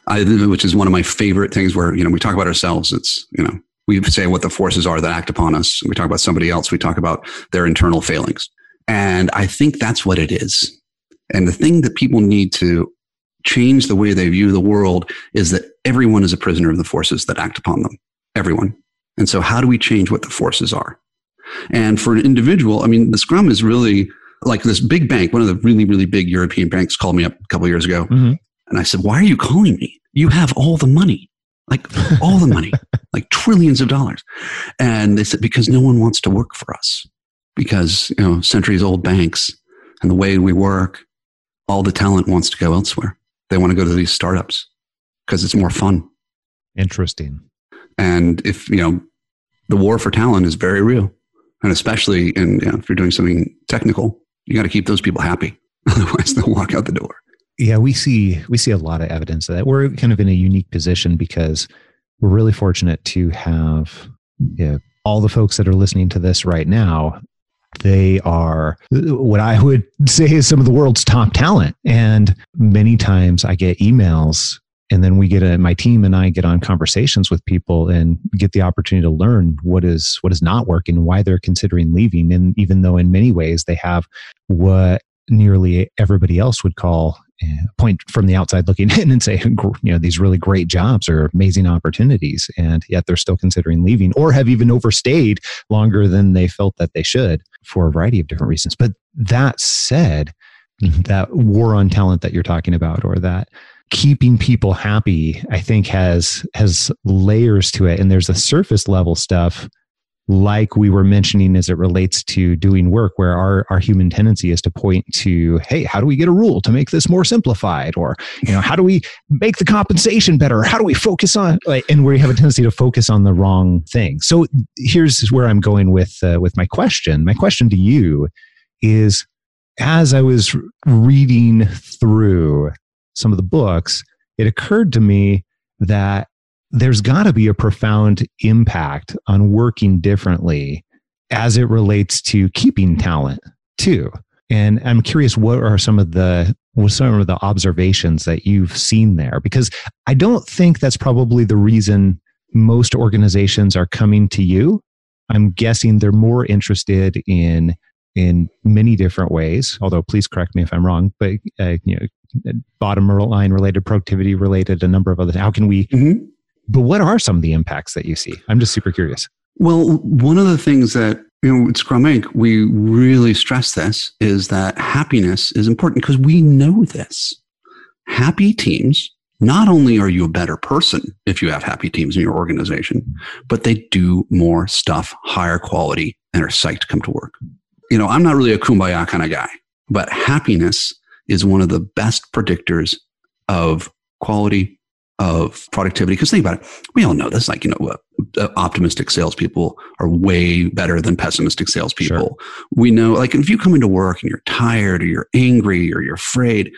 I, 0.07 0.23
which 0.23 0.65
is 0.65 0.75
one 0.75 0.87
of 0.87 0.91
my 0.91 1.03
favorite 1.03 1.53
things 1.53 1.75
where, 1.75 1.95
you 1.95 2.03
know, 2.03 2.09
we 2.09 2.19
talk 2.19 2.33
about 2.33 2.47
ourselves. 2.47 2.91
It's, 2.91 3.25
you 3.31 3.43
know, 3.43 3.59
we 3.87 4.01
say 4.03 4.27
what 4.27 4.41
the 4.41 4.49
forces 4.49 4.85
are 4.85 5.01
that 5.01 5.11
act 5.11 5.29
upon 5.29 5.55
us. 5.55 5.81
We 5.87 5.95
talk 5.95 6.05
about 6.05 6.19
somebody 6.19 6.49
else. 6.49 6.71
We 6.71 6.77
talk 6.77 6.97
about 6.97 7.27
their 7.51 7.65
internal 7.65 8.01
failings. 8.01 8.49
And 8.87 9.29
I 9.33 9.47
think 9.47 9.79
that's 9.79 10.05
what 10.05 10.19
it 10.19 10.31
is. 10.31 10.75
And 11.33 11.47
the 11.47 11.51
thing 11.51 11.81
that 11.81 11.95
people 11.95 12.21
need 12.21 12.53
to 12.53 12.91
change 13.45 13.87
the 13.87 13.95
way 13.95 14.13
they 14.13 14.29
view 14.29 14.51
the 14.51 14.59
world 14.59 15.09
is 15.33 15.51
that 15.51 15.63
everyone 15.85 16.23
is 16.23 16.33
a 16.33 16.37
prisoner 16.37 16.69
of 16.69 16.77
the 16.77 16.83
forces 16.83 17.25
that 17.25 17.39
act 17.39 17.57
upon 17.57 17.83
them. 17.83 17.97
Everyone. 18.35 18.75
And 19.17 19.29
so, 19.29 19.41
how 19.41 19.61
do 19.61 19.67
we 19.67 19.77
change 19.77 20.11
what 20.11 20.21
the 20.21 20.29
forces 20.29 20.73
are? 20.73 20.99
And 21.71 21.99
for 21.99 22.13
an 22.13 22.25
individual, 22.25 22.83
I 22.83 22.87
mean, 22.87 23.11
the 23.11 23.17
Scrum 23.17 23.49
is 23.49 23.63
really 23.63 24.09
like 24.43 24.63
this 24.63 24.79
big 24.79 25.09
bank. 25.09 25.33
One 25.33 25.41
of 25.41 25.47
the 25.47 25.55
really, 25.55 25.85
really 25.85 26.05
big 26.05 26.29
European 26.29 26.69
banks 26.69 26.95
called 26.95 27.15
me 27.15 27.25
up 27.25 27.33
a 27.33 27.47
couple 27.49 27.67
years 27.67 27.85
ago. 27.85 28.05
Mhm. 28.05 28.37
And 28.69 28.79
I 28.79 28.83
said, 28.83 29.01
Why 29.03 29.15
are 29.15 29.23
you 29.23 29.37
calling 29.37 29.75
me? 29.75 29.99
You 30.13 30.29
have 30.29 30.53
all 30.55 30.77
the 30.77 30.87
money, 30.87 31.29
like 31.69 31.85
all 32.21 32.37
the 32.37 32.47
money, 32.47 32.71
like 33.13 33.29
trillions 33.29 33.81
of 33.81 33.87
dollars. 33.87 34.23
And 34.79 35.17
they 35.17 35.23
said, 35.23 35.41
Because 35.41 35.67
no 35.67 35.81
one 35.81 35.99
wants 35.99 36.21
to 36.21 36.29
work 36.29 36.55
for 36.55 36.75
us. 36.75 37.05
Because, 37.55 38.11
you 38.17 38.23
know, 38.23 38.41
centuries 38.41 38.83
old 38.83 39.03
banks 39.03 39.55
and 40.01 40.09
the 40.09 40.15
way 40.15 40.37
we 40.37 40.53
work, 40.53 40.99
all 41.67 41.83
the 41.83 41.91
talent 41.91 42.27
wants 42.27 42.49
to 42.49 42.57
go 42.57 42.73
elsewhere. 42.73 43.17
They 43.49 43.57
want 43.57 43.71
to 43.71 43.75
go 43.75 43.83
to 43.83 43.93
these 43.93 44.11
startups 44.13 44.67
because 45.25 45.43
it's 45.43 45.55
more 45.55 45.69
fun. 45.69 46.07
Interesting. 46.77 47.41
And 47.97 48.45
if, 48.45 48.69
you 48.69 48.77
know, 48.77 49.01
the 49.67 49.75
war 49.75 49.99
for 49.99 50.11
talent 50.11 50.45
is 50.45 50.55
very 50.55 50.81
real. 50.81 51.11
And 51.61 51.71
especially 51.71 52.29
in, 52.29 52.59
you 52.59 52.71
know, 52.71 52.77
if 52.77 52.87
you're 52.87 52.95
doing 52.95 53.11
something 53.11 53.53
technical, 53.67 54.19
you 54.45 54.55
got 54.55 54.63
to 54.63 54.69
keep 54.69 54.87
those 54.87 55.01
people 55.01 55.21
happy. 55.21 55.59
Otherwise, 55.89 56.33
they'll 56.33 56.53
walk 56.53 56.73
out 56.73 56.85
the 56.85 56.91
door. 56.91 57.15
Yeah, 57.59 57.77
we 57.77 57.91
see 57.91 58.41
we 58.47 58.57
see 58.57 58.71
a 58.71 58.77
lot 58.77 59.01
of 59.01 59.09
evidence 59.09 59.49
of 59.49 59.55
that. 59.55 59.67
We're 59.67 59.89
kind 59.89 60.13
of 60.13 60.19
in 60.19 60.29
a 60.29 60.33
unique 60.33 60.71
position 60.71 61.17
because 61.17 61.67
we're 62.21 62.29
really 62.29 62.53
fortunate 62.53 63.03
to 63.05 63.29
have 63.29 64.07
yeah, 64.55 64.77
all 65.03 65.19
the 65.19 65.27
folks 65.27 65.57
that 65.57 65.67
are 65.67 65.73
listening 65.73 66.07
to 66.09 66.19
this 66.19 66.45
right 66.45 66.67
now. 66.67 67.21
They 67.81 68.21
are 68.21 68.77
what 68.91 69.41
I 69.41 69.61
would 69.61 69.85
say 70.07 70.31
is 70.31 70.47
some 70.47 70.59
of 70.59 70.65
the 70.65 70.71
world's 70.71 71.03
top 71.03 71.33
talent. 71.33 71.75
And 71.85 72.33
many 72.55 72.95
times 72.95 73.43
I 73.43 73.55
get 73.55 73.79
emails 73.79 74.57
and 74.89 75.03
then 75.03 75.17
we 75.17 75.27
get 75.27 75.43
a, 75.43 75.57
my 75.57 75.73
team 75.73 76.05
and 76.05 76.15
I 76.15 76.29
get 76.29 76.45
on 76.45 76.61
conversations 76.61 77.29
with 77.29 77.43
people 77.43 77.89
and 77.89 78.17
get 78.37 78.53
the 78.53 78.61
opportunity 78.61 79.03
to 79.03 79.11
learn 79.11 79.57
what 79.63 79.83
is 79.83 80.17
what 80.21 80.31
is 80.31 80.41
not 80.41 80.65
working 80.65 81.03
why 81.03 81.23
they're 81.23 81.39
considering 81.39 81.93
leaving. 81.93 82.31
And 82.31 82.57
even 82.57 82.83
though 82.83 82.95
in 82.95 83.11
many 83.11 83.33
ways 83.33 83.65
they 83.65 83.75
have 83.75 84.07
what 84.47 85.01
nearly 85.29 85.91
everybody 85.97 86.39
else 86.39 86.63
would 86.63 86.77
call 86.77 87.19
point 87.77 88.01
from 88.09 88.25
the 88.25 88.35
outside 88.35 88.67
looking 88.67 88.89
in 88.99 89.11
and 89.11 89.23
say 89.23 89.41
you 89.83 89.91
know 89.91 89.97
these 89.97 90.19
really 90.19 90.37
great 90.37 90.67
jobs 90.67 91.07
are 91.07 91.29
amazing 91.33 91.67
opportunities 91.67 92.49
and 92.57 92.83
yet 92.89 93.05
they're 93.05 93.15
still 93.15 93.37
considering 93.37 93.83
leaving 93.83 94.13
or 94.15 94.31
have 94.31 94.49
even 94.49 94.71
overstayed 94.71 95.39
longer 95.69 96.07
than 96.07 96.33
they 96.33 96.47
felt 96.47 96.75
that 96.77 96.93
they 96.93 97.03
should 97.03 97.41
for 97.63 97.87
a 97.87 97.91
variety 97.91 98.19
of 98.19 98.27
different 98.27 98.49
reasons. 98.49 98.75
But 98.75 98.91
that 99.15 99.59
said 99.59 100.33
mm-hmm. 100.81 101.01
that 101.03 101.33
war 101.33 101.75
on 101.75 101.89
talent 101.89 102.21
that 102.21 102.33
you're 102.33 102.43
talking 102.43 102.73
about 102.73 103.03
or 103.03 103.15
that 103.15 103.49
keeping 103.91 104.37
people 104.37 104.73
happy 104.73 105.43
i 105.49 105.59
think 105.59 105.87
has 105.87 106.45
has 106.53 106.91
layers 107.05 107.71
to 107.71 107.87
it. 107.87 107.99
And 107.99 108.11
there's 108.11 108.29
a 108.29 108.35
surface 108.35 108.87
level 108.87 109.15
stuff 109.15 109.67
like 110.29 110.77
we 110.77 110.91
were 110.91 111.03
mentioning 111.03 111.55
as 111.55 111.69
it 111.69 111.77
relates 111.77 112.23
to 112.23 112.55
doing 112.55 112.91
work 112.91 113.13
where 113.15 113.33
our, 113.33 113.65
our 113.71 113.79
human 113.79 114.11
tendency 114.11 114.51
is 114.51 114.61
to 114.61 114.69
point 114.69 115.03
to 115.11 115.57
hey 115.67 115.83
how 115.83 115.99
do 115.99 116.05
we 116.05 116.15
get 116.15 116.27
a 116.27 116.31
rule 116.31 116.61
to 116.61 116.71
make 116.71 116.91
this 116.91 117.09
more 117.09 117.25
simplified? 117.25 117.97
Or 117.97 118.15
you 118.43 118.53
know 118.53 118.61
how 118.61 118.75
do 118.75 118.83
we 118.83 119.01
make 119.29 119.57
the 119.57 119.65
compensation 119.65 120.37
better? 120.37 120.61
How 120.61 120.77
do 120.77 120.83
we 120.83 120.93
focus 120.93 121.35
on 121.35 121.57
like, 121.65 121.83
and 121.89 122.05
we 122.05 122.19
have 122.19 122.29
a 122.29 122.35
tendency 122.35 122.61
to 122.61 122.69
focus 122.69 123.09
on 123.09 123.23
the 123.23 123.33
wrong 123.33 123.81
thing. 123.89 124.21
So 124.21 124.45
here's 124.77 125.27
where 125.31 125.47
i'm 125.47 125.59
going 125.59 125.91
with 125.91 126.15
uh, 126.23 126.39
with 126.39 126.55
my 126.55 126.67
question. 126.67 127.25
My 127.25 127.33
question 127.33 127.67
to 127.69 127.75
you 127.75 128.29
is 128.83 129.25
as 129.79 130.13
i 130.13 130.21
was 130.21 130.55
reading 130.85 131.65
through 131.65 132.71
some 133.15 133.33
of 133.33 133.37
the 133.37 133.43
books 133.43 134.03
it 134.37 134.47
occurred 134.47 134.93
to 134.93 135.01
me 135.01 135.43
that 135.79 136.28
there's 136.71 137.01
got 137.01 137.23
to 137.23 137.33
be 137.33 137.47
a 137.47 137.53
profound 137.53 138.27
impact 138.41 139.15
on 139.27 139.51
working 139.51 139.99
differently 139.99 140.83
as 141.31 141.57
it 141.57 141.69
relates 141.69 142.21
to 142.21 142.49
keeping 142.49 142.97
talent 142.97 143.39
too. 143.77 144.11
And 144.49 144.81
I'm 144.83 145.01
curious, 145.01 145.37
what 145.37 145.59
are 145.59 145.77
some 145.77 145.99
of 145.99 146.11
the 146.11 146.55
what 146.73 146.91
some 146.91 147.19
of 147.19 147.27
the 147.27 147.37
observations 147.43 148.25
that 148.25 148.45
you've 148.45 148.75
seen 148.77 149.15
there? 149.15 149.39
Because 149.39 149.69
I 150.07 150.13
don't 150.13 150.45
think 150.47 150.79
that's 150.79 150.97
probably 150.97 151.43
the 151.43 151.55
reason 151.55 152.19
most 152.53 152.95
organizations 152.95 153.75
are 153.75 153.85
coming 153.85 154.27
to 154.29 154.43
you. 154.43 154.81
I'm 155.29 155.51
guessing 155.51 155.99
they're 155.99 156.11
more 156.11 156.45
interested 156.45 157.21
in 157.27 157.75
in 158.15 158.49
many 158.63 158.95
different 158.95 159.31
ways. 159.31 159.77
Although, 159.81 160.01
please 160.01 160.25
correct 160.25 160.55
me 160.55 160.63
if 160.63 160.73
I'm 160.73 160.85
wrong. 160.85 161.13
But 161.19 161.33
uh, 161.59 161.77
you 161.83 161.97
know, 162.43 162.53
bottom 162.79 163.07
line 163.07 163.53
related, 163.53 163.85
productivity 163.85 164.33
related, 164.33 164.81
a 164.81 164.87
number 164.87 165.11
of 165.11 165.19
other. 165.19 165.37
How 165.37 165.51
can 165.51 165.67
we 165.67 165.87
Mm-hmm. 165.87 166.25
But 166.69 166.81
what 166.81 167.01
are 167.01 167.19
some 167.19 167.35
of 167.35 167.41
the 167.41 167.53
impacts 167.53 167.93
that 167.95 168.05
you 168.05 168.15
see? 168.15 168.33
I'm 168.47 168.59
just 168.59 168.73
super 168.73 168.91
curious. 168.91 169.27
Well, 169.57 169.97
one 169.97 170.37
of 170.37 170.47
the 170.47 170.57
things 170.57 170.93
that, 170.93 171.19
you 171.41 171.53
know, 171.53 171.69
at 171.69 171.77
Scrum 171.77 172.03
Inc., 172.03 172.33
we 172.33 172.63
really 172.65 173.33
stress 173.33 173.73
this 173.73 174.11
is 174.19 174.47
that 174.49 174.77
happiness 174.77 175.51
is 175.53 175.67
important 175.67 176.01
because 176.01 176.17
we 176.17 176.41
know 176.41 176.85
this. 176.85 177.33
Happy 178.07 178.53
teams, 178.53 179.09
not 179.39 179.67
only 179.67 179.99
are 179.99 180.09
you 180.09 180.25
a 180.25 180.29
better 180.29 180.57
person 180.57 181.01
if 181.25 181.41
you 181.41 181.49
have 181.51 181.63
happy 181.63 181.89
teams 181.89 182.15
in 182.15 182.21
your 182.21 182.35
organization, 182.35 183.05
but 183.47 183.63
they 183.63 183.87
do 183.91 184.25
more 184.29 184.67
stuff, 184.67 185.13
higher 185.23 185.59
quality, 185.59 186.17
and 186.33 186.43
are 186.43 186.47
psyched 186.47 186.81
to 186.81 186.87
come 186.87 187.01
to 187.01 187.11
work. 187.11 187.33
You 187.91 187.97
know, 187.97 188.07
I'm 188.07 188.23
not 188.23 188.35
really 188.35 188.53
a 188.53 188.59
kumbaya 188.59 189.07
kind 189.07 189.23
of 189.23 189.29
guy, 189.29 189.49
but 189.89 190.09
happiness 190.09 190.93
is 191.27 191.45
one 191.45 191.61
of 191.61 191.69
the 191.69 191.79
best 191.79 192.31
predictors 192.33 192.95
of 193.47 193.91
quality, 194.19 194.78
of 195.19 195.67
productivity. 195.71 196.15
Because 196.15 196.31
think 196.31 196.45
about 196.45 196.61
it, 196.61 196.67
we 196.95 197.03
all 197.03 197.13
know 197.13 197.29
this. 197.29 197.47
Like 197.47 197.63
you 197.63 197.71
know, 197.71 197.95
uh, 198.37 198.47
optimistic 198.57 199.11
salespeople 199.11 199.77
are 199.99 200.09
way 200.09 200.69
better 200.69 201.01
than 201.01 201.15
pessimistic 201.15 201.69
salespeople. 201.69 202.39
We 202.75 202.91
know, 202.91 203.13
like 203.13 203.35
if 203.35 203.49
you 203.49 203.57
come 203.57 203.75
into 203.75 203.87
work 203.87 204.21
and 204.21 204.29
you're 204.29 204.43
tired 204.45 205.03
or 205.03 205.05
you're 205.05 205.29
angry 205.33 205.93
or 205.93 206.01
you're 206.01 206.15
afraid, 206.15 206.71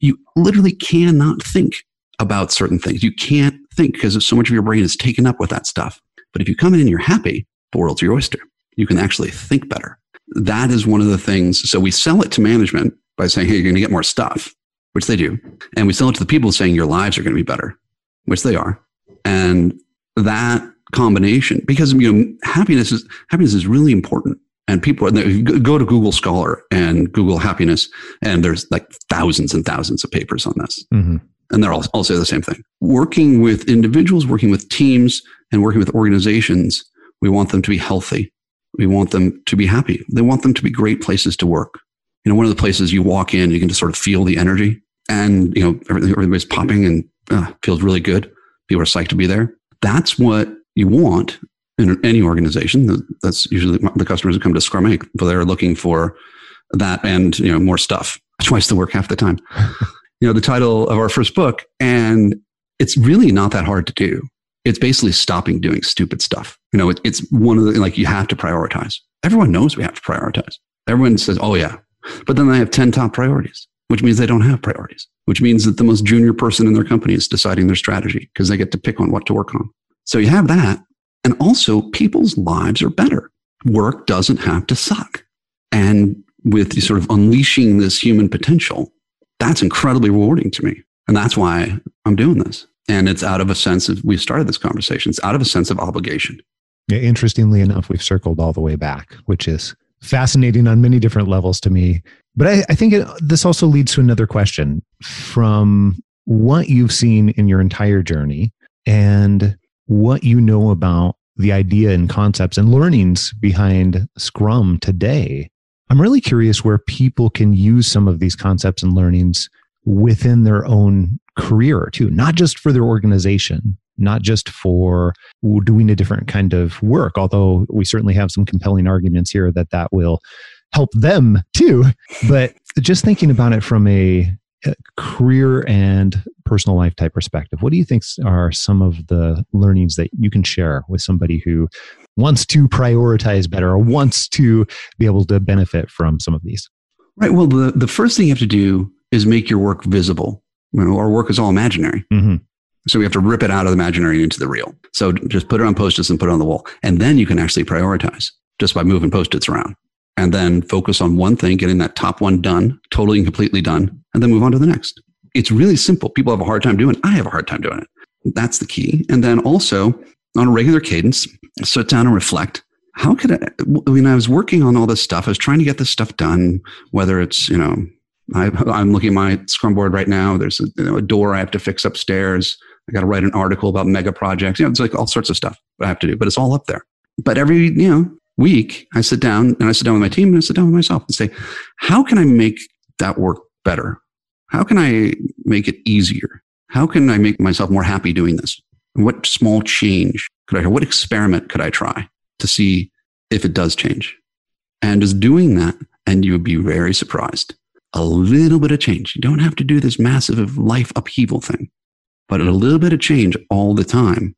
you 0.00 0.18
literally 0.36 0.72
cannot 0.72 1.42
think 1.42 1.84
about 2.18 2.52
certain 2.52 2.78
things. 2.78 3.02
You 3.02 3.12
can't 3.12 3.56
think 3.74 3.94
because 3.94 4.24
so 4.24 4.36
much 4.36 4.48
of 4.48 4.54
your 4.54 4.62
brain 4.62 4.82
is 4.82 4.96
taken 4.96 5.26
up 5.26 5.40
with 5.40 5.50
that 5.50 5.66
stuff. 5.66 6.00
But 6.32 6.42
if 6.42 6.48
you 6.48 6.56
come 6.56 6.74
in 6.74 6.80
and 6.80 6.88
you're 6.88 6.98
happy, 6.98 7.46
the 7.72 7.78
world's 7.78 8.02
your 8.02 8.14
oyster. 8.14 8.38
You 8.76 8.86
can 8.86 8.98
actually 8.98 9.30
think 9.30 9.68
better. 9.68 9.98
That 10.34 10.70
is 10.70 10.86
one 10.86 11.00
of 11.00 11.06
the 11.06 11.18
things. 11.18 11.68
So 11.68 11.80
we 11.80 11.90
sell 11.90 12.22
it 12.22 12.32
to 12.32 12.40
management 12.40 12.94
by 13.16 13.26
saying, 13.26 13.48
hey, 13.48 13.54
you're 13.54 13.62
going 13.62 13.74
to 13.74 13.80
get 13.80 13.90
more 13.90 14.02
stuff, 14.02 14.54
which 14.92 15.06
they 15.06 15.16
do. 15.16 15.38
And 15.76 15.86
we 15.86 15.92
sell 15.92 16.08
it 16.08 16.14
to 16.14 16.20
the 16.20 16.26
people 16.26 16.52
saying 16.52 16.74
your 16.74 16.86
lives 16.86 17.16
are 17.16 17.22
going 17.22 17.34
to 17.34 17.42
be 17.42 17.42
better, 17.42 17.78
which 18.26 18.42
they 18.42 18.54
are. 18.54 18.80
And 19.24 19.78
that 20.16 20.62
combination, 20.92 21.62
because 21.66 21.92
you 21.92 22.12
know, 22.12 22.32
happiness 22.44 22.92
is 22.92 23.06
happiness 23.28 23.54
is 23.54 23.66
really 23.66 23.92
important. 23.92 24.38
And 24.68 24.82
people 24.82 25.08
go 25.10 25.78
to 25.78 25.84
Google 25.84 26.10
Scholar 26.10 26.62
and 26.72 27.12
Google 27.12 27.38
happiness, 27.38 27.88
and 28.22 28.44
there's 28.44 28.68
like 28.70 28.84
thousands 29.08 29.54
and 29.54 29.64
thousands 29.64 30.02
of 30.02 30.10
papers 30.10 30.44
on 30.44 30.54
this 30.58 30.84
Mm-hmm. 30.92 31.16
and 31.52 31.62
they're 31.62 31.72
all, 31.72 31.84
all 31.94 32.02
say 32.02 32.16
the 32.16 32.26
same 32.26 32.42
thing. 32.42 32.62
Working 32.80 33.40
with 33.40 33.68
individuals, 33.68 34.26
working 34.26 34.50
with 34.50 34.68
teams, 34.68 35.22
and 35.52 35.62
working 35.62 35.78
with 35.78 35.90
organizations, 35.94 36.84
we 37.20 37.28
want 37.28 37.50
them 37.50 37.62
to 37.62 37.70
be 37.70 37.78
healthy. 37.78 38.32
We 38.76 38.86
want 38.86 39.12
them 39.12 39.40
to 39.46 39.56
be 39.56 39.66
happy. 39.66 40.04
They 40.12 40.22
want 40.22 40.42
them 40.42 40.52
to 40.54 40.62
be 40.62 40.70
great 40.70 41.00
places 41.00 41.36
to 41.38 41.46
work. 41.46 41.78
You 42.24 42.32
know, 42.32 42.36
one 42.36 42.44
of 42.44 42.50
the 42.50 42.60
places 42.60 42.92
you 42.92 43.02
walk 43.02 43.34
in, 43.34 43.52
you 43.52 43.60
can 43.60 43.68
just 43.68 43.78
sort 43.78 43.92
of 43.92 43.96
feel 43.96 44.24
the 44.24 44.36
energy, 44.36 44.82
and 45.08 45.54
you 45.56 45.62
know 45.62 45.78
everything, 45.88 46.10
everybody's 46.10 46.44
popping 46.44 46.84
and 46.84 47.08
uh, 47.30 47.52
feels 47.62 47.82
really 47.82 48.00
good. 48.00 48.32
People 48.68 48.82
are 48.82 48.86
psyched 48.86 49.08
to 49.08 49.14
be 49.16 49.26
there. 49.26 49.54
That's 49.82 50.18
what 50.18 50.48
you 50.74 50.88
want 50.88 51.38
in 51.78 52.04
any 52.04 52.22
organization. 52.22 53.06
That's 53.22 53.46
usually 53.50 53.78
the 53.96 54.04
customers 54.04 54.34
who 54.34 54.40
come 54.40 54.54
to 54.54 54.60
Scrum 54.60 54.84
Inc. 54.84 55.06
But 55.14 55.26
they're 55.26 55.44
looking 55.44 55.74
for 55.74 56.16
that 56.72 57.04
and 57.04 57.38
you 57.38 57.52
know 57.52 57.58
more 57.58 57.78
stuff. 57.78 58.18
Twice 58.42 58.68
the 58.68 58.76
work 58.76 58.92
half 58.92 59.08
the 59.08 59.16
time 59.16 59.38
you 60.20 60.28
know, 60.28 60.32
the 60.32 60.40
title 60.40 60.88
of 60.88 60.98
our 60.98 61.08
first 61.08 61.34
book. 61.34 61.64
And 61.80 62.36
it's 62.78 62.96
really 62.96 63.32
not 63.32 63.52
that 63.52 63.64
hard 63.64 63.86
to 63.86 63.92
do. 63.92 64.22
It's 64.64 64.78
basically 64.78 65.12
stopping 65.12 65.60
doing 65.60 65.82
stupid 65.82 66.22
stuff. 66.22 66.58
You 66.72 66.78
know, 66.78 66.90
it, 66.90 67.00
it's 67.04 67.30
one 67.30 67.58
of 67.58 67.64
the, 67.64 67.78
like, 67.78 67.96
you 67.96 68.06
have 68.06 68.28
to 68.28 68.36
prioritize. 68.36 68.96
Everyone 69.22 69.52
knows 69.52 69.76
we 69.76 69.82
have 69.82 69.94
to 69.94 70.00
prioritize. 70.00 70.56
Everyone 70.88 71.18
says, 71.18 71.38
oh, 71.40 71.54
yeah. 71.54 71.76
But 72.26 72.36
then 72.36 72.48
they 72.48 72.58
have 72.58 72.70
10 72.70 72.92
top 72.92 73.12
priorities, 73.12 73.66
which 73.88 74.02
means 74.02 74.18
they 74.18 74.26
don't 74.26 74.42
have 74.42 74.62
priorities, 74.62 75.06
which 75.26 75.42
means 75.42 75.64
that 75.64 75.76
the 75.76 75.84
most 75.84 76.04
junior 76.04 76.32
person 76.32 76.66
in 76.66 76.72
their 76.72 76.84
company 76.84 77.14
is 77.14 77.28
deciding 77.28 77.66
their 77.66 77.76
strategy 77.76 78.30
because 78.32 78.48
they 78.48 78.56
get 78.56 78.72
to 78.72 78.78
pick 78.78 79.00
on 79.00 79.10
what 79.10 79.26
to 79.26 79.34
work 79.34 79.54
on. 79.54 79.68
So 80.04 80.18
you 80.18 80.28
have 80.28 80.48
that. 80.48 80.82
And 81.24 81.36
also, 81.40 81.82
people's 81.90 82.38
lives 82.38 82.82
are 82.82 82.90
better. 82.90 83.30
Work 83.64 84.06
doesn't 84.06 84.38
have 84.38 84.66
to 84.68 84.76
suck. 84.76 85.24
And 85.72 86.22
with 86.44 86.80
sort 86.80 87.00
of 87.00 87.10
unleashing 87.10 87.78
this 87.78 88.00
human 88.00 88.28
potential, 88.28 88.92
that's 89.40 89.62
incredibly 89.62 90.10
rewarding 90.10 90.50
to 90.52 90.64
me. 90.64 90.82
And 91.08 91.16
that's 91.16 91.36
why 91.36 91.78
I'm 92.04 92.16
doing 92.16 92.38
this. 92.38 92.66
And 92.88 93.08
it's 93.08 93.24
out 93.24 93.40
of 93.40 93.50
a 93.50 93.54
sense 93.54 93.88
of, 93.88 94.04
we 94.04 94.16
started 94.16 94.46
this 94.46 94.58
conversation, 94.58 95.10
it's 95.10 95.22
out 95.24 95.34
of 95.34 95.40
a 95.40 95.46
sense 95.46 95.70
of 95.70 95.80
obligation. 95.80 96.40
Yeah, 96.88 96.98
interestingly 96.98 97.60
enough, 97.60 97.88
we've 97.88 98.02
circled 98.02 98.38
all 98.38 98.52
the 98.52 98.60
way 98.60 98.76
back, 98.76 99.14
which 99.24 99.48
is 99.48 99.74
fascinating 100.00 100.68
on 100.68 100.80
many 100.80 101.00
different 101.00 101.26
levels 101.26 101.60
to 101.62 101.70
me. 101.70 102.02
But 102.36 102.46
I, 102.48 102.64
I 102.68 102.74
think 102.74 102.92
it, 102.92 103.06
this 103.20 103.44
also 103.44 103.66
leads 103.66 103.94
to 103.94 104.00
another 104.00 104.26
question 104.26 104.82
from 105.02 105.96
what 106.24 106.68
you've 106.68 106.92
seen 106.92 107.30
in 107.30 107.48
your 107.48 107.60
entire 107.60 108.02
journey 108.02 108.52
and 108.84 109.56
what 109.86 110.24
you 110.24 110.40
know 110.40 110.70
about 110.70 111.16
the 111.36 111.52
idea 111.52 111.90
and 111.90 112.08
concepts 112.08 112.58
and 112.58 112.70
learnings 112.70 113.32
behind 113.34 114.08
Scrum 114.16 114.78
today. 114.80 115.48
I'm 115.90 116.00
really 116.00 116.20
curious 116.20 116.64
where 116.64 116.78
people 116.78 117.30
can 117.30 117.52
use 117.52 117.86
some 117.86 118.08
of 118.08 118.18
these 118.18 118.34
concepts 118.34 118.82
and 118.82 118.94
learnings 118.94 119.48
within 119.84 120.42
their 120.42 120.66
own 120.66 121.20
career 121.38 121.88
too, 121.92 122.10
not 122.10 122.34
just 122.34 122.58
for 122.58 122.72
their 122.72 122.82
organization, 122.82 123.76
not 123.98 124.22
just 124.22 124.48
for 124.48 125.14
doing 125.64 125.90
a 125.90 125.94
different 125.94 126.26
kind 126.26 126.52
of 126.52 126.82
work, 126.82 127.16
although 127.16 127.66
we 127.70 127.84
certainly 127.84 128.14
have 128.14 128.30
some 128.30 128.44
compelling 128.44 128.86
arguments 128.86 129.30
here 129.30 129.52
that 129.52 129.70
that 129.70 129.92
will 129.92 130.20
help 130.72 130.90
them 130.92 131.42
too. 131.52 131.84
But 132.28 132.54
just 132.80 133.04
thinking 133.04 133.30
about 133.30 133.52
it 133.52 133.62
from 133.62 133.86
a, 133.86 134.30
a 134.64 134.74
career 134.96 135.64
and 135.68 136.22
personal 136.44 136.76
life 136.76 136.94
type 136.96 137.14
perspective, 137.14 137.62
what 137.62 137.72
do 137.72 137.78
you 137.78 137.84
think 137.84 138.02
are 138.24 138.52
some 138.52 138.82
of 138.82 139.06
the 139.06 139.44
learnings 139.52 139.96
that 139.96 140.10
you 140.18 140.30
can 140.30 140.42
share 140.42 140.82
with 140.88 141.02
somebody 141.02 141.42
who 141.44 141.68
wants 142.16 142.46
to 142.46 142.68
prioritize 142.68 143.48
better 143.48 143.70
or 143.70 143.78
wants 143.78 144.28
to 144.28 144.66
be 144.98 145.06
able 145.06 145.24
to 145.24 145.40
benefit 145.40 145.90
from 145.90 146.20
some 146.20 146.34
of 146.34 146.42
these? 146.42 146.68
Right. 147.16 147.32
Well, 147.32 147.46
the, 147.46 147.72
the 147.72 147.88
first 147.88 148.16
thing 148.16 148.26
you 148.26 148.32
have 148.32 148.38
to 148.40 148.46
do 148.46 148.92
is 149.10 149.24
make 149.24 149.48
your 149.48 149.58
work 149.58 149.84
visible. 149.84 150.42
You 150.72 150.84
know, 150.84 150.98
our 150.98 151.08
work 151.08 151.30
is 151.30 151.38
all 151.38 151.48
imaginary. 151.48 152.04
Mm-hmm. 152.12 152.36
So 152.88 152.98
we 152.98 153.04
have 153.04 153.12
to 153.12 153.20
rip 153.20 153.42
it 153.42 153.50
out 153.50 153.66
of 153.66 153.72
the 153.72 153.76
imaginary 153.76 154.22
into 154.22 154.38
the 154.38 154.46
real. 154.46 154.74
So 154.92 155.12
just 155.12 155.48
put 155.48 155.60
it 155.60 155.66
on 155.66 155.74
post-its 155.74 156.10
and 156.10 156.20
put 156.20 156.28
it 156.28 156.32
on 156.32 156.38
the 156.38 156.44
wall. 156.44 156.66
And 156.82 157.00
then 157.00 157.18
you 157.18 157.26
can 157.26 157.38
actually 157.38 157.64
prioritize 157.64 158.30
just 158.60 158.74
by 158.74 158.82
moving 158.82 159.10
post-its 159.10 159.48
around. 159.48 159.74
And 160.16 160.32
then 160.32 160.62
focus 160.62 161.00
on 161.00 161.16
one 161.16 161.36
thing, 161.36 161.56
getting 161.56 161.78
that 161.78 161.94
top 161.94 162.20
one 162.20 162.40
done, 162.40 162.80
totally 162.90 163.18
and 163.18 163.26
completely 163.26 163.60
done, 163.60 164.02
and 164.14 164.22
then 164.22 164.30
move 164.30 164.42
on 164.42 164.52
to 164.52 164.58
the 164.58 164.66
next. 164.66 165.00
It's 165.34 165.50
really 165.50 165.76
simple. 165.76 166.08
People 166.08 166.32
have 166.32 166.40
a 166.40 166.44
hard 166.44 166.62
time 166.62 166.78
doing 166.78 166.96
it. 166.96 167.00
I 167.04 167.10
have 167.10 167.26
a 167.26 167.30
hard 167.30 167.46
time 167.46 167.60
doing 167.60 167.80
it. 167.80 168.34
That's 168.34 168.58
the 168.58 168.66
key. 168.66 169.04
And 169.10 169.22
then 169.22 169.38
also 169.40 169.98
on 170.36 170.48
a 170.48 170.50
regular 170.50 170.80
cadence, 170.80 171.26
sit 171.62 171.88
down 171.88 172.06
and 172.06 172.14
reflect. 172.14 172.62
How 172.94 173.14
could 173.14 173.32
I, 173.32 173.90
mean, 173.90 174.06
I 174.06 174.14
was 174.14 174.28
working 174.28 174.62
on 174.62 174.74
all 174.76 174.86
this 174.86 175.02
stuff. 175.02 175.28
I 175.28 175.30
was 175.30 175.38
trying 175.38 175.58
to 175.58 175.64
get 175.64 175.76
this 175.76 175.90
stuff 175.90 176.16
done, 176.16 176.60
whether 176.92 177.20
it's, 177.20 177.48
you 177.50 177.58
know, 177.58 177.86
I, 178.34 178.46
am 178.80 178.92
looking 178.92 179.10
at 179.10 179.14
my 179.14 179.40
Scrum 179.46 179.74
board 179.74 179.92
right 179.92 180.08
now. 180.08 180.36
There's 180.38 180.60
a, 180.60 180.64
you 180.76 180.84
know, 180.84 180.96
a 180.96 181.02
door 181.02 181.34
I 181.34 181.38
have 181.38 181.50
to 181.52 181.58
fix 181.58 181.84
upstairs. 181.84 182.56
I 182.88 182.92
got 182.92 183.00
to 183.00 183.06
write 183.06 183.22
an 183.22 183.34
article 183.34 183.68
about 183.68 183.86
mega 183.86 184.12
projects. 184.12 184.58
You 184.58 184.64
know, 184.64 184.70
it's 184.70 184.80
like 184.80 184.94
all 184.94 185.06
sorts 185.06 185.28
of 185.28 185.36
stuff 185.36 185.58
I 185.80 185.86
have 185.86 185.98
to 186.00 186.06
do, 186.06 186.16
but 186.16 186.26
it's 186.26 186.38
all 186.38 186.54
up 186.54 186.66
there. 186.66 186.84
But 187.22 187.38
every, 187.38 187.68
you 187.68 187.88
know, 187.88 188.10
week 188.36 188.86
I 188.94 189.00
sit 189.00 189.20
down 189.20 189.56
and 189.60 189.68
I 189.68 189.72
sit 189.72 189.84
down 189.84 189.94
with 189.94 190.02
my 190.02 190.08
team 190.08 190.28
and 190.28 190.36
I 190.36 190.40
sit 190.40 190.56
down 190.56 190.66
with 190.66 190.74
myself 190.74 191.04
and 191.06 191.14
say, 191.14 191.30
how 191.76 192.02
can 192.02 192.18
I 192.18 192.24
make 192.24 192.58
that 192.98 193.18
work 193.18 193.38
better? 193.64 193.98
How 194.48 194.62
can 194.62 194.78
I 194.78 195.14
make 195.44 195.68
it 195.68 195.76
easier? 195.86 196.42
How 196.68 196.86
can 196.86 197.10
I 197.10 197.18
make 197.18 197.40
myself 197.40 197.70
more 197.70 197.82
happy 197.82 198.12
doing 198.12 198.36
this? 198.36 198.60
What 198.94 199.26
small 199.26 199.62
change 199.62 200.28
could 200.46 200.64
I, 200.64 200.66
what 200.66 200.82
experiment 200.82 201.48
could 201.48 201.60
I 201.60 201.70
try 201.70 202.08
to 202.38 202.46
see 202.46 202.90
if 203.30 203.44
it 203.44 203.54
does 203.54 203.74
change? 203.74 204.16
And 204.82 205.00
just 205.00 205.20
doing 205.20 205.56
that, 205.56 205.74
and 206.06 206.24
you 206.24 206.32
would 206.32 206.44
be 206.44 206.56
very 206.56 206.94
surprised. 206.94 207.54
A 207.92 208.04
little 208.04 208.60
bit 208.60 208.72
of 208.72 208.78
change. 208.78 209.16
You 209.16 209.22
don't 209.22 209.38
have 209.38 209.56
to 209.56 209.64
do 209.64 209.80
this 209.80 209.98
massive 209.98 210.58
life 210.58 210.92
upheaval 210.96 211.40
thing. 211.40 211.70
But 212.28 212.40
a 212.40 212.50
little 212.50 212.78
bit 212.78 212.92
of 212.92 213.00
change 213.00 213.36
all 213.50 213.74
the 213.74 213.84
time, 213.84 214.34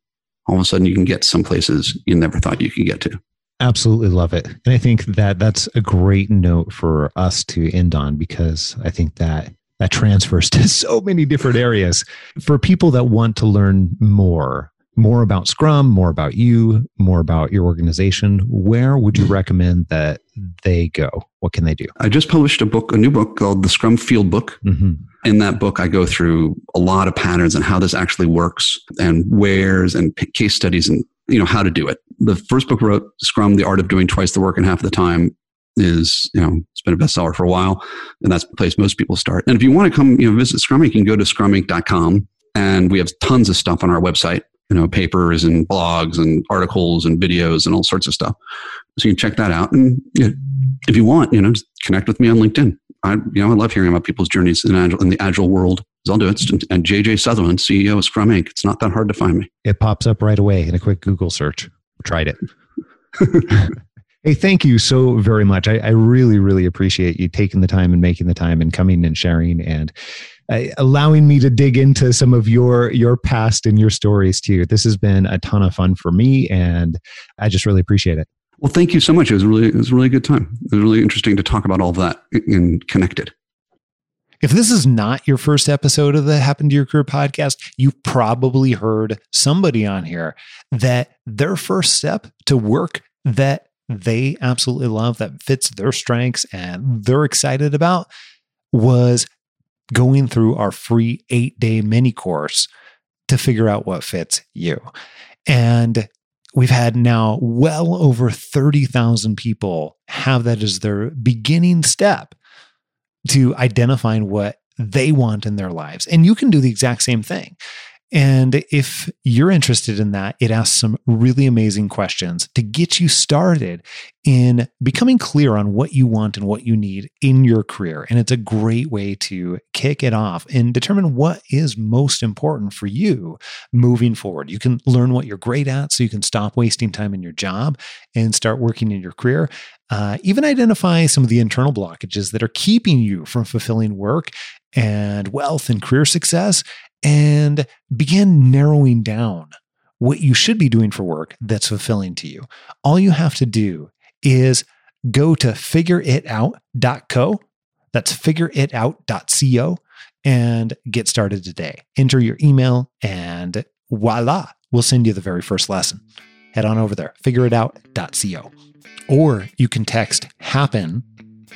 all 0.46 0.56
of 0.56 0.60
a 0.60 0.64
sudden 0.64 0.86
you 0.86 0.94
can 0.94 1.04
get 1.04 1.24
some 1.24 1.42
places 1.42 2.00
you 2.06 2.14
never 2.14 2.38
thought 2.38 2.60
you 2.60 2.70
could 2.70 2.86
get 2.86 3.00
to. 3.02 3.20
Absolutely 3.60 4.08
love 4.08 4.32
it. 4.32 4.46
And 4.46 4.74
I 4.74 4.78
think 4.78 5.04
that 5.06 5.38
that's 5.38 5.68
a 5.74 5.80
great 5.80 6.30
note 6.30 6.72
for 6.72 7.10
us 7.16 7.42
to 7.44 7.72
end 7.72 7.94
on 7.94 8.16
because 8.16 8.76
I 8.84 8.90
think 8.90 9.16
that 9.16 9.52
that 9.78 9.90
transfers 9.90 10.50
to 10.50 10.68
so 10.68 11.00
many 11.00 11.24
different 11.24 11.56
areas. 11.56 12.04
For 12.40 12.58
people 12.58 12.90
that 12.92 13.04
want 13.04 13.36
to 13.36 13.46
learn 13.46 13.96
more, 14.00 14.72
more 14.96 15.22
about 15.22 15.46
Scrum, 15.46 15.88
more 15.88 16.10
about 16.10 16.34
you, 16.34 16.88
more 16.98 17.20
about 17.20 17.52
your 17.52 17.64
organization, 17.64 18.40
where 18.48 18.98
would 18.98 19.16
you 19.16 19.26
recommend 19.26 19.86
that 19.88 20.20
they 20.64 20.88
go? 20.88 21.08
What 21.40 21.52
can 21.52 21.64
they 21.64 21.74
do? 21.74 21.86
I 21.98 22.08
just 22.08 22.28
published 22.28 22.60
a 22.60 22.66
book, 22.66 22.92
a 22.92 22.96
new 22.96 23.10
book 23.10 23.36
called 23.36 23.62
The 23.62 23.68
Scrum 23.68 23.96
Field 23.96 24.30
Book. 24.30 24.58
Mm-hmm. 24.64 24.94
In 25.24 25.38
that 25.38 25.60
book, 25.60 25.78
I 25.80 25.88
go 25.88 26.04
through 26.04 26.56
a 26.74 26.78
lot 26.78 27.08
of 27.08 27.14
patterns 27.14 27.54
and 27.54 27.64
how 27.64 27.78
this 27.78 27.94
actually 27.94 28.26
works 28.26 28.78
and 28.98 29.24
where's 29.28 29.94
and 29.94 30.16
case 30.34 30.54
studies 30.54 30.88
and 30.88 31.04
you 31.28 31.38
know 31.38 31.44
how 31.44 31.62
to 31.62 31.70
do 31.70 31.86
it. 31.88 31.98
The 32.18 32.36
first 32.36 32.68
book 32.68 32.82
wrote 32.82 33.04
Scrum: 33.18 33.54
The 33.54 33.64
Art 33.64 33.80
of 33.80 33.88
Doing 33.88 34.06
Twice 34.06 34.32
the 34.32 34.40
Work 34.40 34.58
in 34.58 34.64
Half 34.64 34.82
the 34.82 34.90
Time 34.90 35.36
is 35.76 36.28
you 36.34 36.40
know 36.40 36.60
it's 36.72 36.82
been 36.82 36.94
a 36.94 36.96
bestseller 36.96 37.34
for 37.34 37.44
a 37.44 37.48
while, 37.48 37.84
and 38.22 38.32
that's 38.32 38.44
the 38.44 38.56
place 38.56 38.78
most 38.78 38.98
people 38.98 39.16
start. 39.16 39.44
And 39.46 39.56
if 39.56 39.62
you 39.62 39.70
want 39.70 39.92
to 39.92 39.96
come 39.96 40.18
you 40.20 40.30
know 40.30 40.36
visit 40.36 40.58
Scrum, 40.58 40.82
you 40.84 40.90
can 40.90 41.04
go 41.04 41.16
to 41.16 41.24
scruminc.com, 41.24 42.26
and 42.54 42.90
we 42.90 42.98
have 42.98 43.08
tons 43.20 43.48
of 43.48 43.56
stuff 43.56 43.84
on 43.84 43.90
our 43.90 44.00
website. 44.00 44.42
You 44.70 44.76
know, 44.76 44.86
papers 44.86 45.44
and 45.44 45.66
blogs 45.66 46.18
and 46.18 46.44
articles 46.50 47.06
and 47.06 47.18
videos 47.18 47.64
and 47.64 47.74
all 47.74 47.82
sorts 47.82 48.06
of 48.06 48.12
stuff. 48.12 48.36
So 48.98 49.08
you 49.08 49.14
can 49.14 49.18
check 49.18 49.36
that 49.38 49.50
out, 49.50 49.72
and 49.72 50.00
if 50.16 50.96
you 50.96 51.04
want, 51.04 51.32
you 51.32 51.40
know, 51.40 51.52
just 51.52 51.66
connect 51.82 52.08
with 52.08 52.20
me 52.20 52.28
on 52.28 52.36
LinkedIn. 52.36 52.76
I, 53.04 53.14
you 53.32 53.42
know, 53.42 53.52
I 53.52 53.54
love 53.54 53.72
hearing 53.72 53.88
about 53.88 54.04
people's 54.04 54.28
journeys 54.28 54.64
in 54.64 54.74
agile 54.74 55.00
in 55.00 55.08
the 55.08 55.20
agile 55.20 55.48
world. 55.48 55.84
I'll 56.08 56.18
do 56.18 56.28
it. 56.28 56.40
And 56.70 56.84
JJ 56.84 57.20
Sutherland, 57.20 57.58
CEO 57.58 57.98
of 57.98 58.04
Scrum 58.04 58.28
Inc. 58.30 58.48
It's 58.48 58.64
not 58.64 58.80
that 58.80 58.92
hard 58.92 59.08
to 59.08 59.14
find 59.14 59.38
me. 59.38 59.50
It 59.64 59.80
pops 59.80 60.06
up 60.06 60.22
right 60.22 60.38
away 60.38 60.66
in 60.66 60.74
a 60.74 60.78
quick 60.78 61.00
Google 61.00 61.30
search. 61.30 61.68
Tried 62.04 62.28
it. 62.28 62.36
hey, 64.22 64.34
thank 64.34 64.64
you 64.64 64.78
so 64.78 65.18
very 65.18 65.44
much. 65.44 65.68
I, 65.68 65.78
I, 65.78 65.88
really, 65.90 66.38
really 66.38 66.64
appreciate 66.64 67.18
you 67.18 67.28
taking 67.28 67.60
the 67.60 67.66
time 67.66 67.92
and 67.92 68.00
making 68.00 68.26
the 68.26 68.34
time 68.34 68.60
and 68.60 68.72
coming 68.72 69.04
and 69.04 69.16
sharing 69.16 69.60
and 69.60 69.92
uh, 70.50 70.64
allowing 70.76 71.26
me 71.26 71.40
to 71.40 71.50
dig 71.50 71.76
into 71.76 72.12
some 72.12 72.32
of 72.32 72.48
your 72.48 72.92
your 72.92 73.16
past 73.16 73.66
and 73.66 73.78
your 73.78 73.90
stories 73.90 74.40
too. 74.40 74.66
This 74.66 74.84
has 74.84 74.96
been 74.96 75.26
a 75.26 75.38
ton 75.38 75.62
of 75.62 75.74
fun 75.74 75.94
for 75.94 76.12
me, 76.12 76.48
and 76.48 76.98
I 77.38 77.48
just 77.48 77.66
really 77.66 77.80
appreciate 77.80 78.18
it. 78.18 78.28
Well, 78.58 78.72
thank 78.72 78.92
you 78.92 79.00
so 79.00 79.12
much. 79.12 79.30
It 79.30 79.34
was 79.34 79.44
really 79.44 79.68
it 79.68 79.74
was 79.74 79.92
a 79.92 79.94
really 79.94 80.08
good 80.08 80.24
time. 80.24 80.56
It 80.64 80.74
was 80.74 80.82
really 80.82 81.02
interesting 81.02 81.36
to 81.36 81.42
talk 81.42 81.64
about 81.64 81.80
all 81.80 81.92
that 81.92 82.22
and 82.32 82.86
connected. 82.88 83.32
If 84.40 84.52
this 84.52 84.70
is 84.70 84.86
not 84.86 85.26
your 85.26 85.36
first 85.36 85.68
episode 85.68 86.14
of 86.14 86.24
the 86.24 86.38
Happen 86.38 86.68
to 86.68 86.74
Your 86.74 86.86
Career 86.86 87.02
podcast, 87.02 87.56
you've 87.76 88.00
probably 88.04 88.72
heard 88.72 89.18
somebody 89.32 89.84
on 89.84 90.04
here 90.04 90.36
that 90.70 91.16
their 91.26 91.56
first 91.56 91.94
step 91.94 92.28
to 92.46 92.56
work 92.56 93.02
that 93.24 93.66
they 93.88 94.36
absolutely 94.40 94.86
love, 94.86 95.18
that 95.18 95.42
fits 95.42 95.70
their 95.70 95.90
strengths 95.90 96.46
and 96.52 97.04
they're 97.04 97.24
excited 97.24 97.74
about 97.74 98.06
was 98.72 99.26
going 99.92 100.28
through 100.28 100.54
our 100.54 100.70
free 100.70 101.24
eight 101.30 101.58
day 101.58 101.80
mini 101.80 102.12
course 102.12 102.68
to 103.26 103.38
figure 103.38 103.68
out 103.68 103.86
what 103.86 104.04
fits 104.04 104.42
you. 104.54 104.80
And 105.48 106.08
we've 106.54 106.70
had 106.70 106.94
now 106.94 107.38
well 107.42 107.94
over 107.94 108.30
30,000 108.30 109.36
people 109.36 109.96
have 110.08 110.44
that 110.44 110.62
as 110.62 110.78
their 110.78 111.10
beginning 111.10 111.82
step 111.82 112.34
to 113.28 113.54
identifying 113.56 114.28
what 114.28 114.56
they 114.78 115.12
want 115.12 115.44
in 115.44 115.56
their 115.56 115.70
lives. 115.70 116.06
And 116.06 116.24
you 116.24 116.34
can 116.34 116.50
do 116.50 116.60
the 116.60 116.70
exact 116.70 117.02
same 117.02 117.22
thing. 117.22 117.56
And 118.10 118.64
if 118.72 119.10
you're 119.22 119.50
interested 119.50 120.00
in 120.00 120.12
that, 120.12 120.36
it 120.40 120.50
asks 120.50 120.78
some 120.80 120.96
really 121.06 121.46
amazing 121.46 121.90
questions 121.90 122.48
to 122.54 122.62
get 122.62 122.98
you 122.98 123.08
started 123.08 123.84
in 124.24 124.66
becoming 124.82 125.18
clear 125.18 125.56
on 125.56 125.74
what 125.74 125.92
you 125.92 126.06
want 126.06 126.36
and 126.36 126.46
what 126.46 126.64
you 126.64 126.74
need 126.74 127.10
in 127.20 127.44
your 127.44 127.62
career. 127.62 128.06
And 128.08 128.18
it's 128.18 128.32
a 128.32 128.36
great 128.36 128.90
way 128.90 129.14
to 129.16 129.58
kick 129.74 130.02
it 130.02 130.14
off 130.14 130.46
and 130.52 130.72
determine 130.72 131.14
what 131.14 131.42
is 131.50 131.76
most 131.76 132.22
important 132.22 132.72
for 132.72 132.86
you 132.86 133.38
moving 133.72 134.14
forward. 134.14 134.50
You 134.50 134.58
can 134.58 134.80
learn 134.86 135.12
what 135.12 135.26
you're 135.26 135.36
great 135.36 135.68
at 135.68 135.92
so 135.92 136.02
you 136.02 136.10
can 136.10 136.22
stop 136.22 136.56
wasting 136.56 136.90
time 136.90 137.12
in 137.12 137.22
your 137.22 137.32
job 137.32 137.78
and 138.14 138.34
start 138.34 138.58
working 138.58 138.90
in 138.90 139.02
your 139.02 139.12
career. 139.12 139.50
Uh, 139.90 140.18
even 140.22 140.44
identify 140.44 141.06
some 141.06 141.24
of 141.24 141.30
the 141.30 141.40
internal 141.40 141.72
blockages 141.72 142.32
that 142.32 142.42
are 142.42 142.48
keeping 142.48 142.98
you 142.98 143.24
from 143.24 143.44
fulfilling 143.44 143.96
work 143.96 144.30
and 144.74 145.28
wealth 145.28 145.70
and 145.70 145.80
career 145.80 146.04
success, 146.04 146.62
and 147.02 147.66
begin 147.94 148.50
narrowing 148.50 149.02
down 149.02 149.50
what 149.98 150.20
you 150.20 150.34
should 150.34 150.58
be 150.58 150.68
doing 150.68 150.90
for 150.90 151.02
work 151.02 151.36
that's 151.40 151.68
fulfilling 151.68 152.14
to 152.16 152.28
you. 152.28 152.44
All 152.84 152.98
you 152.98 153.10
have 153.10 153.34
to 153.36 153.46
do 153.46 153.90
is 154.22 154.64
go 155.10 155.34
to 155.36 155.48
figureitout.co. 155.48 157.40
That's 157.92 158.12
figureitout.co 158.12 159.76
and 160.24 160.74
get 160.90 161.08
started 161.08 161.44
today. 161.44 161.82
Enter 161.96 162.20
your 162.20 162.36
email 162.42 162.90
and 163.02 163.64
voila, 163.90 164.50
we'll 164.70 164.82
send 164.82 165.06
you 165.06 165.12
the 165.12 165.20
very 165.20 165.42
first 165.42 165.68
lesson. 165.68 166.00
Head 166.52 166.64
on 166.64 166.78
over 166.78 166.94
there, 166.94 167.14
figureitout.co. 167.24 168.52
Or 169.08 169.48
you 169.56 169.68
can 169.68 169.84
text 169.84 170.28
happen 170.40 171.02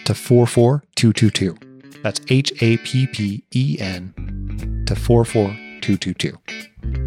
to 0.05 0.14
44222. 0.14 2.01
That's 2.03 2.20
H 2.28 2.53
A 2.62 2.78
P 2.78 3.07
P 3.07 3.45
E 3.55 3.76
N 3.78 4.41
to 4.95 5.01
44222. 5.01 7.02